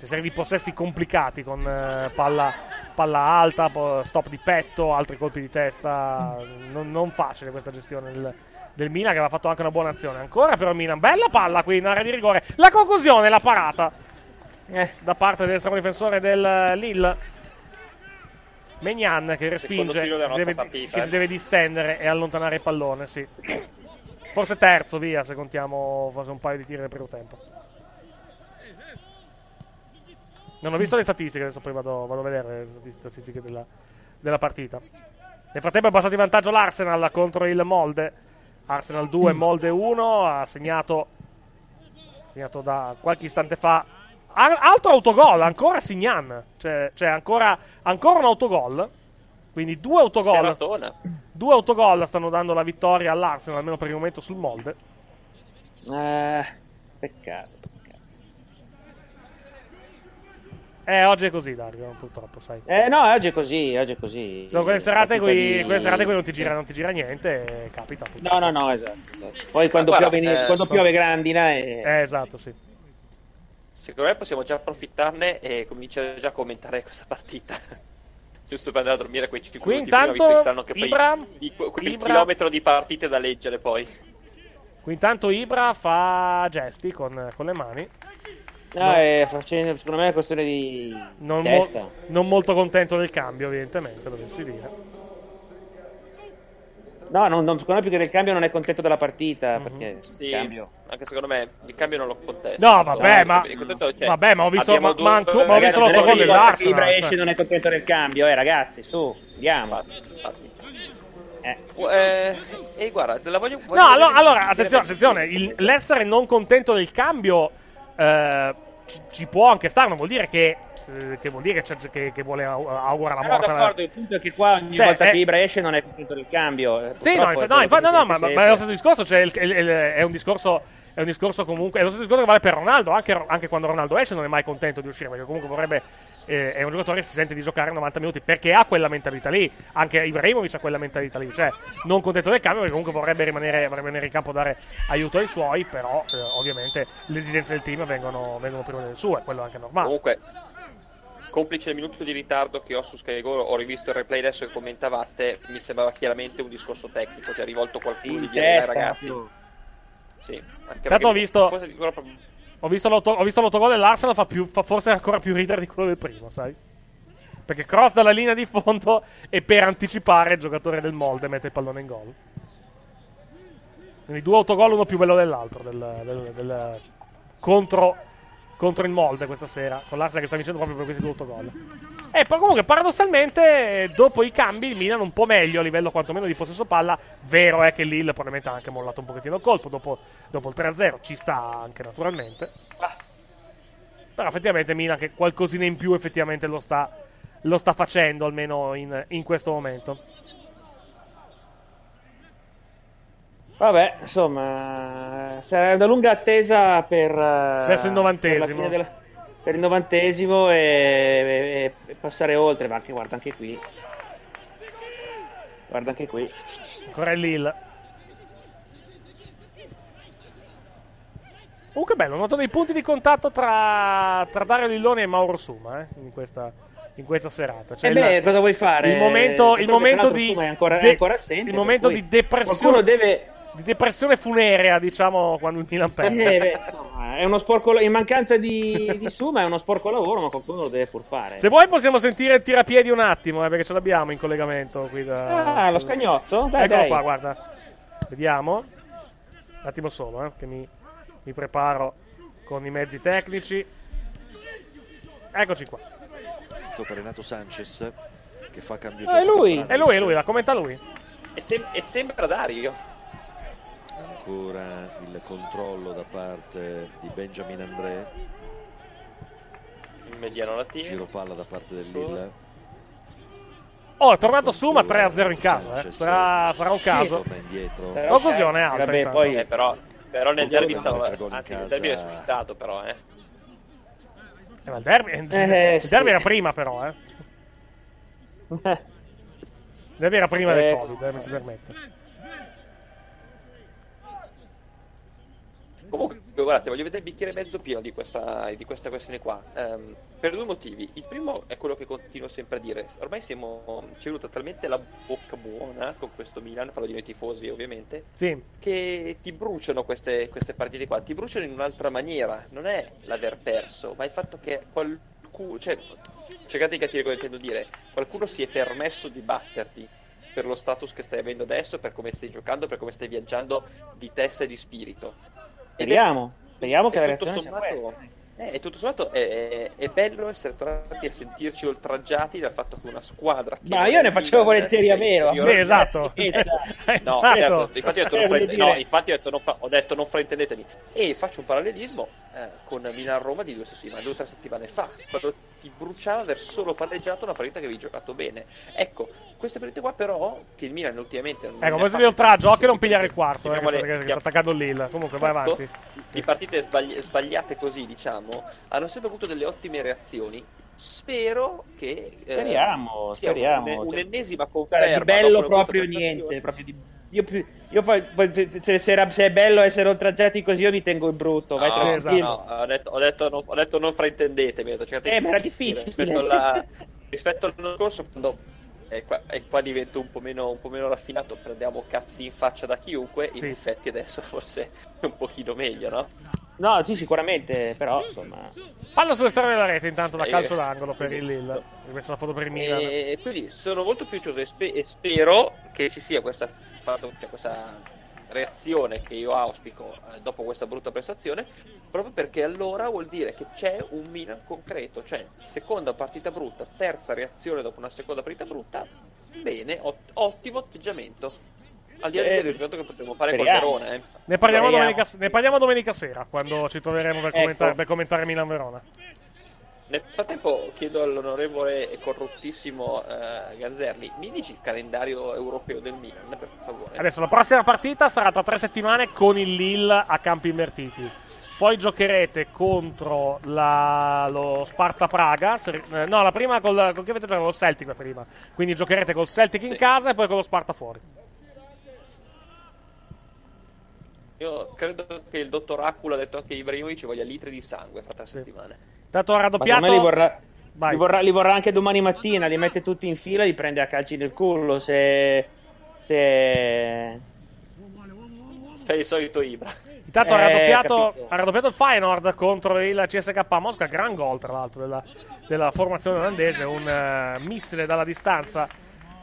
[0.05, 2.53] una serie di possessi complicati con eh, palla,
[2.93, 3.71] palla alta,
[4.03, 6.37] stop di petto, altri colpi di testa.
[6.71, 8.33] Non, non facile questa gestione del,
[8.73, 10.19] del Milan che aveva fatto anche una buona azione.
[10.19, 12.43] Ancora però il Milan, bella palla qui in area di rigore.
[12.55, 13.91] La conclusione, la parata
[14.67, 17.33] Eh, da parte dell'estremo difensore del eh, Lille.
[18.79, 21.09] Megnan che respinge, che si, deve, partita, che si eh.
[21.09, 23.25] deve distendere e allontanare il pallone, sì.
[24.33, 27.54] Forse terzo, via, se contiamo forse un paio di tiri nel primo tempo.
[30.65, 33.63] Non ho visto le statistiche, adesso poi vado, vado a vedere le statistiche della,
[34.19, 34.79] della partita.
[34.81, 38.13] Nel frattempo è passato in vantaggio l'Arsenal contro il Molde.
[38.65, 40.25] Arsenal 2, Molde 1.
[40.25, 41.07] Ha segnato,
[42.33, 43.85] segnato da qualche istante fa.
[44.33, 46.43] Altro autogol, ancora Signan.
[46.57, 48.89] Cioè, cioè ancora, ancora un autogol.
[49.53, 50.57] Quindi due autogol.
[51.31, 54.75] Due autogol stanno dando la vittoria all'Arsenal, almeno per il momento sul Molde.
[55.91, 56.45] Eh,
[56.97, 57.73] peccato.
[60.87, 62.61] Eh, oggi è così, Dario, purtroppo, sai.
[62.65, 64.47] Eh no, oggi è così, oggi è così.
[64.47, 67.71] Sono quelle serate, qui, quelle serate qui non ti gira, non ti gira niente, e
[67.71, 68.05] capita.
[68.21, 68.99] No, no, no, esatto.
[69.51, 71.81] Poi quando, guarda, piove, eh, quando so- piove grandina e...
[71.83, 72.53] Eh, esatto, sì.
[73.71, 77.55] Secondo me possiamo già approfittarne e cominciare già a commentare questa partita.
[78.47, 80.73] Giusto per andare a dormire quei 5 Qui minuti prima, intanto visto che saranno che
[80.73, 83.87] poi Ibra- di- quel Ibra- chilometro di partite da leggere poi.
[84.81, 87.89] Qui intanto Ibra fa gesti con, con le mani.
[88.75, 91.89] No, è facendo, secondo me è una questione di Non, mo- testa.
[92.07, 94.69] non molto contento del cambio, evidentemente, dovessi dire.
[97.07, 99.99] No, non, non- secondo me più che del cambio non è contento della partita, perché
[100.01, 100.69] Sì, cambio...
[100.89, 102.67] anche secondo me il cambio non lo contesta.
[102.69, 105.55] No, vabbè, ma, È contento, cioè, vabbè, ma ho visto, ma, due- ma anco- ma
[105.55, 106.71] ho visto non è l'autogol dell'Arsenal.
[106.73, 106.95] Ibra cioè.
[107.03, 109.81] esce non è contento del cambio, eh ragazzi, su, andiamo.
[111.41, 111.57] Eh.
[111.75, 112.35] Eh,
[112.75, 116.91] e guarda, te la voglio, voglio No, allora, attenzione, attenzione, il- l'essere non contento del
[116.91, 117.51] cambio
[117.95, 118.55] eh,
[118.85, 120.57] ci, ci può anche stare, non vuol dire che,
[120.87, 123.45] eh, che vuol dire che, che- che vuole au- augura la No, morte.
[123.45, 125.73] alla- d'accordo, il punto è che qua ogni Cioè, volta è- che Ibra esce non
[125.73, 126.79] è contento del cambio.
[126.81, 129.19] eh, Sì, no, infa- no, infa- no, no, ma, ma è lo stesso discorso, cioè
[129.19, 130.61] il- il- il- è un discorso
[130.95, 133.67] è un discorso comunque è lo stesso discorso che vale per Ronaldo anche, anche quando
[133.67, 135.81] Ronaldo esce non è mai contento di uscire perché comunque vorrebbe
[136.25, 139.29] eh, è un giocatore che si sente di giocare 90 minuti perché ha quella mentalità
[139.29, 139.51] lì.
[139.73, 141.33] Anche Ibrahimovic ha quella mentalità lì.
[141.33, 141.49] Cioè
[141.85, 144.57] non contento del cambio perché comunque vorrebbe rimanere, vorrebbe rimanere in campo a dare
[144.89, 149.21] aiuto ai suoi però eh, ovviamente le esigenze del team vengono, vengono prima delle sue
[149.23, 149.85] quello è anche normale.
[149.85, 150.19] Comunque,
[151.29, 154.45] complice il minuto di ritardo che ho su Sky Go, ho rivisto il replay adesso
[154.45, 158.73] che commentavate, mi sembrava chiaramente un discorso tecnico, cioè rivolto qualcuno di dire "Dai, testa,
[158.73, 159.13] ragazzi.
[160.19, 161.67] Sì, anche perché ho visto- forse
[162.65, 165.67] Ho visto, l'auto- ho visto l'autogol dell'Arsenal, fa, più- fa forse ancora più ridere di
[165.67, 166.55] quello del primo, sai?
[167.45, 171.53] Perché cross dalla linea di fondo e per anticipare il giocatore del molde mette il
[171.53, 172.11] pallone in gol.
[174.05, 176.79] Quindi due autogol, uno più bello dell'altro, del, del- del-
[177.39, 177.95] contro,
[178.57, 181.51] contro il molde questa sera, con l'Arsenal che sta vincendo proprio per questi due autogol.
[182.17, 186.25] E poi comunque paradossalmente dopo i cambi il Milan un po' meglio a livello quantomeno
[186.25, 186.97] di possesso palla.
[187.23, 189.97] Vero è che Lille probabilmente ha anche mollato un pochettino il colpo dopo,
[190.29, 192.49] dopo il 3-0, ci sta anche naturalmente.
[194.15, 196.89] Però effettivamente Milan che qualcosina in più effettivamente lo sta,
[197.41, 199.99] lo sta facendo almeno in, in questo momento.
[203.57, 207.11] Vabbè, insomma, sarà una lunga attesa per...
[207.11, 208.45] eh, Verso il novantesimo.
[208.45, 209.03] Per, la fine della-
[209.45, 213.59] per il novantesimo e, e- e passare oltre, ma anche, guarda anche qui.
[215.67, 216.27] Guarda anche qui.
[216.87, 217.53] Ancora il Lille.
[221.73, 225.81] Uh, che bello, noto dei punti di contatto tra, tra Dario Lilloni e Mauro Suma
[225.81, 226.51] eh, in, questa,
[226.95, 227.75] in questa serata.
[227.75, 228.93] Cioè Eh beh, il- cosa vuoi fare?
[228.93, 230.33] Il momento, il momento di.
[230.35, 232.57] Ancora- de- ancora assente, il momento di depressione.
[232.59, 236.35] qualcuno deve- Di depressione funerea, diciamo, quando il Milan perde.
[236.35, 240.21] Eh, beh, insomma, è uno sporco, in mancanza di, di Suma è uno sporco lavoro,
[240.21, 241.39] ma qualcuno lo deve pur fare.
[241.39, 245.05] Se vuoi possiamo sentire il tirapiedi un attimo, eh, perché ce l'abbiamo in collegamento qui
[245.05, 245.65] da...
[245.65, 246.47] Ah, lo scagnozzo?
[246.51, 246.87] Dai, Eccolo dai.
[246.89, 247.53] qua, guarda.
[248.09, 248.55] Vediamo.
[248.57, 250.67] Un attimo solo, eh, che mi,
[251.23, 251.93] mi preparo
[252.43, 253.65] con i mezzi tecnici.
[255.31, 255.79] Eccoci qua.
[256.75, 257.91] Per Renato Sanchez
[258.51, 259.63] che fa cambio Ah, è lui.
[259.65, 260.77] È lui, è lui, la commenta lui.
[261.33, 262.73] E, sem- e sembra Dario.
[264.29, 268.07] Ancora il controllo da parte di Benjamin André
[270.11, 270.83] In mediano latino.
[270.83, 272.43] giro palla da parte del Lille
[273.97, 275.91] Oh, è tornato Suma 3-0 in casa, eh.
[275.93, 277.23] Sarà, sarà un caso.
[277.33, 278.83] indietro Conclusione alta.
[278.83, 279.73] Vabbè, poi- Eh, però,
[280.11, 281.07] però nel derby stava.
[281.07, 281.21] Anzi,
[281.53, 281.65] nel casa.
[281.67, 282.95] derby è suscitato, però, eh.
[284.65, 286.09] Eh, ma il derby, il Eh, derby sì.
[286.09, 286.93] era prima, però, eh.
[289.97, 290.77] Il derby era prima del Eh.
[290.77, 291.73] Covid, eh, mi si permette.
[295.95, 299.41] Comunque, guardate, voglio vedere il bicchiere mezzo pieno di questa, di questa questione qua.
[299.55, 300.89] Ehm, per due motivi.
[300.95, 302.85] Il primo è quello che continuo sempre a dire.
[302.99, 303.87] Ormai siamo.
[303.93, 308.07] Ci è venuta talmente la bocca buona con questo Milan, parlo di noi tifosi ovviamente,
[308.13, 308.37] Sì.
[308.59, 310.99] che ti bruciano queste, queste partite qua.
[310.99, 312.45] Ti bruciano in un'altra maniera.
[312.49, 315.57] Non è l'aver perso, ma il fatto che qualcuno.
[315.59, 315.77] Cioè,
[316.47, 317.67] cercate di capire cosa intendo dire.
[317.93, 319.87] Qualcuno si è permesso di batterti
[320.33, 323.65] per lo status che stai avendo adesso, per come stai giocando, per come stai viaggiando
[323.93, 325.15] di testa e di spirito.
[325.75, 326.35] Speriamo.
[326.55, 328.03] Speriamo che la reazione sia sommato, questa.
[328.37, 332.77] Eh, e tutto sommato è, è- è bello essere tornati a sentirci oltraggiati dal fatto
[332.77, 333.57] che una squadra.
[333.67, 335.31] Ma io ne facevo volentieri a sia meno.
[335.41, 336.13] Sì, esatto.
[337.05, 337.35] No, Esatto.
[337.35, 340.65] certo, infatti ho detto, non, Eh, no, infatti ho detto, non ho detto non fraintendetemi.
[340.91, 344.91] E faccio un parallelismo eh, con Milan-Roma di due settimane, due o tre settimane fa,
[345.07, 345.35] quando
[345.65, 348.45] ti bruciava aver solo palleggiato una partita che avevi giocato bene.
[348.75, 351.47] Ecco, queste partite qua però, che il Milan ultimamente...
[351.49, 353.97] non Ecco, questo di fatte oltraggio, occhio non pigliare il quarto, eh, che, Chiamiamole- sta,
[353.97, 354.89] che sta attaccando il Lille.
[354.89, 355.69] Comunque, vai Ecco, avanti.
[356.11, 358.29] di partite sbagli- sbagliate così, diciamo,
[358.69, 360.43] hanno sempre avuto delle ottime reazioni.
[360.75, 363.81] Spero che eh, Speriamo, speriamo.
[363.81, 364.97] un- un'ennesima Guarda, conferma.
[364.99, 366.41] di bello proprio niente.
[366.41, 366.75] proprio di-
[367.15, 367.23] Io,
[367.71, 368.31] io poi, poi
[368.61, 371.57] se, se è bello essere oltraggiati così, io mi tengo in brutto.
[371.57, 372.45] Vai No, tranquillo.
[372.45, 374.71] no, ho, detto, ho, detto, non, ho detto non fraintendetemi.
[374.71, 375.83] ho detto, cercate Eh, ma era difficile.
[375.83, 376.65] Rispetto, alla-
[377.09, 378.43] rispetto all'anno scorso, quando
[378.87, 382.31] e qua, e qua divento un po, meno, un po' meno raffinato, prendiamo cazzi in
[382.31, 383.29] faccia da chiunque.
[383.33, 383.45] In Sì.
[383.45, 386.07] effetti, adesso forse è un pochino meglio, no?
[386.57, 388.51] No, sì, sicuramente, però insomma.
[388.93, 391.53] Palla sull'esterno della rete, intanto da Eh, calcio d'angolo per il Lille.
[391.53, 392.79] Ho messo la foto per il Milan.
[392.81, 397.27] E quindi sono molto fiducioso e, spe- e spero che ci sia questa, fatto- cioè
[397.29, 397.77] questa
[398.29, 401.45] reazione che io auspico eh, dopo questa brutta prestazione,
[401.91, 407.13] proprio perché allora vuol dire che c'è un Milan concreto, cioè seconda partita brutta, terza
[407.13, 408.85] reazione dopo una seconda partita brutta,
[409.43, 411.33] bene, ot- ottimo atteggiamento.
[412.01, 413.77] Al di là Eh, del risultato che potremo fare col speriamo.
[413.77, 414.01] Verona, eh.
[414.25, 417.37] Ne parliamo, domenica, ne parliamo domenica sera, quando ci troveremo per Ecco.
[417.39, 418.81] commentare, per commentare Milan-Verona.
[419.87, 426.35] Nel frattempo chiedo all'onorevole e corruttissimo eh, Ganzerli, mi dici il calendario europeo del Milan,
[426.39, 426.97] per favore?
[426.97, 431.07] Adesso la prossima partita sarà tra tre settimane con il Lille a campi invertiti.
[431.59, 435.57] Poi giocherete contro la- lo Sparta Praga.
[435.57, 437.41] se- eh, no, la prima col, con chi avete giocato?
[437.41, 438.25] Con il Celtic la prima.
[438.55, 439.77] Quindi giocherete col Celtic in Sì.
[439.77, 440.99] casa e poi con lo Sparta fuori.
[444.45, 448.03] Io credo che il dottor Acula ha detto anche Ibrahimovic ci voglia litri di sangue
[448.03, 448.77] fra tre settimane.
[449.09, 449.91] Tanto ha raddoppiato.
[449.91, 450.39] li vorrà,
[450.73, 450.91] Vai.
[450.91, 453.81] li, vorrà, li vorrà anche domani mattina, li mette tutti in fila e li prende
[453.81, 455.47] a calci nel culo se...
[455.99, 457.19] se...
[458.75, 459.71] Sei il solito Ibra.
[460.05, 461.25] Intanto ha, Eh, raddoppiato, capito.
[461.29, 463.85] ha raddoppiato il Feyenoord contro il CSK Mosca.
[463.87, 465.03] Gran gol, tra l'altro, della,
[465.47, 466.63] della formazione olandese.
[466.65, 468.67] Un eh, missile dalla distanza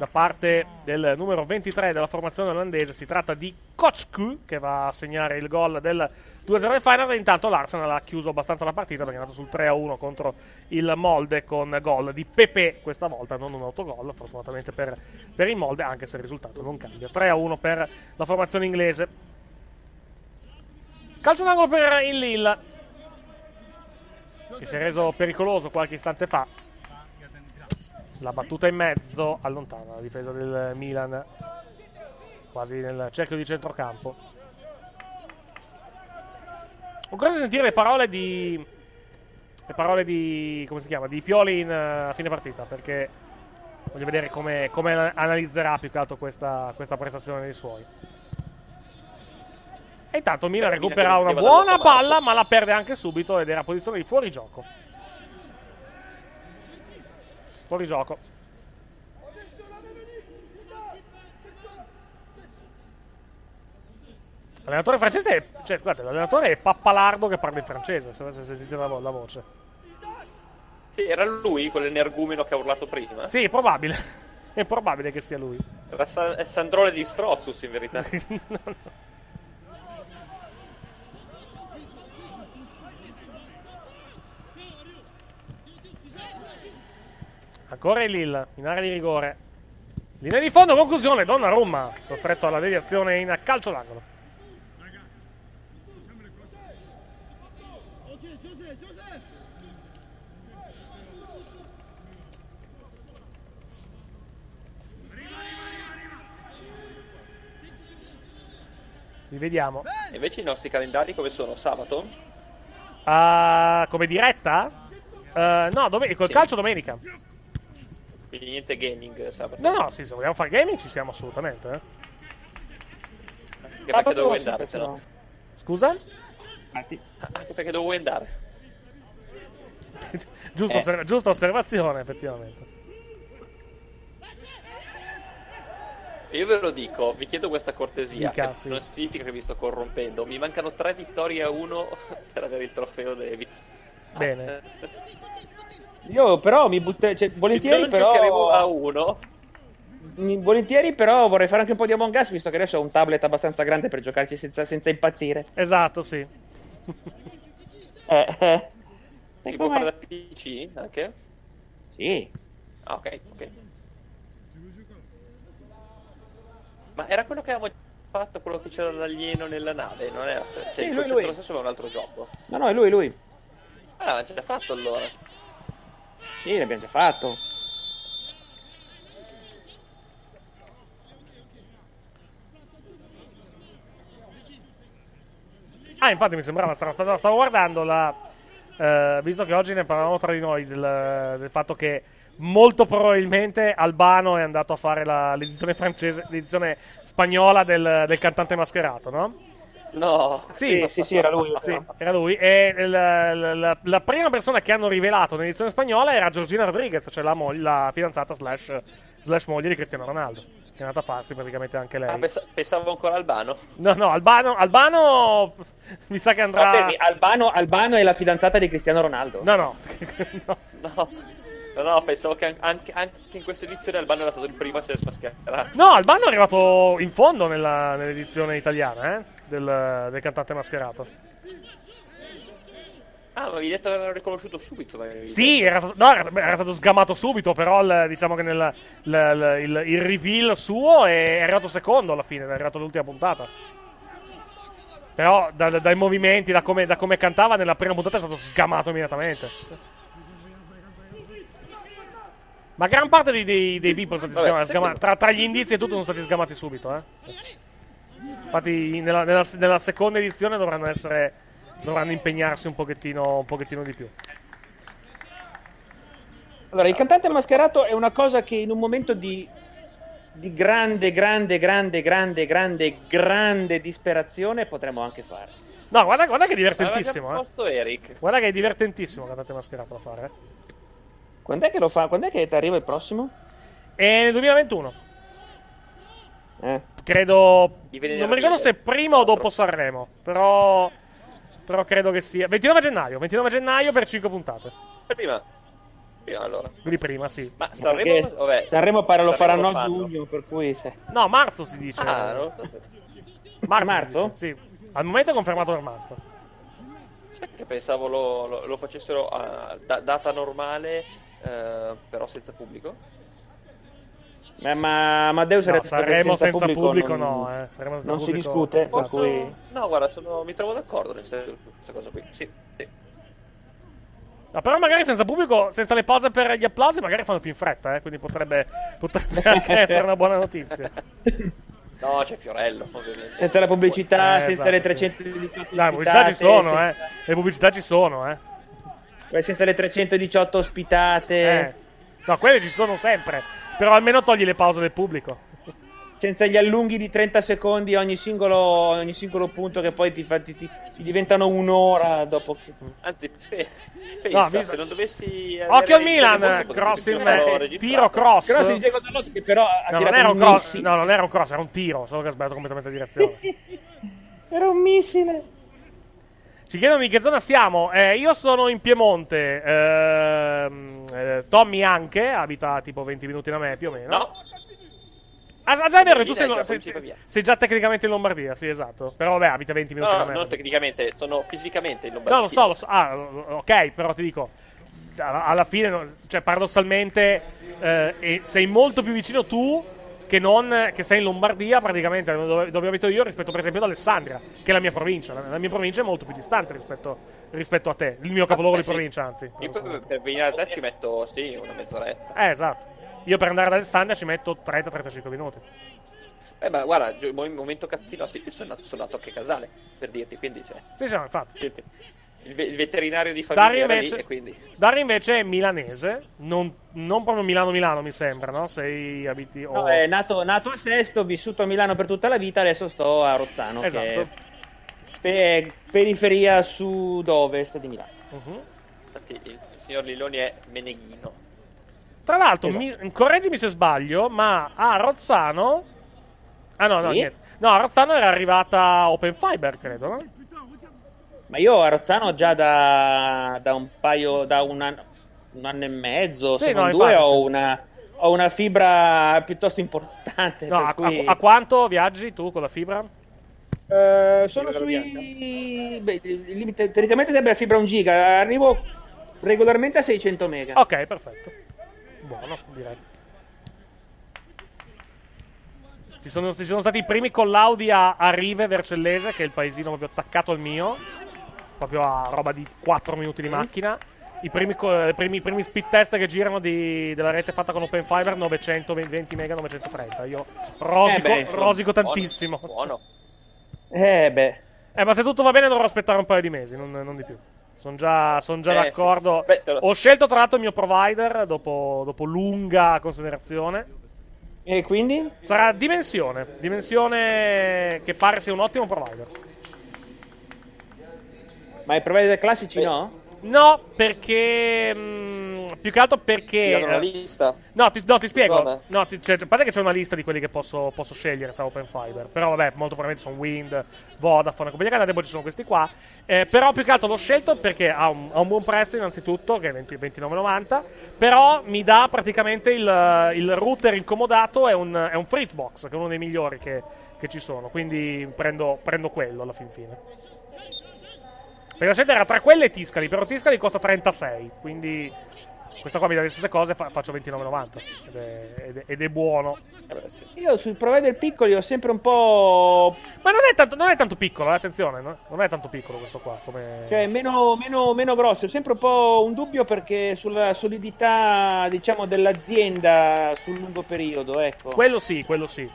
[0.03, 2.93] da parte del numero 23 della formazione olandese.
[2.93, 6.11] Si tratta di Kochku che va a segnare il gol del
[6.45, 7.15] 2-0 del Feyenoord.
[7.15, 10.35] Intanto l'Arsenal ha chiuso abbastanza la partita perché è andato sul 3-1 contro
[10.69, 14.97] il Molde con gol di Pepe questa volta, non un autogol, fortunatamente per,
[15.37, 17.07] per il Molde, anche se il risultato non cambia.
[17.07, 19.09] 3-1 per la formazione inglese.
[21.21, 22.59] Calcio d'angolo per il Lille.
[24.59, 26.72] Che si è reso pericoloso qualche istante fa.
[28.23, 31.25] La battuta in mezzo allontana la difesa del Milan.
[32.53, 34.15] Quasi nel cerchio di centrocampo.
[37.11, 38.65] Ho di sentire le parole di.
[39.67, 40.65] Le parole di.
[40.69, 41.09] come si chiama?
[41.09, 42.63] Di Pioli in, eh, a fine partita.
[42.63, 43.09] Perché
[43.93, 47.85] voglio vedere come, come analizzerà più che altro questa, questa prestazione dei suoi.
[50.11, 53.61] E intanto il Milan recupera una buona palla, ma la perde anche subito ed era
[53.61, 54.65] a posizione di fuorigioco.
[57.73, 58.19] Fuorigioco.
[64.65, 68.77] L'allenatore francese è, cioè, scusate, l'allenatore è Pappalardo che parla in francese, se avete sentito
[68.77, 69.43] la, vo- la voce.
[70.91, 73.27] Sì, era lui quell'energumeno che ha urlato prima.
[73.27, 74.21] Sì, è probabile.
[74.53, 75.57] È probabile che sia lui.
[75.89, 78.05] Era Sa- è Sandrone di Strozzus in verità.
[87.73, 89.37] Ancora il Lille, in area di rigore.
[90.19, 94.03] Linea di fondo, conclusione, Donnarumma, costretto alla deviazione in calcio d'angolo.
[109.31, 109.83] Rivediamo.
[110.11, 111.57] E invece i nostri calendari come sono?
[111.57, 112.07] Sabato?
[113.05, 114.91] Ah, come diretta?
[115.33, 116.33] Eh, no, dove- col Sì.
[116.35, 116.99] calcio domenica.
[118.33, 119.61] Quindi niente gaming sabato.
[119.61, 121.69] No, no, sì, se vogliamo fare gaming ci siamo assolutamente.
[121.69, 121.81] eh.
[123.61, 124.99] Anche perché dove vuoi andare, se no?
[125.55, 125.95] Scusa?
[126.73, 126.99] Anche
[127.55, 128.41] perché dove vuoi andare?
[130.55, 130.79] Giusta, Eh.
[130.79, 132.71] osserva- giusta osservazione, effettivamente.
[136.31, 138.31] Io ve lo dico, vi chiedo questa cortesia.
[138.31, 138.69] Dica, che sì.
[138.71, 140.25] Non significa che vi sto corrompendo.
[140.25, 141.87] Mi mancano tre vittorie a uno
[142.33, 143.47] per avere il trofeo vittorie.
[144.17, 144.63] Bene.
[146.09, 148.49] Io però mi butterei, cioè, volentieri però...
[148.49, 149.19] a uno.
[150.15, 152.91] Volentieri però vorrei fare anche un po' di Among Us, visto che adesso ho un
[152.91, 155.47] tablet abbastanza grande per giocarci senza, senza impazzire.
[155.55, 156.27] Esatto, sì.
[158.09, 158.71] Eh, eh.
[159.43, 161.15] Si può fare da PC anche?
[161.95, 162.31] Sì.
[162.85, 163.49] Ah, ok, ok.
[166.95, 167.73] Ma era quello che avevamo
[168.11, 171.25] fatto, quello che c'era l'alieno nella nave, non era cioè, Sì, lui, lui.
[171.25, 172.29] è lo stesso ma è un altro gioco.
[172.47, 173.11] No, no, è lui, lui.
[173.99, 175.09] Ah, l'aveva già fatto allora.
[176.43, 177.37] Sì, l'abbiamo già fatto.
[185.99, 188.15] Ah, infatti mi sembrava, stavo, stavo- stavo guardando la...
[188.79, 192.03] eh, visto che oggi ne parlavamo tra di noi del, del fatto che
[192.37, 198.57] molto probabilmente Albano è andato a fare la- l'edizione francese, l'edizione spagnola del, del cantante
[198.57, 199.35] mascherato, no?
[199.93, 200.45] No.
[200.51, 201.53] Sì, sì, sì, era lui.
[201.61, 202.35] Sì, era lui.
[202.35, 207.23] E la, la- la- prima persona che hanno rivelato nell'edizione spagnola era Giorgina Rodriguez, cioè
[207.23, 208.75] la, moglie- la fidanzata slash,
[209.17, 210.41] slash moglie di Cristiano Ronaldo.
[210.41, 212.09] Che è andata a farsi praticamente anche lei.
[212.09, 213.55] Ah, pensa- pensavo ancora Albano.
[213.77, 215.55] No, no, Albano, Albano
[216.09, 216.65] mi sa che andrà...
[216.65, 219.41] No, fermi, Albano, Albano è la fidanzata di Cristiano Ronaldo.
[219.45, 219.77] No, no.
[220.81, 221.09] No.
[221.75, 224.77] No, no, pensavo che an- anche, anche in questa edizione Albano era stato il primo
[224.77, 225.71] a essere smascherato.
[225.75, 229.23] No, Albano è arrivato in fondo nella- nell'edizione italiana eh,
[229.59, 231.07] del, del cantante mascherato.
[233.35, 235.03] Ah, ma avevi detto che l'avevano riconosciuto subito.
[235.23, 238.75] Sì, era stato, no, era, era stato sgamato subito, però il- diciamo che nel,
[239.05, 243.49] il, il- il reveal suo è, arrivato secondo alla fine, è arrivato l'ultima puntata.
[245.15, 248.37] Però da- da- dai movimenti, da come, da come cantava nella prima puntata è stato
[248.37, 249.49] sgamato immediatamente.
[252.75, 255.41] Ma gran parte dei, dei, dei people sono stati Vabbè, sgama- sgama- tra, tra gli
[255.43, 256.95] indizi e tutto sono stati sgamati subito.
[256.97, 257.03] Eh.
[258.45, 261.51] Infatti nella, nella- nella seconda edizione dovranno essere
[261.83, 264.09] dovranno impegnarsi un pochettino, un pochettino di più.
[266.71, 269.47] Allora, il cantante mascherato è una cosa che in un momento di,
[270.33, 275.51] di grande, grande, grande, grande, grande, grande disperazione potremmo anche fare.
[275.91, 277.29] No, guarda, guarda che è divertentissimo.
[277.29, 277.33] Eh.
[277.33, 278.19] proposto Eric.
[278.19, 280.25] Guarda che è divertentissimo il cantante mascherato da fare.
[280.25, 280.31] Eh.
[281.43, 282.07] Quando è che lo fa?
[282.07, 283.29] Quando è che ti arriva il prossimo?
[283.95, 284.93] E nel 2021.
[286.63, 286.81] Eh.
[287.05, 287.79] Credo.
[287.91, 290.09] Non mi ricordo se prima o dopo Sanremo.
[290.23, 290.91] Però.
[291.65, 292.49] Però credo che sia.
[292.49, 293.19] 29 gennaio.
[293.19, 294.71] 29 gennaio per 5 puntate.
[295.07, 295.43] Prima.
[296.25, 296.69] Prima allora.
[296.69, 297.51] Quindi prima, sì.
[297.57, 300.93] Ma Sanremo, vabbè, Sanremo pare lo faranno a giugno, per cui se...
[301.13, 302.01] No, marzo si dice.
[302.03, 302.53] Ah, so.
[303.67, 303.85] marzo?
[303.85, 304.29] marzo?
[304.33, 304.71] dice, Sì.
[304.93, 306.17] Al momento è confermato per marzo.
[307.31, 311.03] Sai che pensavo lo, lo- lo facessero a da- data normale,
[311.45, 312.95] eh, però senza pubblico?
[314.65, 317.67] Eh, ma Amadeus No, che Sanremo senza pubblico, non, no, eh.
[317.69, 319.55] Sanremo senza non si pubblico- discute, per Posso- cui...
[319.73, 322.23] No, guarda, sono- mi trovo d'accordo nel senso- questa cosa qui.
[322.31, 322.87] Sì, sì.
[324.55, 327.57] No, però magari senza pubblico, senza le pause per gli applausi, magari fanno più in
[327.57, 328.01] fretta, eh.
[328.01, 328.67] Quindi potrebbe,
[328.99, 330.91] potrebbe anche essere una buona notizia.
[332.01, 333.37] No, c'è Fiorello, ovviamente.
[333.39, 334.83] Senza la pubblicità, Eh, senza esatto, le sì.
[334.83, 337.07] 318 Dai, le pubblicità ci sono, ospitate, eh.
[337.27, 338.37] Le pubblicità ci sono, eh.
[339.31, 341.75] sen- Senza le 318 ospitate, Eh.
[342.27, 343.43] No, quelle ci sono sempre.
[343.83, 345.39] Però almeno togli le pause del pubblico.
[346.17, 350.41] senza gli allunghi di 30 secondi ogni singolo, ogni singolo punto che poi ti, fa-
[350.41, 352.73] ti- ti- ti diventano un'ora dopo che...
[353.01, 353.67] Anzi, pe-
[354.23, 355.59] pensa, No, mi- se non dovessi...
[355.67, 358.47] Occhio al Milan, cross in me, tiro cross.
[358.47, 361.11] Cross di Diego Dalot che però ha No, non tirato era un cross, no, non
[361.11, 363.39] era un cross, era un tiro, solo che ha sbagliato completamente direzione.
[364.49, 365.43] Era un missile.
[366.73, 367.93] Ci chiedono di che zona siamo.
[367.93, 369.63] Eh, io sono in Piemonte.
[369.63, 374.09] ehm, eh, Tommy anche, abita tipo 20 minuti da me più o meno.
[374.17, 374.31] No,
[375.65, 376.81] Ah, già è vero tu sei, già, sei-
[377.27, 379.13] sei già tecnicamente in Lombardia, sì, esatto.
[379.15, 380.37] Però vabbè, abita 20 minuti no, da no, me.
[380.39, 382.37] non tecnicamente, sono fisicamente in Lombardia.
[382.41, 382.87] No, lo so, lo so.
[382.89, 384.49] Ah, ok, però ti dico.
[385.19, 387.43] Alla fine, no, cioè, paradossalmente,
[387.81, 389.85] eh, sei molto più vicino tu
[390.33, 393.87] che non che sei in Lombardia, praticamente, dove, dove abito io, rispetto, per esempio, ad
[393.89, 395.35] Alessandria, che è la mia provincia.
[395.35, 397.19] La, la mia provincia è molto più distante rispetto,
[397.51, 398.17] rispetto a te.
[398.23, 398.93] Il mio capoluogo eh, di sì.
[398.93, 399.51] provincia, anzi.
[399.59, 402.47] Io per, per venire da te ci metto, sì, una mezz'oretta.
[402.47, 402.87] Eh, esatto.
[403.25, 405.59] Io per andare ad Alessandria ci metto 30-35 minuti.
[406.61, 409.69] Eh, ma guarda, mo- momento cazzino, io sono nato, sono nato anche Casale,
[409.99, 410.77] per dirti, quindi c'è.
[410.97, 411.67] Sì, sì, infatti.
[411.67, 411.73] Il,
[412.45, 414.55] il ve- il veterinario di famiglia lì invece, e quindi...
[414.77, 418.67] Dario invece è milanese, non, non proprio Milano-Milano, mi sembra, no?
[418.67, 419.65] Sei abiti...
[419.65, 422.89] o- No, è nato, nato a Sesto, vissuto a Milano per tutta la vita, adesso
[422.89, 424.05] sto a Rozzano, Esatto.
[424.05, 424.27] che è
[425.21, 428.11] pe- periferia sud-ovest di Milano.
[428.31, 428.61] Mhm.
[429.07, 431.33] Infatti il, il signor Lilloni è meneghino.
[432.25, 432.85] Tra l'altro, Esatto.
[433.03, 435.83] mi- correggimi se sbaglio, ma a Rozzano.
[436.77, 437.19] Ah, no, no, Sì?
[437.19, 437.37] niente.
[437.59, 440.19] No, a Rozzano era arrivata Open Fiber, credo, no?
[441.53, 445.05] Ma io a Rozzano già da, da un paio, da un anno,
[445.53, 447.45] un anno e mezzo, Sì, se no, non due, infatti, ho, sì.
[447.45, 450.67] una, ho una fibra piuttosto importante.
[450.69, 453.05] No, per a, cui- a- a quanto viaggi tu con la fibra?
[453.87, 456.01] Eh, sono Fibra sui...
[456.01, 458.79] Beh, teoricamente deve fibra 1 giga, arrivo
[459.41, 460.81] Regolarmente a 600 mega.
[460.81, 461.53] Ok, perfetto.
[462.21, 462.97] Buono, direi.
[466.23, 469.51] Ci sono, ci sono stati i primi collaudi a, a Rive Vercellese, che è il
[469.51, 470.97] paesino proprio attaccato al mio,
[471.87, 473.99] proprio a roba di 4 minuti di macchina.
[474.43, 477.73] I primi, co- i primi, i primi speed test che girano di- della rete fatta
[477.73, 480.25] con Open Fiber 920 mega 930.
[480.27, 480.45] Io
[480.79, 482.59] rosico, Eh beh, rosico buono, tantissimo.
[482.63, 483.01] Buono.
[483.91, 484.61] Eh beh.
[484.95, 487.25] Eh, ma se tutto va bene dovrò aspettare un paio di mesi, non, non di
[487.25, 487.37] più.
[487.79, 489.45] Sono già, son già Eh, d'accordo.
[489.49, 489.61] sì.
[489.65, 493.87] Beh, lo- Ho scelto tra l'altro il mio provider dopo, dopo lunga considerazione.
[494.65, 495.29] E quindi?
[495.41, 496.47] Sarà Dimensione.
[496.59, 499.27] Dimensione che pare sia un ottimo provider.
[501.85, 503.21] Ma i provider classici no?
[503.43, 504.95] No, perché.
[504.95, 506.77] mm, più che altro perché.
[506.77, 507.55] Ti una lista.
[507.73, 508.59] No, ti, no, ti spiego.
[508.59, 508.81] Come?
[508.87, 511.53] No, ti, cioè, a parte che c'è una lista di quelli che posso, posso scegliere
[511.53, 512.27] tra Open Fiber.
[512.27, 513.85] Però, vabbè, molto probabilmente sono Wind,
[514.19, 515.91] Vodafone, compagnia cantante, poi ci sono questi qua.
[516.25, 519.59] Eh, però, più che altro l'ho scelto perché ha un, ha un buon prezzo, innanzitutto,
[519.59, 520.83] che è 20 29,90.
[521.19, 524.69] Però mi dà praticamente il, il router incomodato.
[524.69, 526.81] È un, è un Fritzbox, che è uno dei migliori che,
[527.19, 527.71] che ci sono.
[527.71, 530.32] Quindi prendo, prendo quello alla fin fine.
[531.83, 535.13] Perché la scelta era tra quelle e Tiscali, però Tiscali costa 36, quindi
[535.81, 537.67] questa qua mi dà le stesse cose, fa- faccio 29,90
[538.07, 539.59] ed è, ed, è, ed è buono.
[540.35, 542.95] Io sui provider piccoli ho sempre un po'.
[543.23, 545.19] Ma non è tanto, non è tanto piccolo, eh, attenzione, no?
[545.29, 546.39] non è tanto piccolo questo qua.
[546.45, 546.85] Come...
[546.87, 548.45] Cioè, meno, meno, meno grossi.
[548.45, 554.71] Ho sempre un po' un dubbio perché sulla solidità, diciamo, dell'azienda sul lungo periodo, ecco.
[554.71, 555.69] Quello sì, quello sì.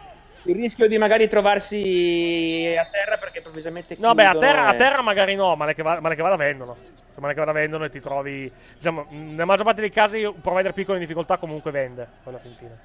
[0.48, 4.78] Il rischio di magari trovarsi a terra perché improvvisamente No, beh, a terra, a e-
[4.78, 6.76] terra magari no, ma le che, va, ma le che vada vendono.
[6.76, 8.52] Cioè, Ma le che vada vendono e ti trovi.
[8.76, 12.56] Diciamo, nella maggior parte dei casi un provider piccolo in difficoltà comunque vende, alla fin
[12.56, 12.78] fine.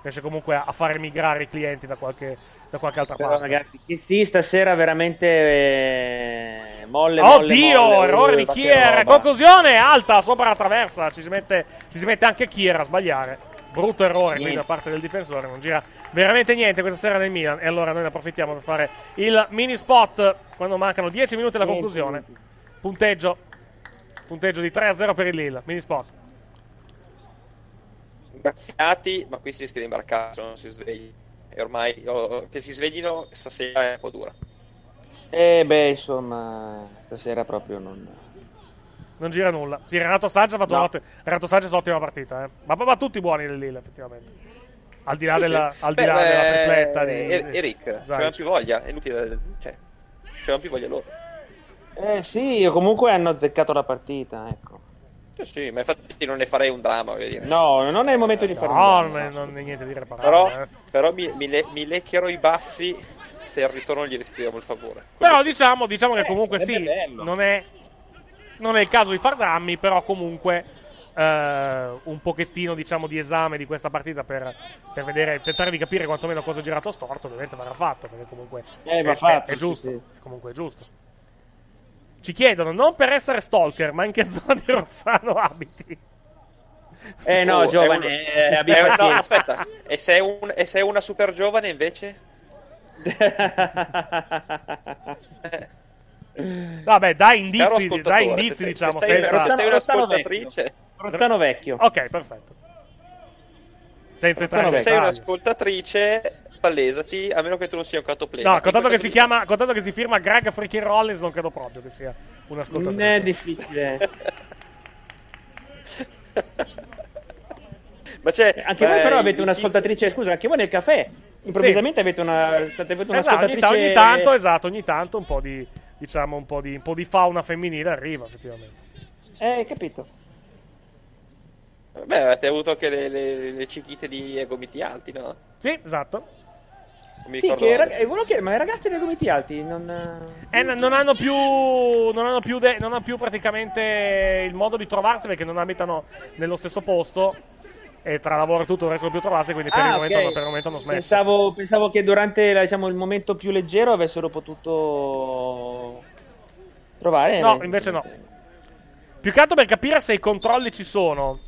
[0.00, 2.36] Riesce comunque a, a fare migrare i clienti da qualche,
[2.70, 3.42] da qualche altra Però, parte.
[3.42, 9.04] ragazzi, sì, sì, stasera veramente eh, molle, molle, Oddio, molle, errore uh, di Kier.
[9.04, 11.10] Conclusione alta sopra la traversa.
[11.10, 13.38] Ci si mette, ci si mette anche Kier a sbagliare.
[13.72, 15.48] Brutto errore quindi da parte del difensore.
[15.48, 17.58] Non gira veramente niente questa sera nel Milan.
[17.60, 21.64] E allora noi ne approfittiamo per fare il mini spot quando mancano 10 minuti alla
[21.64, 22.24] Niente, conclusione.
[22.80, 23.36] Punteggio.
[24.26, 25.62] Punteggio di 3-0 per il Lille.
[25.64, 26.06] Mini spot.
[28.34, 31.12] Imbarcati, ma qui si rischia di imbarcare se non si svegli.
[31.48, 34.32] E ormai oh, che si sveglino stasera è un po' dura.
[35.30, 38.06] Eh beh, insomma, stasera proprio non...
[39.22, 39.78] Non gira nulla.
[39.84, 40.78] Sì, Renato Sanchez ha fatto No.
[40.80, 42.42] un'otti- Renato Sanchez è un'ottima partita.
[42.44, 42.48] Eh.
[42.64, 44.32] Ma, ma tutti buoni del Lille, effettivamente.
[45.04, 45.84] Al di là, Sì, della, sì.
[45.84, 47.12] al di Beh, là della eh, tripletta di.
[47.12, 47.98] Er- di- Eric, Zaic.
[48.06, 49.38] c'avevano più voglia, è inutile.
[49.60, 49.76] Cioè,
[50.24, 51.04] c'avevano più voglia loro.
[51.94, 54.80] Eh sì, comunque hanno azzeccato la partita, ecco.
[55.36, 57.44] Sì, sì, ma infatti non ne farei un dramma, voglio dire.
[57.46, 59.20] No, non è il momento di fare No, un non gol.
[59.20, 60.28] è, non è niente di irreparabile.
[60.28, 60.68] Però, eh.
[60.90, 62.96] però mi, mi, le- mi leccherò i baffi
[63.36, 65.04] se al ritorno gli restituiamo il favore.
[65.16, 67.22] Però diciamo, diciamo che Eh, comunque sì, bello.
[67.24, 67.62] non è,
[68.58, 70.64] non è il caso di far drammi, però comunque
[71.14, 74.54] eh, un pochettino diciamo di esame di questa partita per,
[74.92, 78.64] per vedere, tentare di capire quantomeno cosa è girato storto, ovviamente va fatto, perché comunque
[78.84, 80.00] Eh, è, fatto, è- è giusto, sì.
[80.20, 80.86] comunque è giusto.
[82.20, 85.98] Ci chiedono, non per essere stalker, ma in che zona di Rozzano abiti?
[87.24, 90.66] Eh no, Oh, è giovane, eh, abbi Eh, no, aspetta, e se, è un- e
[90.66, 92.20] se è una super giovane invece?
[96.34, 99.38] Vabbè, dai indizi, dai indizi se- diciamo, se sei, senza...
[99.38, 101.76] se sei un'ascoltatrice, Rozzano vecchio.
[101.78, 102.54] Ok, perfetto.
[104.14, 108.44] Senza entrare se sei un'ascoltatrice, palesati, a meno che tu non sia un canto play.
[108.44, 111.82] No, contanto che si chiama, contanto che si firma Greg Freaking Rollins, non credo proprio
[111.82, 112.08] che sia
[112.46, 113.14] un Non ascoltatore.
[113.16, 113.98] è difficile.
[118.22, 121.08] Ma c'è, Anche voi eh, però avete un'ascoltatrice, scusa, anche voi nel caffè.
[121.44, 125.66] Improvvisamente avete una avete Esatto, ogni, ta- ogni tanto, esatto, ogni tanto un po' di
[126.02, 128.80] diciamo un po' di, un po' di fauna femminile arriva effettivamente.
[129.38, 130.04] Eh, capito.
[132.04, 135.36] Beh, avete avuto anche le, le, le cichite di gomiti alti, no?
[135.58, 136.24] Sì, esatto.
[137.22, 139.88] Non mi Sì, che rag- eh, volevo chiedere, ma i ragazzi dei gomiti alti non
[140.50, 144.76] E n- non hanno più non hanno più, de- non hanno più praticamente il modo
[144.76, 146.04] di trovarsi perché non abitano
[146.38, 147.36] nello stesso posto
[148.02, 150.16] e tra lavoro e tutto non riescono più a trovarsi, quindi per, il, Ah, momento,
[150.18, 150.32] ok.
[150.32, 150.98] per il momento hanno smesso.
[150.98, 156.02] Pensavo, pensavo che durante diciamo, il momento più leggero avessero potuto
[156.98, 157.40] trovare.
[157.40, 158.04] No, invece no.
[159.20, 161.38] Più che altro per capire se i controlli ci sono.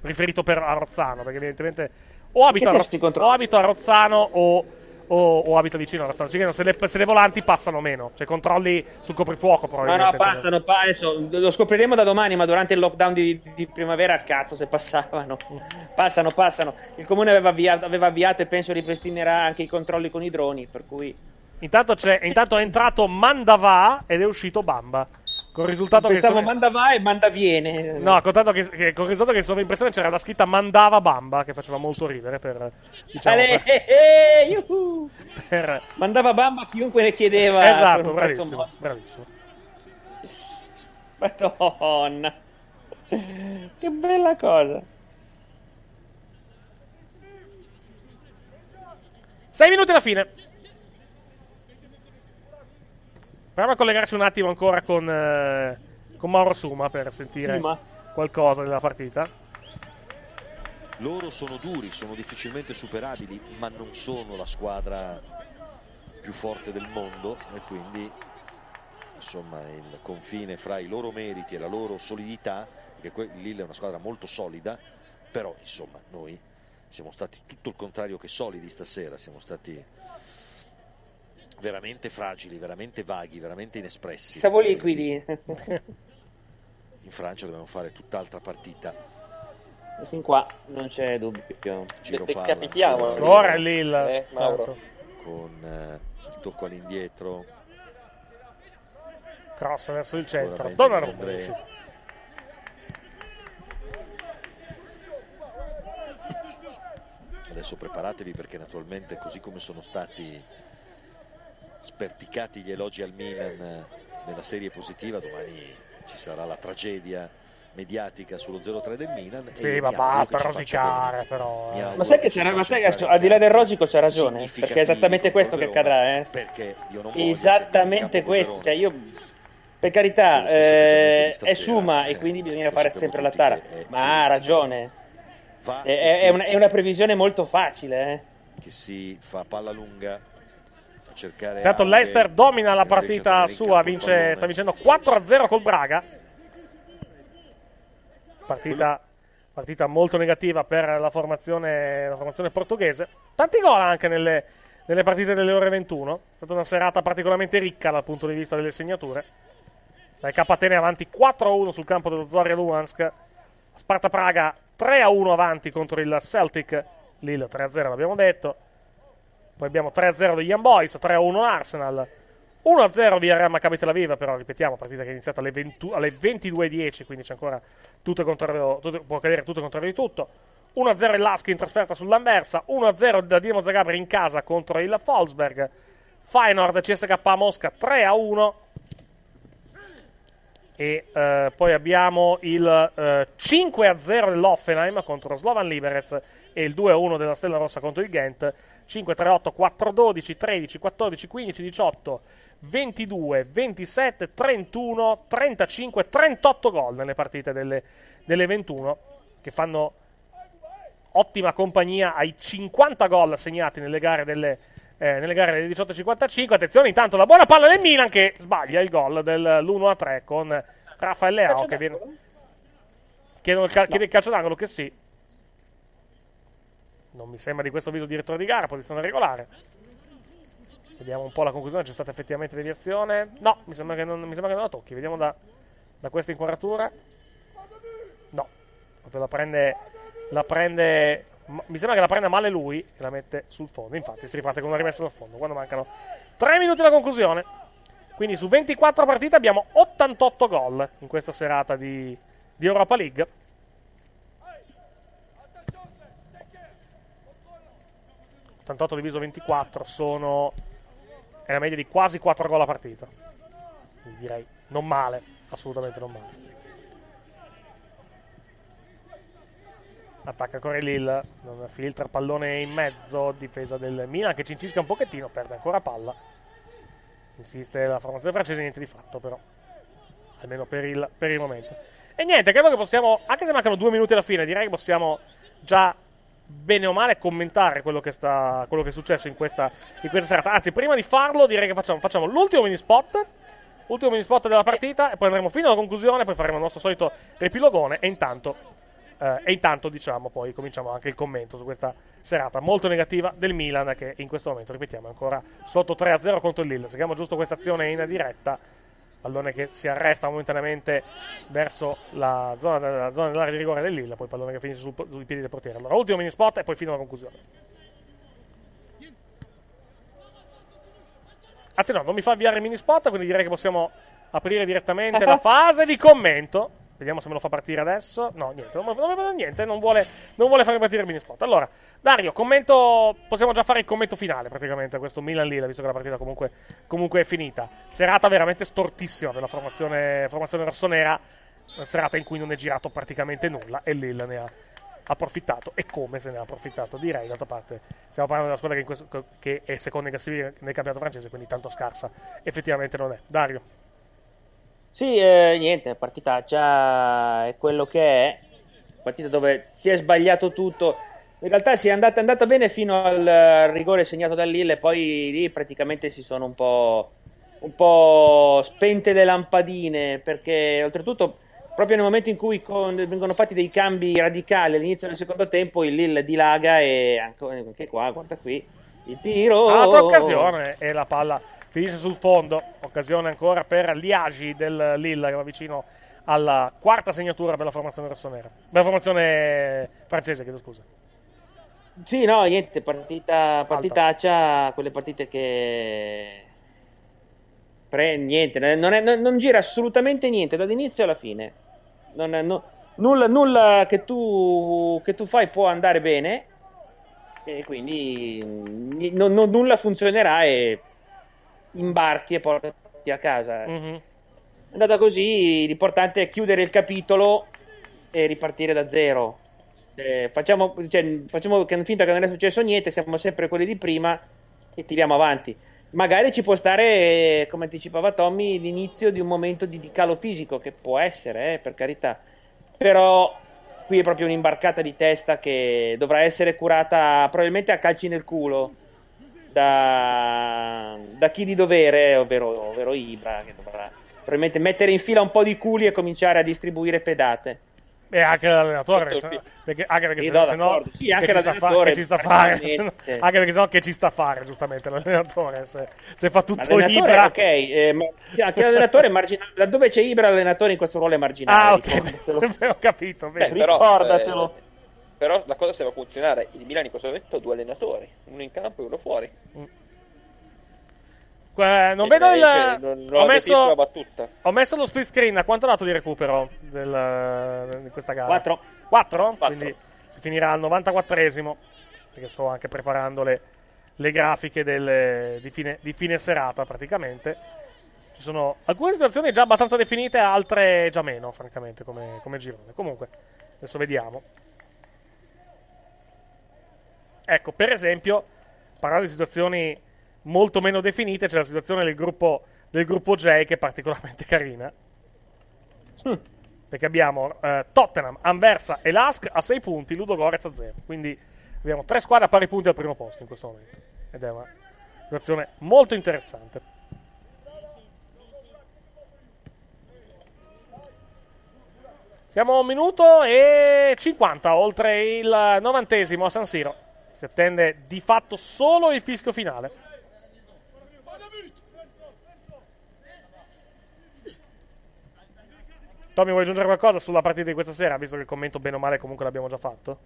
[0.00, 1.90] Riferito per a Rozzano, perché evidentemente
[2.32, 4.64] o abito, a, Roz- o abito a Rozzano o,
[5.08, 6.28] o, o abito vicino a Rozzano.
[6.28, 8.12] Ci chiedono se le, se le volanti passano meno.
[8.14, 10.16] Cioè controlli sul coprifuoco No, probabilmente.
[10.16, 14.14] no, passano, pa- adesso lo scopriremo da domani, ma durante il lockdown di, di primavera
[14.14, 15.36] a cazzo se passavano.
[15.94, 16.74] Passano, passano.
[16.96, 20.66] Il comune aveva avviato, aveva avviato e penso ripristinerà anche i controlli con i droni,
[20.70, 21.12] per cui...
[21.60, 25.08] Intanto, c'è, intanto è entrato Mandavà ed è uscito Bamba.
[25.58, 26.38] Con il risultato Pensavo che...
[26.38, 27.98] sov- manda va e manda viene.
[27.98, 31.42] No, contato che, che con il risultato che in sovraimpressione c'era la scritta mandava Bamba,
[31.42, 32.70] che faceva molto ridere per...
[33.10, 33.84] Diciamo, Ale, per- eh,
[34.52, 35.06] eh,
[35.48, 37.74] per- Mandava bamba a chiunque ne chiedeva.
[37.74, 39.24] Esatto, bravissimo, mo- bravissimo.
[41.18, 42.34] Madonna.
[43.08, 44.80] Che bella cosa.
[49.50, 50.28] Sei minuti alla fine.
[53.58, 55.76] Proviamo a collegarci un attimo ancora con, eh,
[56.16, 57.76] con Mauro Suma per sentire Suma.
[58.14, 59.28] qualcosa della partita.
[60.98, 65.20] Loro sono duri, sono difficilmente superabili, ma non sono la squadra
[66.22, 68.08] più forte del mondo e quindi
[69.16, 72.64] insomma il confine fra i loro meriti e la loro solidità,
[72.94, 74.78] perché que- Lille è una squadra molto solida,
[75.32, 76.38] però insomma noi
[76.86, 79.84] siamo stati tutto il contrario che solidi stasera, siamo stati
[81.60, 84.38] veramente fragili, veramente vaghi, veramente inespressi.
[84.38, 85.22] Siamo liquidi.
[87.02, 88.94] In Francia dobbiamo fare tutt'altra partita.
[90.06, 91.84] Sin qua non c'è dubbio.
[92.02, 94.16] Giro Te- palla, capitiamo, ancora Ora è Lille.
[94.16, 94.76] Eh, Mauro.
[95.24, 97.44] Con eh, il tocco all'indietro
[99.56, 100.68] Cross verso il centro.
[100.70, 101.66] Donnarumma.
[107.50, 110.40] Adesso preparatevi perché naturalmente così come sono stati
[111.80, 113.84] sperticati gli elogi al Milan eh,
[114.26, 115.74] nella serie positiva domani
[116.06, 117.28] ci sarà la tragedia
[117.72, 121.70] mediatica sullo 0-3 del Milan Sì, e ma basta rosicare, però.
[121.70, 124.50] Auguro Ma sai che c'era, ma sai che al di là del rosico c'ha ragione,
[124.52, 126.26] perché è esattamente questo che accadrà, eh.
[126.28, 128.92] perché Dio non Esattamente questo, cioè io
[129.78, 134.26] per carità eh, è Suma eh, e quindi bisogna fare sempre la tara, ma ha
[134.26, 134.90] ragione.
[135.62, 138.60] Va È, è- una, è una previsione molto facile, eh.
[138.60, 140.18] che si fa palla lunga
[141.26, 146.02] Intanto anche- Leicester domina la partita sua, vince, sta vincendo 4-0 col Braga.
[148.46, 149.00] Partita,
[149.52, 153.08] partita molto negativa per la formazione, la formazione portoghese.
[153.34, 154.44] Tanti gol anche nelle,
[154.86, 156.14] nelle partite delle ore 21.
[156.14, 159.24] È stata una serata particolarmente ricca dal punto di vista delle segnature.
[160.20, 163.12] La K Atene avanti 4-1 sul campo dello Zorya Luhansk.
[163.74, 166.84] Sparta Praga 3-1 avanti contro il Celtic.
[167.20, 168.56] Lille 3-0 l'abbiamo detto.
[169.58, 172.08] Poi abbiamo 3-0 degli Young Boys, 3-1 Arsenal.
[172.62, 176.10] 1-0 via Real Maccabi Tel Aviv, però ripetiamo, partita che è iniziata alle, 20 alle
[176.10, 177.60] 22.10, quindi c'è ancora
[178.02, 180.28] tutto contrario, tutto- può cadere tutto il contrario di tutto.
[180.74, 185.68] 1-0 il Lask in trasferta sull'Anversa, 1-0 da Dinamo Zagabria in casa contro il Wolfsberg.
[186.22, 188.52] Feyenoord CSK Mosca 3-1.
[190.76, 196.20] E eh, poi abbiamo il eh, 5-0 dell'Offenheim contro Slovan Liberec
[196.52, 198.54] e il 2-1 della Stella Rossa contro il Ghent.
[198.88, 202.20] 5-3-8, 4-12, 13, 14, 15, 18,
[202.60, 207.82] 22, 27, 31, 35, 38 gol nelle partite delle,
[208.24, 208.98] delle 21
[209.40, 209.92] che fanno
[211.12, 214.58] ottima compagnia ai 50 gol segnati nelle gare delle,
[214.98, 216.54] eh, nelle gare delle 18.55.
[216.54, 220.64] Attenzione, intanto la buona palla del Milan che sbaglia il gol dell'1-3 con
[220.98, 221.98] Rafael Leao che viene.
[223.40, 224.92] Chiedono il, cal- chiede il calcio d'angolo che sì.
[227.18, 229.48] Non mi sembra di questo viso direttore di gara, posizione regolare.
[230.98, 233.32] Vediamo un po' la conclusione, c'è stata effettivamente deviazione.
[233.40, 234.94] No, mi sembra che non, sembra che non la tocchi.
[234.94, 235.34] Vediamo da,
[235.98, 236.88] da questa inquadratura.
[238.30, 238.48] No,
[239.10, 239.76] la prende,
[240.30, 241.24] la prende.
[241.46, 243.96] Mi sembra che la prenda male lui e la mette sul fondo.
[243.96, 245.38] Infatti, si riparte con una rimessa dal fondo.
[245.38, 245.86] Quando mancano
[246.36, 247.44] 3 minuti alla conclusione.
[248.14, 252.16] Quindi su 24 partite abbiamo 88 gol in questa serata di,
[252.54, 253.26] di Europa League.
[258.68, 260.52] 88 diviso 24 sono.
[261.44, 263.06] È la media di quasi 4 gol a partita.
[264.02, 266.46] Quindi direi non male, assolutamente non male.
[270.24, 274.84] Attacca ancora il Lille, non filtra pallone in mezzo, difesa del Milan che cincisca un
[274.86, 276.14] pochettino, perde ancora palla.
[277.36, 279.38] Insiste la formazione francese, niente di fatto però,
[280.40, 281.74] almeno per il, per il momento.
[282.14, 285.18] E niente, credo che possiamo, anche se mancano due minuti alla fine, direi che possiamo
[285.60, 285.94] già
[286.50, 289.70] bene o male commentare quello che, sta, quello che è successo in questa,
[290.02, 290.52] in questa serata.
[290.52, 293.26] Anzi, prima di farlo direi che facciamo, facciamo l'ultimo mini spot.
[293.88, 296.80] Ultimo mini spot della partita e poi andremo fino alla conclusione, poi faremo il nostro
[296.80, 298.54] solito ripilogone e intanto,
[299.16, 303.54] eh, e intanto diciamo poi cominciamo anche il commento su questa serata molto negativa del
[303.54, 306.88] Milan che in questo momento, ripetiamo, è ancora sotto 3-0 contro il Lille.
[306.88, 308.58] Seguiamo giusto questa azione in diretta,
[309.20, 311.02] pallone che si arresta momentaneamente
[311.48, 314.94] verso la zona, la zona dell'area di rigore del Lille, poi pallone che finisce sul-
[314.94, 315.78] sui piedi del portiere.
[315.78, 317.36] Allora, ultimo mini spot e poi fino alla conclusione.
[321.74, 323.90] Anzi no, non mi fa avviare il mini spot, quindi direi che possiamo
[324.30, 326.70] aprire direttamente la fase di commento.
[326.98, 328.32] Vediamo se me lo fa partire adesso.
[328.34, 330.04] No, niente, non, non, niente, non vuole,
[330.34, 331.40] non vuole fare partire il mini spot.
[331.42, 331.68] Allora,
[332.00, 333.16] Dario, commento.
[333.28, 336.16] Possiamo già fare il commento finale praticamente a questo Milan Lille, visto che la partita
[336.16, 336.50] comunque,
[336.88, 337.68] comunque è finita.
[337.86, 341.18] Serata veramente stortissima per la formazione, formazione rossonera.
[341.84, 344.46] Serata in cui non è girato praticamente nulla e Lille ne ha
[345.06, 345.72] approfittato.
[345.74, 346.96] E come se ne ha approfittato?
[346.96, 350.44] Direi, d'altra parte, stiamo parlando di una squadra che, questo- che è seconda in classifica
[350.46, 352.10] nel campionato francese, quindi tanto scarsa
[352.42, 353.18] effettivamente non è.
[353.26, 353.62] Dario.
[354.90, 358.38] Sì, eh, niente, partitaccia è quello che è.
[359.00, 361.02] Partita dove si è sbagliato tutto.
[361.40, 365.30] In realtà si è andata, è andata bene fino al rigore segnato da Lille, poi
[365.30, 367.12] lì praticamente si sono un po',
[367.60, 371.38] un po' spente le lampadine, perché oltretutto
[371.74, 375.84] proprio nel momento in cui con- vengono fatti dei cambi radicali all'inizio del secondo tempo,
[375.84, 378.66] il Lille dilaga e anche, anche qua, guarda qui,
[379.04, 379.68] il tiro...
[379.68, 381.40] Altra occasione e la palla
[381.78, 382.60] finisce sul fondo.
[382.80, 385.84] Occasione ancora per Liagi del Lille che va vicino
[386.24, 388.48] alla quarta segnatura per la formazione rossonera.
[388.48, 390.82] Per la formazione francese, chiedo scusa.
[392.04, 396.44] Sì, no, niente, partita, partitaccia, quelle partite che...
[397.88, 401.52] Pre, niente, non, è- non- non gira assolutamente niente dall'inizio alla fine.
[402.14, 402.62] Non è- no-
[402.96, 406.44] nulla nulla che, tu, che tu fai può andare bene
[407.44, 410.82] e quindi mm, non- non- nulla funzionerà e
[411.72, 413.66] imbarchi e porti a casa.
[413.66, 414.00] Mhm.
[414.70, 417.46] È andata così, l'importante è chiudere il capitolo
[418.10, 419.38] e ripartire da zero.
[419.94, 424.18] Eh, facciamo, cioè, facciamo finta che non è successo niente, siamo sempre quelli di prima
[424.74, 425.56] e tiriamo avanti.
[425.90, 430.58] Magari ci può stare, come anticipava Tommy, l'inizio di un momento di, di calo fisico,
[430.58, 432.20] che può essere, eh, per carità.
[432.76, 433.34] Però
[433.86, 438.74] qui è proprio un'imbarcata di testa che dovrà essere curata probabilmente a calci nel culo
[439.58, 445.30] da, da chi di dovere, ovvero, ovvero Ibra, che dovrà probabilmente mettere in fila un
[445.30, 447.58] po' di culi e cominciare a distribuire pedate.
[448.10, 450.82] E anche l'allenatore, Tutto se- perché, anche perché Sì, se, no, se no.
[450.92, 453.92] Sì, anche l'allenatore, che ci sta a fare, se no- anche perché sennò che ci
[453.92, 457.26] sta a fare, giustamente, l'allenatore, se, se fa tutto Ibra.
[457.26, 458.04] ok, eh, ma
[458.44, 459.50] anche l'allenatore è marginale.
[459.56, 461.58] Laddove c'è Ibra, l'allenatore in questo ruolo è marginale.
[461.70, 464.54] Ah, ok, ho capito, Beh, però, Ricordatelo.
[464.56, 464.67] eh,
[465.18, 466.48] però la cosa sembra funzionare.
[466.52, 469.30] Il Milan in questo momento ha due allenatori, uno in campo e uno fuori.
[471.60, 472.40] Eh, non Eh, vedo il.
[472.40, 474.28] cioè, non- non ho, messo, battuta.
[474.42, 475.36] ho messo lo split screen.
[475.38, 478.26] A quanto ha dato di recupero del- di questa gara?
[478.28, 478.60] Quattro.
[478.88, 479.36] 4?
[479.40, 479.74] Quindi
[480.08, 481.56] si finirà al 94esimo.
[482.14, 483.40] Perché sto anche preparando le,
[483.96, 487.36] le grafiche del- di, fine, di fine serata praticamente.
[488.14, 492.72] Ci sono alcune situazioni già abbastanza definite, altre già meno, francamente, come, come girone.
[492.72, 493.08] Comunque,
[493.56, 494.22] adesso vediamo.
[497.30, 498.24] Ecco, per esempio,
[498.80, 499.78] parlando di situazioni
[500.22, 504.72] molto meno definite, c'è la situazione del gruppo, del gruppo J che è particolarmente carina.
[506.68, 510.72] Perché abbiamo eh, Tottenham, Anversa e Lask a 6 punti, Ludo Gorez a 0.
[510.86, 511.18] Quindi
[511.58, 513.76] abbiamo tre squadre a pari punti al primo posto in questo momento.
[514.10, 514.50] Ed è una
[515.02, 516.62] situazione molto interessante.
[522.24, 526.86] Siamo a un minuto e 50 oltre il novantesimo a San Siro.
[527.18, 529.72] Si attende di fatto solo il fischio finale.
[536.14, 538.78] Tommy, vuoi aggiungere qualcosa sulla partita di questa sera, visto che il commento bene o
[538.78, 539.98] male comunque l'abbiamo già fatto?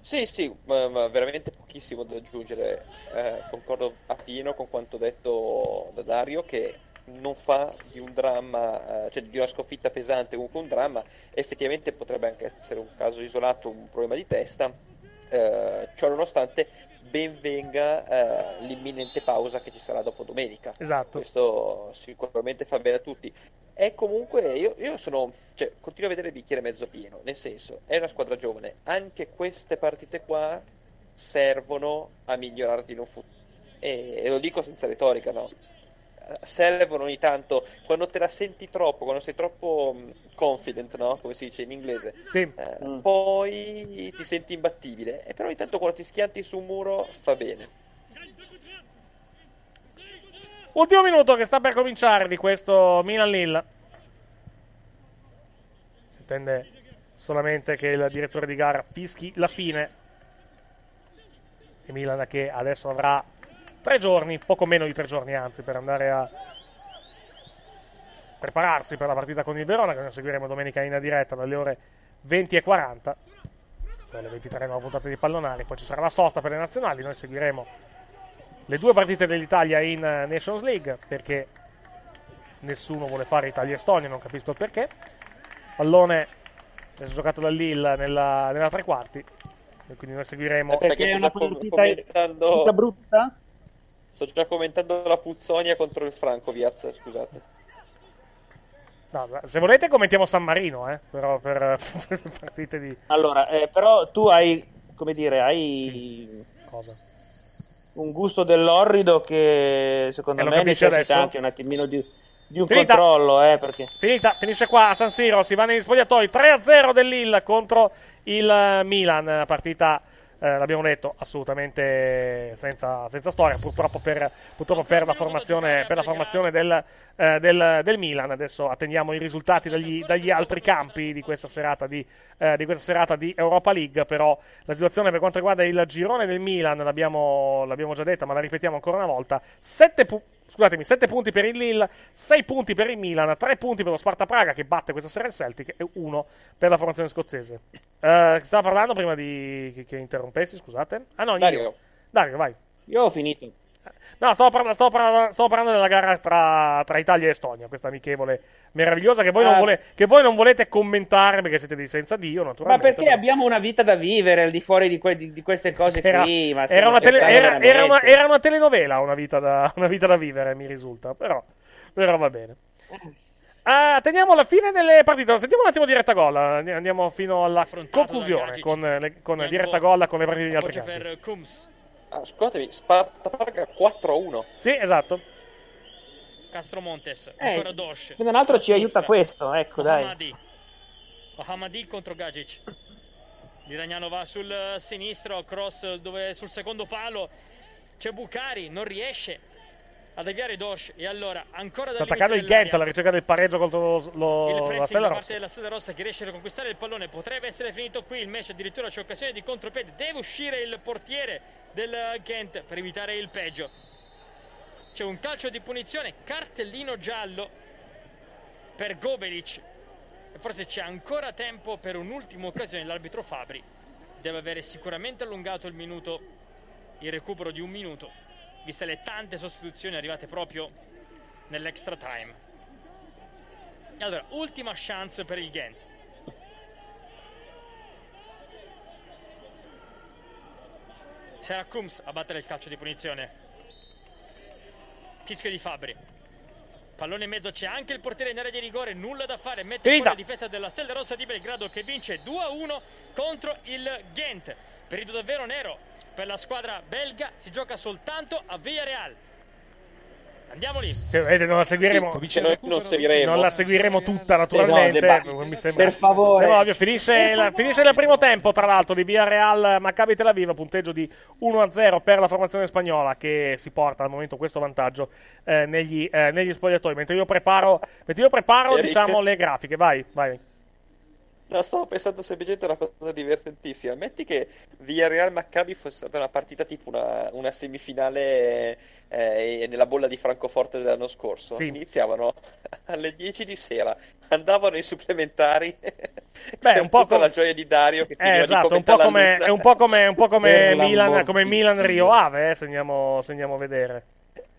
[0.00, 2.86] Sì, sì, veramente pochissimo da aggiungere.
[3.12, 9.10] Eh, concordo appieno con quanto detto da Dario che non fa di un dramma, eh,
[9.10, 13.68] cioè di una sconfitta pesante comunque un dramma, effettivamente potrebbe anche essere un caso isolato,
[13.68, 14.88] un problema di testa.
[15.30, 16.66] Eh, ciò nonostante
[17.08, 20.72] ben venga eh, l'imminente pausa che ci sarà dopo domenica.
[20.76, 21.18] Esatto.
[21.18, 23.32] Questo sicuramente fa bene a tutti.
[23.72, 27.80] È comunque, io, io sono, cioè, continuo a vedere il bicchiere mezzo pieno, nel senso,
[27.86, 30.60] è una squadra giovane, anche queste partite qua
[31.14, 33.38] servono a migliorarti in un futuro.
[33.78, 35.48] E, e lo dico senza retorica, no?
[36.28, 39.96] Eh, Servono ogni tanto, quando te la senti troppo, quando sei troppo
[40.40, 41.18] confident, no?
[41.20, 42.38] Come si dice in inglese, Sì.
[42.40, 45.22] eh, poi ti senti imbattibile.
[45.24, 47.68] E però ogni tanto quando ti schianti su un muro fa bene.
[50.72, 53.64] Ultimo minuto che sta per cominciare di questo Milan-Lille.
[56.08, 56.68] Si attende
[57.14, 59.90] solamente che il direttore di gara fischi la fine.
[61.84, 63.22] E Milan che adesso avrà
[63.82, 66.30] tre giorni, poco meno di tre giorni anzi, per andare a
[68.40, 71.78] prepararsi per la partita con il Verona, che noi seguiremo domenica in diretta dalle ore
[72.22, 73.16] 20 e 40.
[74.10, 77.02] Poi alle 23 nuova puntata di Pallonari, poi ci sarà la sosta per le nazionali,
[77.02, 77.66] noi seguiremo
[78.66, 81.46] le due partite dell'Italia in eh, Nations League perché
[82.60, 84.88] nessuno vuole fare Italia-Estonia, non capisco il perché.
[85.76, 86.26] Pallone
[86.98, 90.76] è giocato da Lille nella, nella tre quarti, e quindi noi seguiremo.
[90.78, 93.36] Perché è una partita, partita brutta?
[94.08, 97.58] Sto già commentando la Puzzonia contro il Franco Viaz, scusate.
[99.12, 101.78] No, se volete commentiamo San Marino, eh, però per,
[102.08, 102.96] per partite di...
[103.06, 104.64] Allora, eh, però tu hai,
[104.94, 106.94] come dire, hai Cosa?
[107.94, 111.12] un gusto dell'orrido che secondo Eh, lo me necessita adesso?
[111.14, 112.04] anche un attimino di,
[112.46, 112.96] di un Finita.
[112.96, 113.88] controllo, eh, perché...
[113.98, 117.90] Finita, finisce qua a San Siro, si va negli spogliatoi 3-0 del Lille contro
[118.24, 120.00] il eh, Milan, partita
[120.40, 126.02] eh, l'abbiamo detto assolutamente senza, senza storia, purtroppo per, purtroppo per la formazione, per la
[126.02, 126.84] formazione del,
[127.16, 128.30] eh, del- del Milan.
[128.30, 132.04] Adesso attendiamo i risultati dagli, dagli altri campi di questa, serata di,
[132.38, 136.26] eh, di questa serata di Europa League, però la situazione per quanto riguarda il girone
[136.26, 140.38] del Milan l'abbiamo, l'abbiamo già detta, ma la ripetiamo ancora una volta, 7 punti.
[140.50, 143.98] Scusatemi, 7 punti per il Lille, 6 punti per il Milan, 3 punti per lo
[143.98, 146.26] Sparta Praga che batte questa sera il Celtic e 1
[146.58, 147.60] per la formazione scozzese.
[148.00, 151.06] Eh, stava parlando prima di che, che interrompessi, scusate.
[151.14, 151.38] Ah no, io.
[151.38, 151.74] Dario.
[152.10, 152.52] Dario, vai.
[152.86, 153.48] Io ho finito.
[154.22, 157.88] No, stavo parlando, stavo parlando- stavo parlando della gara tra, tra Italia e Estonia, questa
[157.88, 158.42] amichevole
[158.72, 159.58] meravigliosa che voi, non Ah.
[159.58, 162.86] vole- che voi non volete commentare perché siete dei senza Dio, Ma naturalmente.
[162.88, 165.72] perché però- abbiamo una vita da vivere al di fuori di, que- di- di queste
[165.72, 166.52] cose Era, qui?
[166.52, 170.06] Ma era una tele- era- era una- era una telenovela, una vita, da, una vita
[170.06, 171.14] da vivere, mi risulta.
[171.14, 171.42] Però,
[171.94, 172.56] però va bene.
[173.62, 175.38] Ah, teniamo alla fine delle partite.
[175.38, 176.36] Sentiamo un attimo diretta gol.
[176.36, 180.56] Andi- Andiamo fino alla conclusione con, eh, le- con diretta gol con le partite degli
[180.56, 181.18] altri campi.
[182.10, 184.44] Ah, scusatemi, Sparta Praga 4-1.
[184.56, 185.20] Sì, esatto.
[186.50, 187.32] Castro Montes.
[187.36, 188.14] Eh, Ancora Dosh.
[188.16, 189.02] se non altro ci aiuta sinistra.
[189.02, 190.02] questo, ecco, dai.
[190.02, 190.34] Ohamadi.
[191.36, 192.60] Ohamadi contro Gagic.
[193.66, 197.30] L'iraniano va sul eh, sinistro, cross dove sul secondo palo
[197.98, 199.40] c'è Bucari, non riesce
[200.20, 203.80] a deviare Dosh e allora ancora Sta attaccando il Ghent alla ricerca del pareggio contro
[203.80, 205.18] lo, lo- la Stella Rossa.
[205.18, 208.28] parte della Stella Rossa che riesce a conquistare il pallone potrebbe essere finito qui il
[208.28, 211.40] match addirittura c'è occasione di contropiede deve uscire il portiere
[211.72, 213.70] del Ghent per evitare il peggio.
[214.92, 217.48] C'è un calcio di punizione cartellino giallo
[218.76, 219.60] per Gobelic
[220.32, 223.62] e forse c'è ancora tempo per un'ultima occasione l'arbitro Fabri
[224.20, 226.20] deve avere sicuramente allungato il minuto
[226.98, 228.10] il recupero di un minuto
[228.64, 230.70] viste le tante sostituzioni arrivate proprio
[231.48, 232.48] nell'extra time
[234.04, 235.76] allora, ultima chance per il Ghent.
[241.40, 243.48] Sarà Kums a battere il calcio di punizione.
[245.24, 245.94] Fischio di Fabri.
[246.96, 249.88] Pallone in mezzo, c'è anche il portiere in area di rigore, nulla da fare, mette
[249.88, 250.10] Finita.
[250.10, 252.80] la difesa della Stella Rossa di Belgrado che vince 2-1
[253.14, 254.54] contro il Ghent.
[254.86, 255.89] Periodo davvero nero
[256.20, 259.14] per la squadra belga, si gioca soltanto a Villarreal.
[260.52, 260.88] Andiamo lì.
[260.88, 261.16] Sì,
[261.46, 262.10] non la seguiremo.
[262.10, 263.30] Che noi non seguiremo.
[263.30, 264.98] Non la seguiremo tutta, naturalmente.
[264.98, 266.44] Esatto, mi sembra, per favore.
[266.44, 266.74] sembra ovvio.
[266.74, 270.52] Finisce, il, finisce il primo tempo, tra l'altro, di Via Real Maccabi Tel Aviv.
[270.52, 271.10] Punteggio di
[271.40, 275.08] 1-0 per la formazione spagnola che si porta al momento questo vantaggio
[275.44, 276.94] eh, negli, eh, negli spogliatoi.
[276.94, 279.76] Mentre io preparo, mentre io preparo diciamo, le grafiche.
[279.76, 280.38] Vai, vai.
[281.50, 283.96] No, stavo pensando semplicemente a una cosa divertentissima.
[283.96, 284.46] Metti che
[284.78, 288.78] Villarreal Maccabi fosse stata una partita tipo una, una semifinale
[289.08, 291.56] eh, nella bolla di Francoforte dell'anno scorso.
[291.56, 291.66] Sì.
[291.66, 292.34] Iniziavano
[292.86, 293.96] alle 10 di sera,
[294.28, 295.76] andavano ai supplementari.
[296.60, 299.38] Beh, un po' tutta com- la gioia di Dario che Eh, esatto, un po' come,
[299.38, 301.84] è un po' come, un po' come Milan, come Milan.
[301.84, 304.04] Rio Ave, eh, se andiamo, se andiamo a vedere.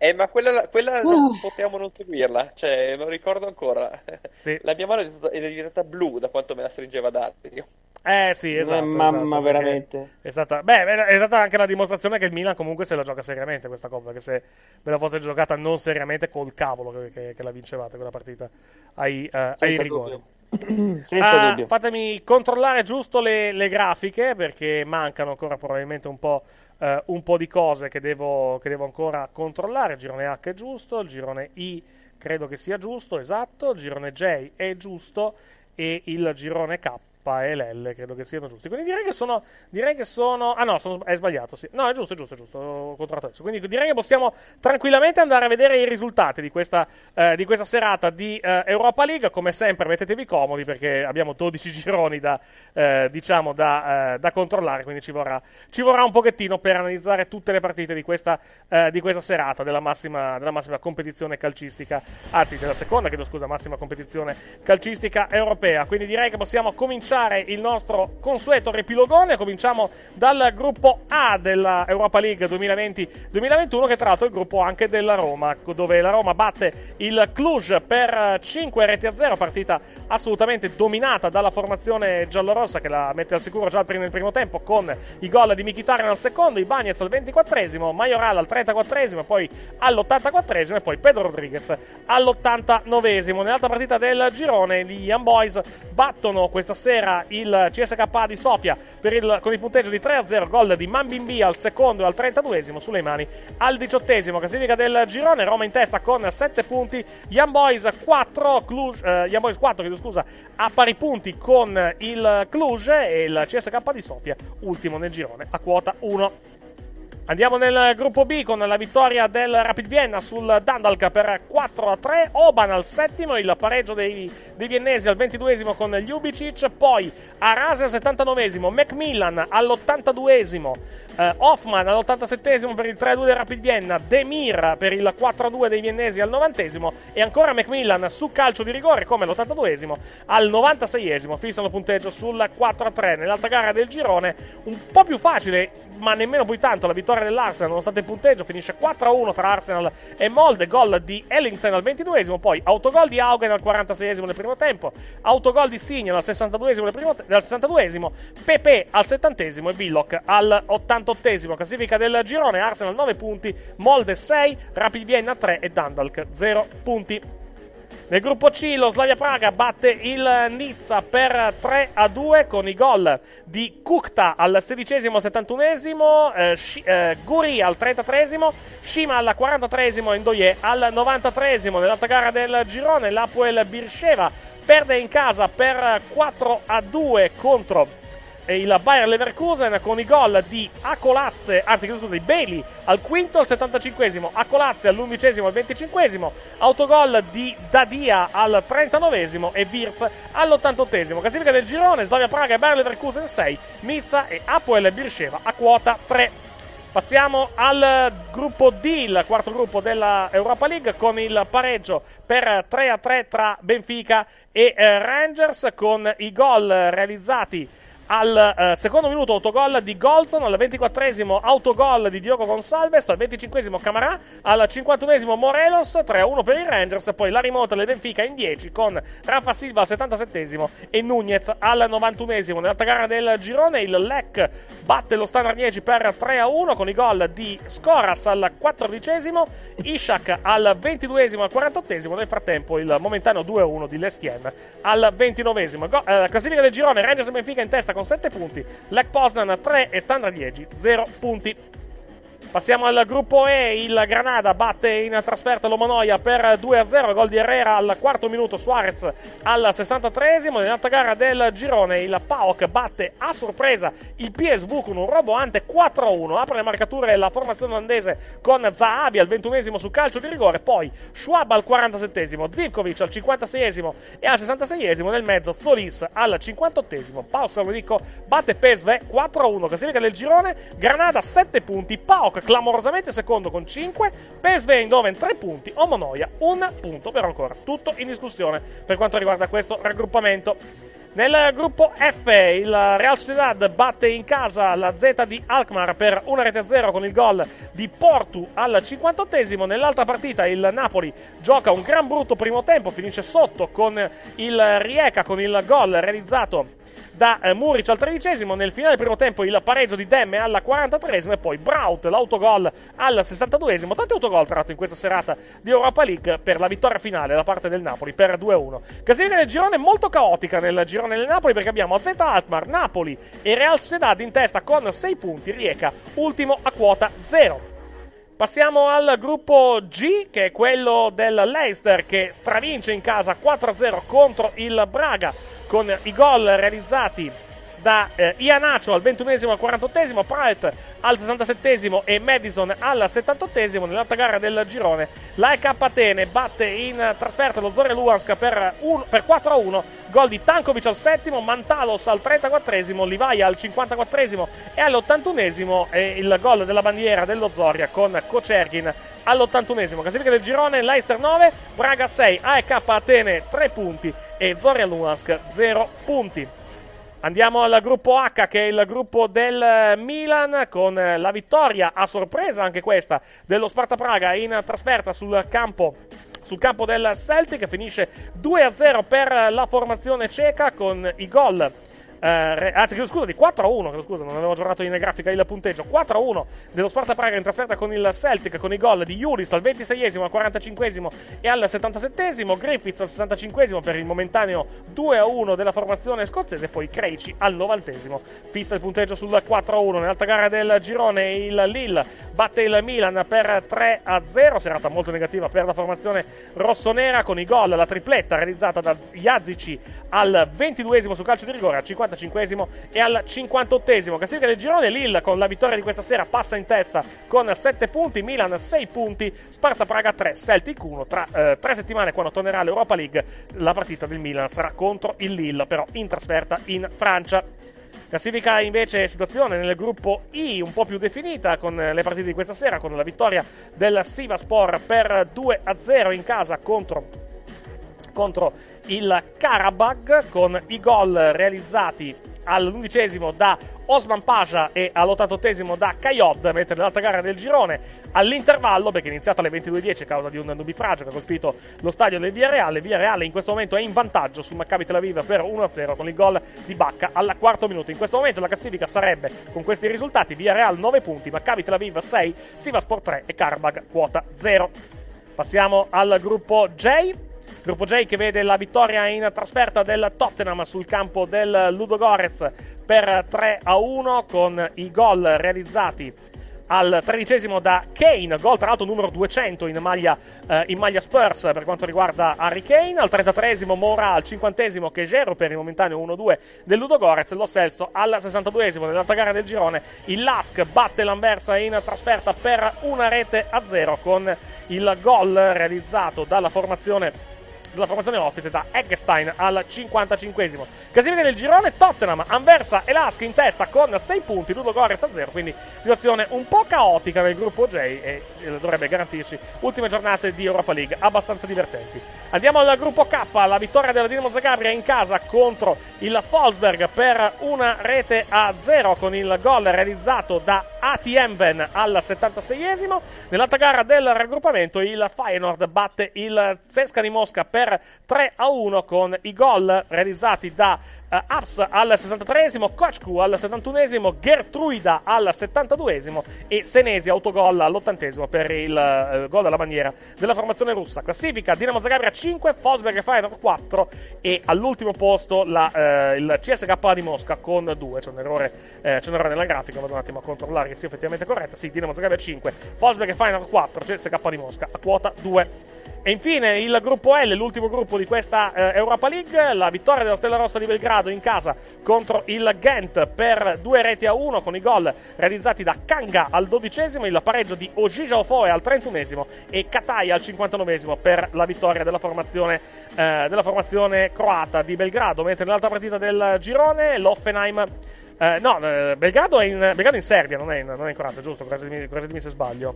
[0.03, 4.01] Eh, ma quella, quella non potevamo non seguirla, cioè, me lo ricordo ancora.
[4.39, 4.57] Sì.
[4.63, 7.67] La mia mano è diventata, blu da quanto me la stringeva Dario.
[8.03, 8.83] Eh sì, esatto.
[8.83, 9.97] mamma, esatto, veramente.
[9.99, 13.03] perché È stata, beh, è stata anche la dimostrazione che il Milan comunque se la
[13.03, 14.43] gioca seriamente questa Coppa, perché se
[14.81, 18.49] ve la fosse giocata non seriamente col cavolo che, che- che la vincevate quella partita
[18.95, 20.19] ai, eh, ai rigori.
[21.19, 21.67] Ah, dubbio.
[21.67, 26.43] fatemi controllare giusto le, le grafiche perché mancano ancora probabilmente un po',
[26.81, 29.93] eh, un po' di cose che devo, che devo ancora controllare.
[29.93, 31.83] Il girone H è giusto, il girone I
[32.17, 35.35] credo che sia giusto, esatto, il girone J è giusto
[35.75, 36.91] e il girone K
[37.23, 38.67] e l'L credo che siano giusti.
[38.67, 39.43] Quindi direi che sono.
[39.69, 40.53] Direi che sono.
[40.53, 41.55] Ah no, sono è sbagliato.
[41.55, 41.69] Sì.
[41.73, 42.57] No, è giusto, è giusto, è giusto.
[42.57, 43.43] Ho controllato adesso.
[43.43, 47.65] Quindi direi che possiamo tranquillamente andare a vedere i risultati di questa, eh, di questa
[47.65, 49.29] serata di eh, Europa League.
[49.29, 52.39] Come sempre, mettetevi comodi perché abbiamo 12 gironi da,
[52.73, 54.83] eh, diciamo, da, eh, da controllare.
[54.83, 55.39] Quindi ci vorrà,
[55.69, 59.63] ci vorrà un pochettino per analizzare tutte le partite di questa, eh, di questa serata
[59.63, 65.85] della massima, della massima competizione calcistica, anzi, della seconda, chiedo scusa, massima competizione calcistica europea.
[65.85, 69.35] Quindi direi che possiamo cominciare cominciare il nostro consueto ripilogone.
[69.35, 74.87] Cominciamo dal gruppo A della Europa League 2020-2021, che tra l'altro è il gruppo anche
[74.87, 80.73] della Roma, dove la Roma batte il Cluj per 5 reti a 0, partita assolutamente
[80.75, 85.27] dominata dalla formazione giallorossa che la mette al sicuro già nel primo tempo con i
[85.27, 90.81] gol di Mkhitaryan al secondo, i Bagnets al 24esimo, Majoral al 34esimo, poi all'84esimo e
[90.81, 93.43] poi Pedro Rodriguez all'89esimo.
[93.43, 95.59] Nell'altra partita del girone gli Young Boys
[95.91, 100.87] battono questa sera il CSK di Sofia il, con il punteggio di 3-0, gol di
[100.87, 104.39] Mambimbi al secondo e al 32esimo, sulle mani al 18esimo.
[104.39, 109.39] Classifica del girone, Roma in testa con 7 punti, Young Boys 4, Cluj, eh, Young
[109.39, 110.23] Boys 4 chiedo scusa,
[110.55, 115.59] a pari punti con il Cluj e il CSK di Sofia, ultimo nel girone, a
[115.59, 116.49] quota 1.
[117.31, 121.95] Andiamo nel gruppo B con la vittoria del Rapid Vienna sul Dandalk per 4 a
[121.95, 122.29] 3.
[122.33, 126.69] Oban al settimo, il pareggio dei, dei viennesi al 22esimo con Ljubicic.
[126.71, 130.73] Poi Arase al 79esimo, Macmillan all'82esimo,
[131.15, 136.21] eh, Hoffman all'87esimo per il 3-2 del Rapid Vienna, Demir per il 4-2 dei viennesi
[136.21, 141.37] al 90esimo e ancora Macmillan su calcio di rigore come all'82esimo al 96esimo.
[141.37, 146.57] Fissano punteggio sul 4-3 nell'altra gara del girone, un po' più facile, ma nemmeno poi
[146.57, 151.23] tanto la vittoria dell'Arsenal nonostante il punteggio finisce 4-1 tra Arsenal e Molde, gol di
[151.27, 156.15] Ellingsen al 22esimo, poi autogol di Augen al 46esimo nel primo tempo, autogol di Signal
[156.15, 158.11] al 62esimo nel primo, al 62esimo,
[158.43, 160.63] Pepe al 70esimo e Billock al
[161.03, 161.55] 88esimo.
[161.55, 167.39] Classifica del girone, Arsenal 9 punti, Molde 6, Rapid Vienna 3 e Dundalk 0 punti.
[168.11, 172.73] Nel gruppo C lo Slavia Praga batte il Nizza per 3 a 2 con i
[172.73, 178.51] gol di Kukta al 16 71esimo, eh, eh, Guri al 33esimo,
[178.81, 181.79] Shima al 43esimo e Ndoye al 93esimo.
[181.79, 184.29] Nell'altra gara del girone l'Apoel Birsheva
[184.65, 187.99] perde in casa per 4 a 2 contro
[188.55, 193.47] il Bayer Leverkusen con i gol di Acolazze, anzi scusa, di Bailey al quinto al
[193.47, 201.19] 75esimo, Acolazze all'undicesimo al 25esimo, autogol di Dadia al 39esimo e Wirz all'88esimo.
[201.19, 205.97] Classifica del girone, Slavia Praga e Bayer Leverkusen 6, Nizza e Apoel Birsheva a quota
[206.05, 206.49] 3.
[206.91, 212.89] Passiamo al gruppo D, il quarto gruppo della Europa League, con il pareggio per 3
[212.89, 217.79] a 3 tra Benfica e eh, Rangers, con i gol realizzati
[218.13, 223.79] al eh, secondo minuto autogol di Golson, al 24esimo autogol di Diogo Gonsalves, al 25esimo
[223.81, 228.73] Camarà, al 51esimo Morelos, 3-1 per i Rangers, poi la rimonta del Benfica in 10
[228.73, 232.55] con Rafa Silva al 77esimo e Nunez al 91esimo.
[232.55, 234.49] Nell'altra gara del girone il Lec
[234.83, 239.45] batte lo Standard 10 per 3-1 con i gol di Scoras al 14esimo,
[239.83, 244.51] Ishak al 22esimo e al 48esimo, nel frattempo il momentaneo 2-1 di Lestien
[244.81, 245.87] al 29esimo.
[245.87, 249.09] Go- eh, classifica del girone, Rangers e Benfica in testa con con 7 punti, Lech
[249.09, 251.55] Poznan 3 e Standard 10 0 punti.
[252.51, 257.77] Passiamo al gruppo E, il Granada batte in trasferta l'Omanoia per 2-0, gol di Herrera
[257.77, 259.09] al quarto minuto, Suarez
[259.43, 260.57] al 63esimo.
[260.57, 266.37] Nell'altra gara del girone il PAOK batte a sorpresa il PSV con un roboante 4-1,
[266.37, 270.91] apre le marcature la formazione olandese con Zahavi al 21esimo su calcio di rigore, poi
[271.13, 277.23] Schwab al 47esimo, Zivkovic al 56esimo e al 66esimo nel mezzo Zolis al 58esimo.
[277.29, 277.97] Paolo Salvedico
[278.27, 284.69] batte PSV 4-1, classifica del girone, Granada 7 punti, PAOK clamorosamente secondo con 5, PSV
[284.69, 289.79] Eindhoven 3 punti, Omonoia 1 punto, però ancora tutto in discussione per quanto riguarda questo
[289.81, 290.89] raggruppamento.
[291.13, 296.41] Nel gruppo F il Real Sociedad batte in casa la Z di Alkmaar per 1
[296.41, 299.65] rete a 0 con il gol di Portu al 58esimo.
[299.65, 301.11] Nell'altra partita il Napoli
[301.41, 306.79] gioca un gran brutto primo tempo, finisce sotto con il Rieca con il gol realizzato
[307.21, 311.33] da eh, Muric al tredicesimo, nel finale primo tempo il pareggio di Demme alla 43esima
[311.33, 313.93] e poi Braut l'autogol al 62esimo.
[313.93, 317.43] Tanti autogol tra l'altro in questa serata di Europa League per la vittoria finale da
[317.43, 319.03] parte del Napoli per 2-1.
[319.03, 323.53] Classifica del girone molto caotica nel girone del Napoli perché abbiamo Z Altmar, Napoli e
[323.53, 327.69] Real Sociedad in testa con 6 punti, Rieca ultimo a quota 0.
[328.35, 334.53] Passiamo al gruppo G, che è quello del Leicester che stravince in casa 4-0 contro
[334.55, 337.31] il Braga con i gol realizzati
[337.81, 340.71] da eh, Ianacio al 21esimo al 48esimo, Pratt
[341.01, 345.07] al 67esimo e Madison al 78esimo nell'altra gara del girone.
[345.35, 348.75] La EK Atene batte in trasferta lo Zoria Luhansk per,
[349.09, 355.87] per 4-1, gol di Tankovic al settimo, Mantalos al 34esimo, Livaia al 54esimo e all'81esimo
[355.89, 358.93] e il gol della bandiera dello Zoria con Kocergin
[359.23, 360.01] all'81esimo.
[360.01, 365.89] Classifica del girone, Leicester 9, Braga 6, AEK Atene 3 punti e Zoria Luhansk 0
[366.05, 366.47] punti.
[367.23, 372.63] Andiamo al gruppo H, che è il gruppo del Milan, con la vittoria a sorpresa
[372.63, 375.95] anche questa dello Sparta Praga in trasferta sul campo
[376.41, 378.09] sul campo del Celtic finisce
[378.41, 381.71] 2-0 per la formazione ceca con i gol
[382.23, 383.89] eh, anzi, chiedo scusa, di 4 a 1.
[383.89, 385.85] Chiedo scusa, non avevo aggiornato in grafica il punteggio.
[385.85, 389.15] 4 a 1 dello Sparta Praga in trasferta con il Celtic, con i gol di
[389.15, 391.07] Juris al 26esimo, al 45esimo
[391.41, 392.59] e al 77esimo.
[392.59, 396.67] Griffiths al 65esimo per il momentaneo 2 a 1 della formazione scozzese.
[396.67, 398.19] Poi Creici al 90esimo.
[398.51, 399.99] Fissa il punteggio sul 4 a 1.
[399.99, 404.59] Nell'altra gara del girone, il Lille batte il Milan per 3 a 0.
[404.59, 406.23] Serata molto negativa per la formazione
[406.53, 409.79] rossonera con i gol, la tripletta realizzata da Iazici
[410.09, 411.83] al 22esimo su calcio di rigore, al
[412.15, 414.17] 55esimo e al 58esimo.
[414.17, 417.87] Classifica del girone Lille con la vittoria di questa sera passa in testa con 7
[417.87, 421.05] punti, Milan 6 punti, Sparta Praga 3, Celtic 1.
[421.05, 423.25] Tra eh, 3 settimane quando tornerà l'Europa League
[423.55, 427.43] la partita del Milan sarà contro il Lille, però in trasferta in Francia.
[428.11, 432.53] Classifica invece situazione nel gruppo I un po' più definita con le partite di questa
[432.53, 433.41] sera con la vittoria
[433.73, 437.07] del Sivaspor per 2 a 0 in casa contro,
[438.11, 438.51] contro
[438.91, 442.13] il Karabag con i gol realizzati
[442.43, 449.07] all'undicesimo da Osman Pasha e all'88esimo da Kayod, mentre nell'altra gara del girone all'intervallo, perché
[449.07, 452.31] è iniziata alle 22.10 a causa di un nubifragio che ha colpito lo stadio del
[452.33, 456.07] Villarreal, Villarreal in questo momento è in vantaggio sul Maccabi Tel Aviv per 1-0 con
[456.07, 457.91] il gol di Bacca al quarto minuto.
[457.91, 461.97] In questo momento la classifica sarebbe con questi risultati Villarreal 9 punti, Maccabi Tel Aviv
[461.97, 464.69] 6, Sivaspor 3 e Karabag quota 0.
[465.35, 467.29] Passiamo al gruppo J.
[467.63, 472.49] Gruppo J che vede la vittoria in trasferta del Tottenham sul campo del Ludogorez
[472.83, 476.11] per 3 a 1 con i gol realizzati
[476.65, 480.17] al tredicesimo da Kane, gol tra l'altro numero 200 in maglia,
[480.47, 485.35] eh, in maglia Spurs per quanto riguarda Harry Kane, al 33esimo Mora, al 50esimo Chegero
[485.35, 490.23] per il momentaneo 1-2 del Ludogorez, lo Celso al 62esimo nell'altra gara del girone, il
[490.23, 494.35] Lask batte l'Anversa in trasferta per una rete a zero con
[494.67, 497.39] il gol realizzato dalla formazione
[497.71, 500.65] della formazione ospite da Eggestein al 55esimo.
[500.91, 505.09] Classifica del girone Tottenham, Anversa e Lask in testa con 6 punti, Ludo Gorez a
[505.11, 508.23] 0, quindi situazione un po' caotica nel gruppo J e
[508.59, 512.20] dovrebbe garantirci ultime giornate di Europa League abbastanza divertenti.
[512.33, 517.33] Andiamo al gruppo K, la vittoria della Dinamo Zagabria in casa contro il Wolfsberg per
[517.39, 523.01] una rete a 0 con il gol realizzato da ATMven al 76esimo.
[523.27, 528.83] Nell'altra gara del raggruppamento il Feyenoord batte il Zesca di Mosca per 3 a 1
[528.85, 530.79] con i gol realizzati da
[531.11, 538.71] Aps al 63esimo, Kochku al 71esimo, Gertruida al 72esimo e Senesi autogol all'80esimo per il
[538.71, 541.01] uh, gol alla maniera della formazione russa.
[541.01, 543.89] Classifica Dinamo Zagabria 5, Fosberg e Feyenoord 4
[544.21, 547.99] e all'ultimo posto la, uh, il CSK di Mosca con 2.
[547.99, 548.51] C'è un, errore,
[548.81, 551.57] c'è un errore nella grafica, vado un attimo a controllare che sia effettivamente corretta.
[551.57, 555.71] Sì, Dinamo Zagabria 5, Fosberg e Feyenoord 4, CSK di Mosca a quota 2.
[556.03, 560.15] E infine il gruppo L, l'ultimo gruppo di questa eh, Europa League, la vittoria della
[560.15, 564.55] Stella Rossa di Belgrado in casa contro il Ghent per due reti a uno con
[564.55, 569.67] i gol realizzati da Kanga al dodicesimo, il pareggio di Ojija Ofoe al trentunesimo e
[569.69, 572.59] Katai al cinquantanovesimo per la vittoria della formazione,
[572.95, 577.63] eh, della formazione croata di Belgrado, mentre nell'altra partita del girone l'Offenheim...
[578.17, 580.95] Eh, no, eh, Belgrado è, in, Belgrado in Serbia, non è in, non è in
[580.95, 581.45] Croazia, giusto?
[581.45, 582.75] Correggetemi se sbaglio.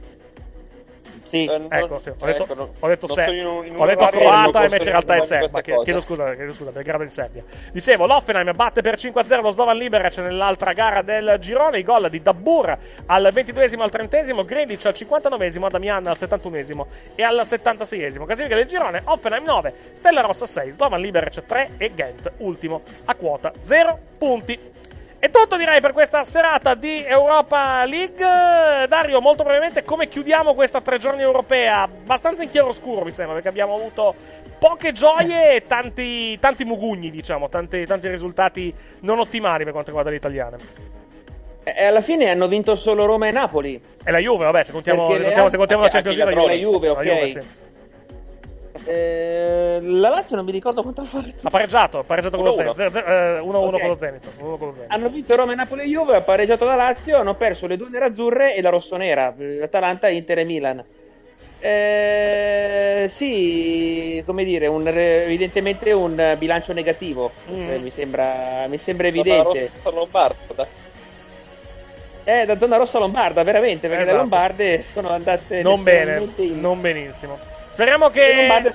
[1.28, 2.10] Sì, eh, ecco, sì.
[2.10, 4.64] Ho detto, ecco, ho detto, non se- sono in un- in ho detto croata dove
[4.66, 5.62] invece in realtà è serba.
[5.84, 7.44] Chiedo scusa, chiedo scusa, Belgrado in Serbia.
[7.72, 11.80] Dicevo, l'Offenheim batte per 5-0 lo Slovan Liberec nell'altra gara del girone.
[11.80, 12.78] I gol di Dabbur
[13.08, 16.86] al 22esimo al 30esimo, Gredic al 59esimo, Damian al 71esimo
[17.16, 18.26] e al 76esimo.
[18.26, 23.16] Classifica del girone, Offenheim 9, Stella Rossa 6, Slovan Liberec 3 e Ghent ultimo a
[23.16, 24.74] quota 0 punti.
[25.26, 28.86] È tutto direi per questa serata di Europa League.
[28.88, 31.82] Dario, molto brevemente come chiudiamo questa tre giorni europea?
[31.82, 34.14] Abbastanza in chiaroscuro mi sembra, perché abbiamo avuto
[34.60, 40.12] poche gioie e tanti, tanti mugugni, diciamo, tanti, tanti risultati non ottimali per quanto riguarda
[40.12, 40.58] le italiane.
[41.64, 43.82] E alla fine hanno vinto solo Roma e Napoli.
[44.04, 46.54] E la Juve, vabbè, se contiamo, se contiamo, se contiamo la altre- Champions League, anche
[46.54, 46.98] la Juve, ok.
[46.98, 47.40] La Juve, sì.
[48.88, 51.28] Eh, la Lazio non mi ricordo quanto ha fatto.
[51.42, 52.76] Ha pareggiato, ha pareggiato con lo 1-1.
[52.76, 52.94] Zenit.
[52.96, 53.80] 1-1 Ok.
[53.80, 54.26] con lo Zenit.
[54.40, 54.92] 1-1 con lo Zenit.
[54.92, 58.56] Hanno vinto Roma, Napoli e Juve, ha pareggiato la Lazio, hanno perso le due nerazzurre
[58.56, 60.84] e la rossonera, l'Atalanta, Inter e Milan.
[61.60, 67.70] Eh, sì, come dire, un- evidentemente un bilancio negativo, Mm.
[67.72, 69.72] eh, mi, sembra, mi sembra Zona evidente.
[69.84, 70.68] rossa lombarda.
[72.28, 74.18] Eh, da zona rossa lombarda, veramente, perché le Esatto.
[74.22, 77.38] lombarde sono andate Non bene, in- non benissimo.
[77.76, 78.74] Speriamo che.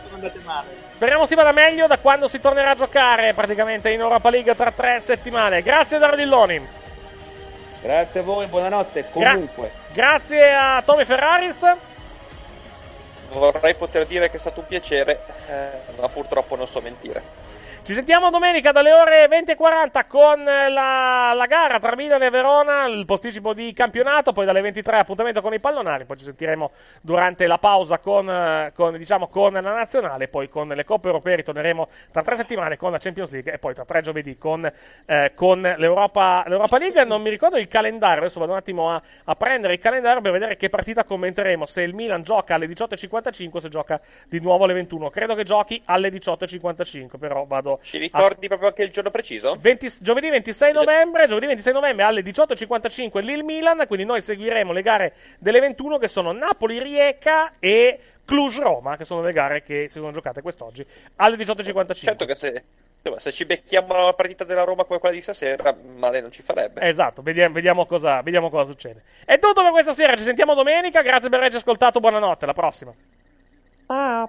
[0.93, 4.71] Speriamo si vada meglio da quando si tornerà a giocare praticamente in Europa League tra
[4.71, 5.63] tre settimane.
[5.63, 6.69] Grazie Darodilloni.
[7.81, 9.07] Grazie a voi, buonanotte.
[9.11, 9.71] Comunque.
[9.93, 11.77] Gra- grazie a Tommy Ferraris.
[13.31, 15.69] Vorrei poter dire che è stato un piacere, eh,
[15.99, 17.23] ma purtroppo non so mentire.
[17.91, 23.05] Ci sentiamo domenica dalle ore 20.40 con la, la, gara tra Milan e Verona, il
[23.05, 27.59] posticipo di campionato, poi dalle 23 appuntamento con i pallonari, poi ci sentiremo durante la
[27.59, 32.37] pausa con, con, diciamo, con la nazionale, poi con le coppe europee ritorneremo tra tre
[32.37, 34.71] settimane con la Champions League e poi tra tre giovedì con,
[35.07, 37.05] eh, con l'Europa, l'Europa, League.
[37.05, 40.31] Non mi ricordo il calendario, adesso vado un attimo a, a, prendere il calendario per
[40.31, 44.63] vedere che partita commenteremo, se il Milan gioca alle 18.55 o se gioca di nuovo
[44.63, 45.11] alle 21.
[45.11, 48.49] Credo che giochi alle 18.55, però vado ci ricordi ah.
[48.49, 49.57] proprio anche il giorno preciso?
[49.59, 54.83] 20, giovedì 26 novembre, giovedì 26 novembre alle 18.55 Lille Milan, quindi noi seguiremo le
[54.83, 60.13] gare delle 21 che sono Napoli-Rieca e Cluj-Roma, che sono le gare che si sono
[60.13, 60.87] giocate quest'oggi
[61.17, 61.95] alle 18.55.
[61.95, 62.65] Certo che se,
[63.17, 66.81] se ci becchiamo la partita della Roma come quella di stasera, male non ci farebbe.
[66.83, 69.03] Esatto, vediamo, vediamo, cosa, vediamo cosa succede.
[69.25, 72.93] È tutto per questa sera, ci sentiamo domenica, grazie per averci ascoltato, buonanotte, alla prossima.
[73.87, 74.29] Ah.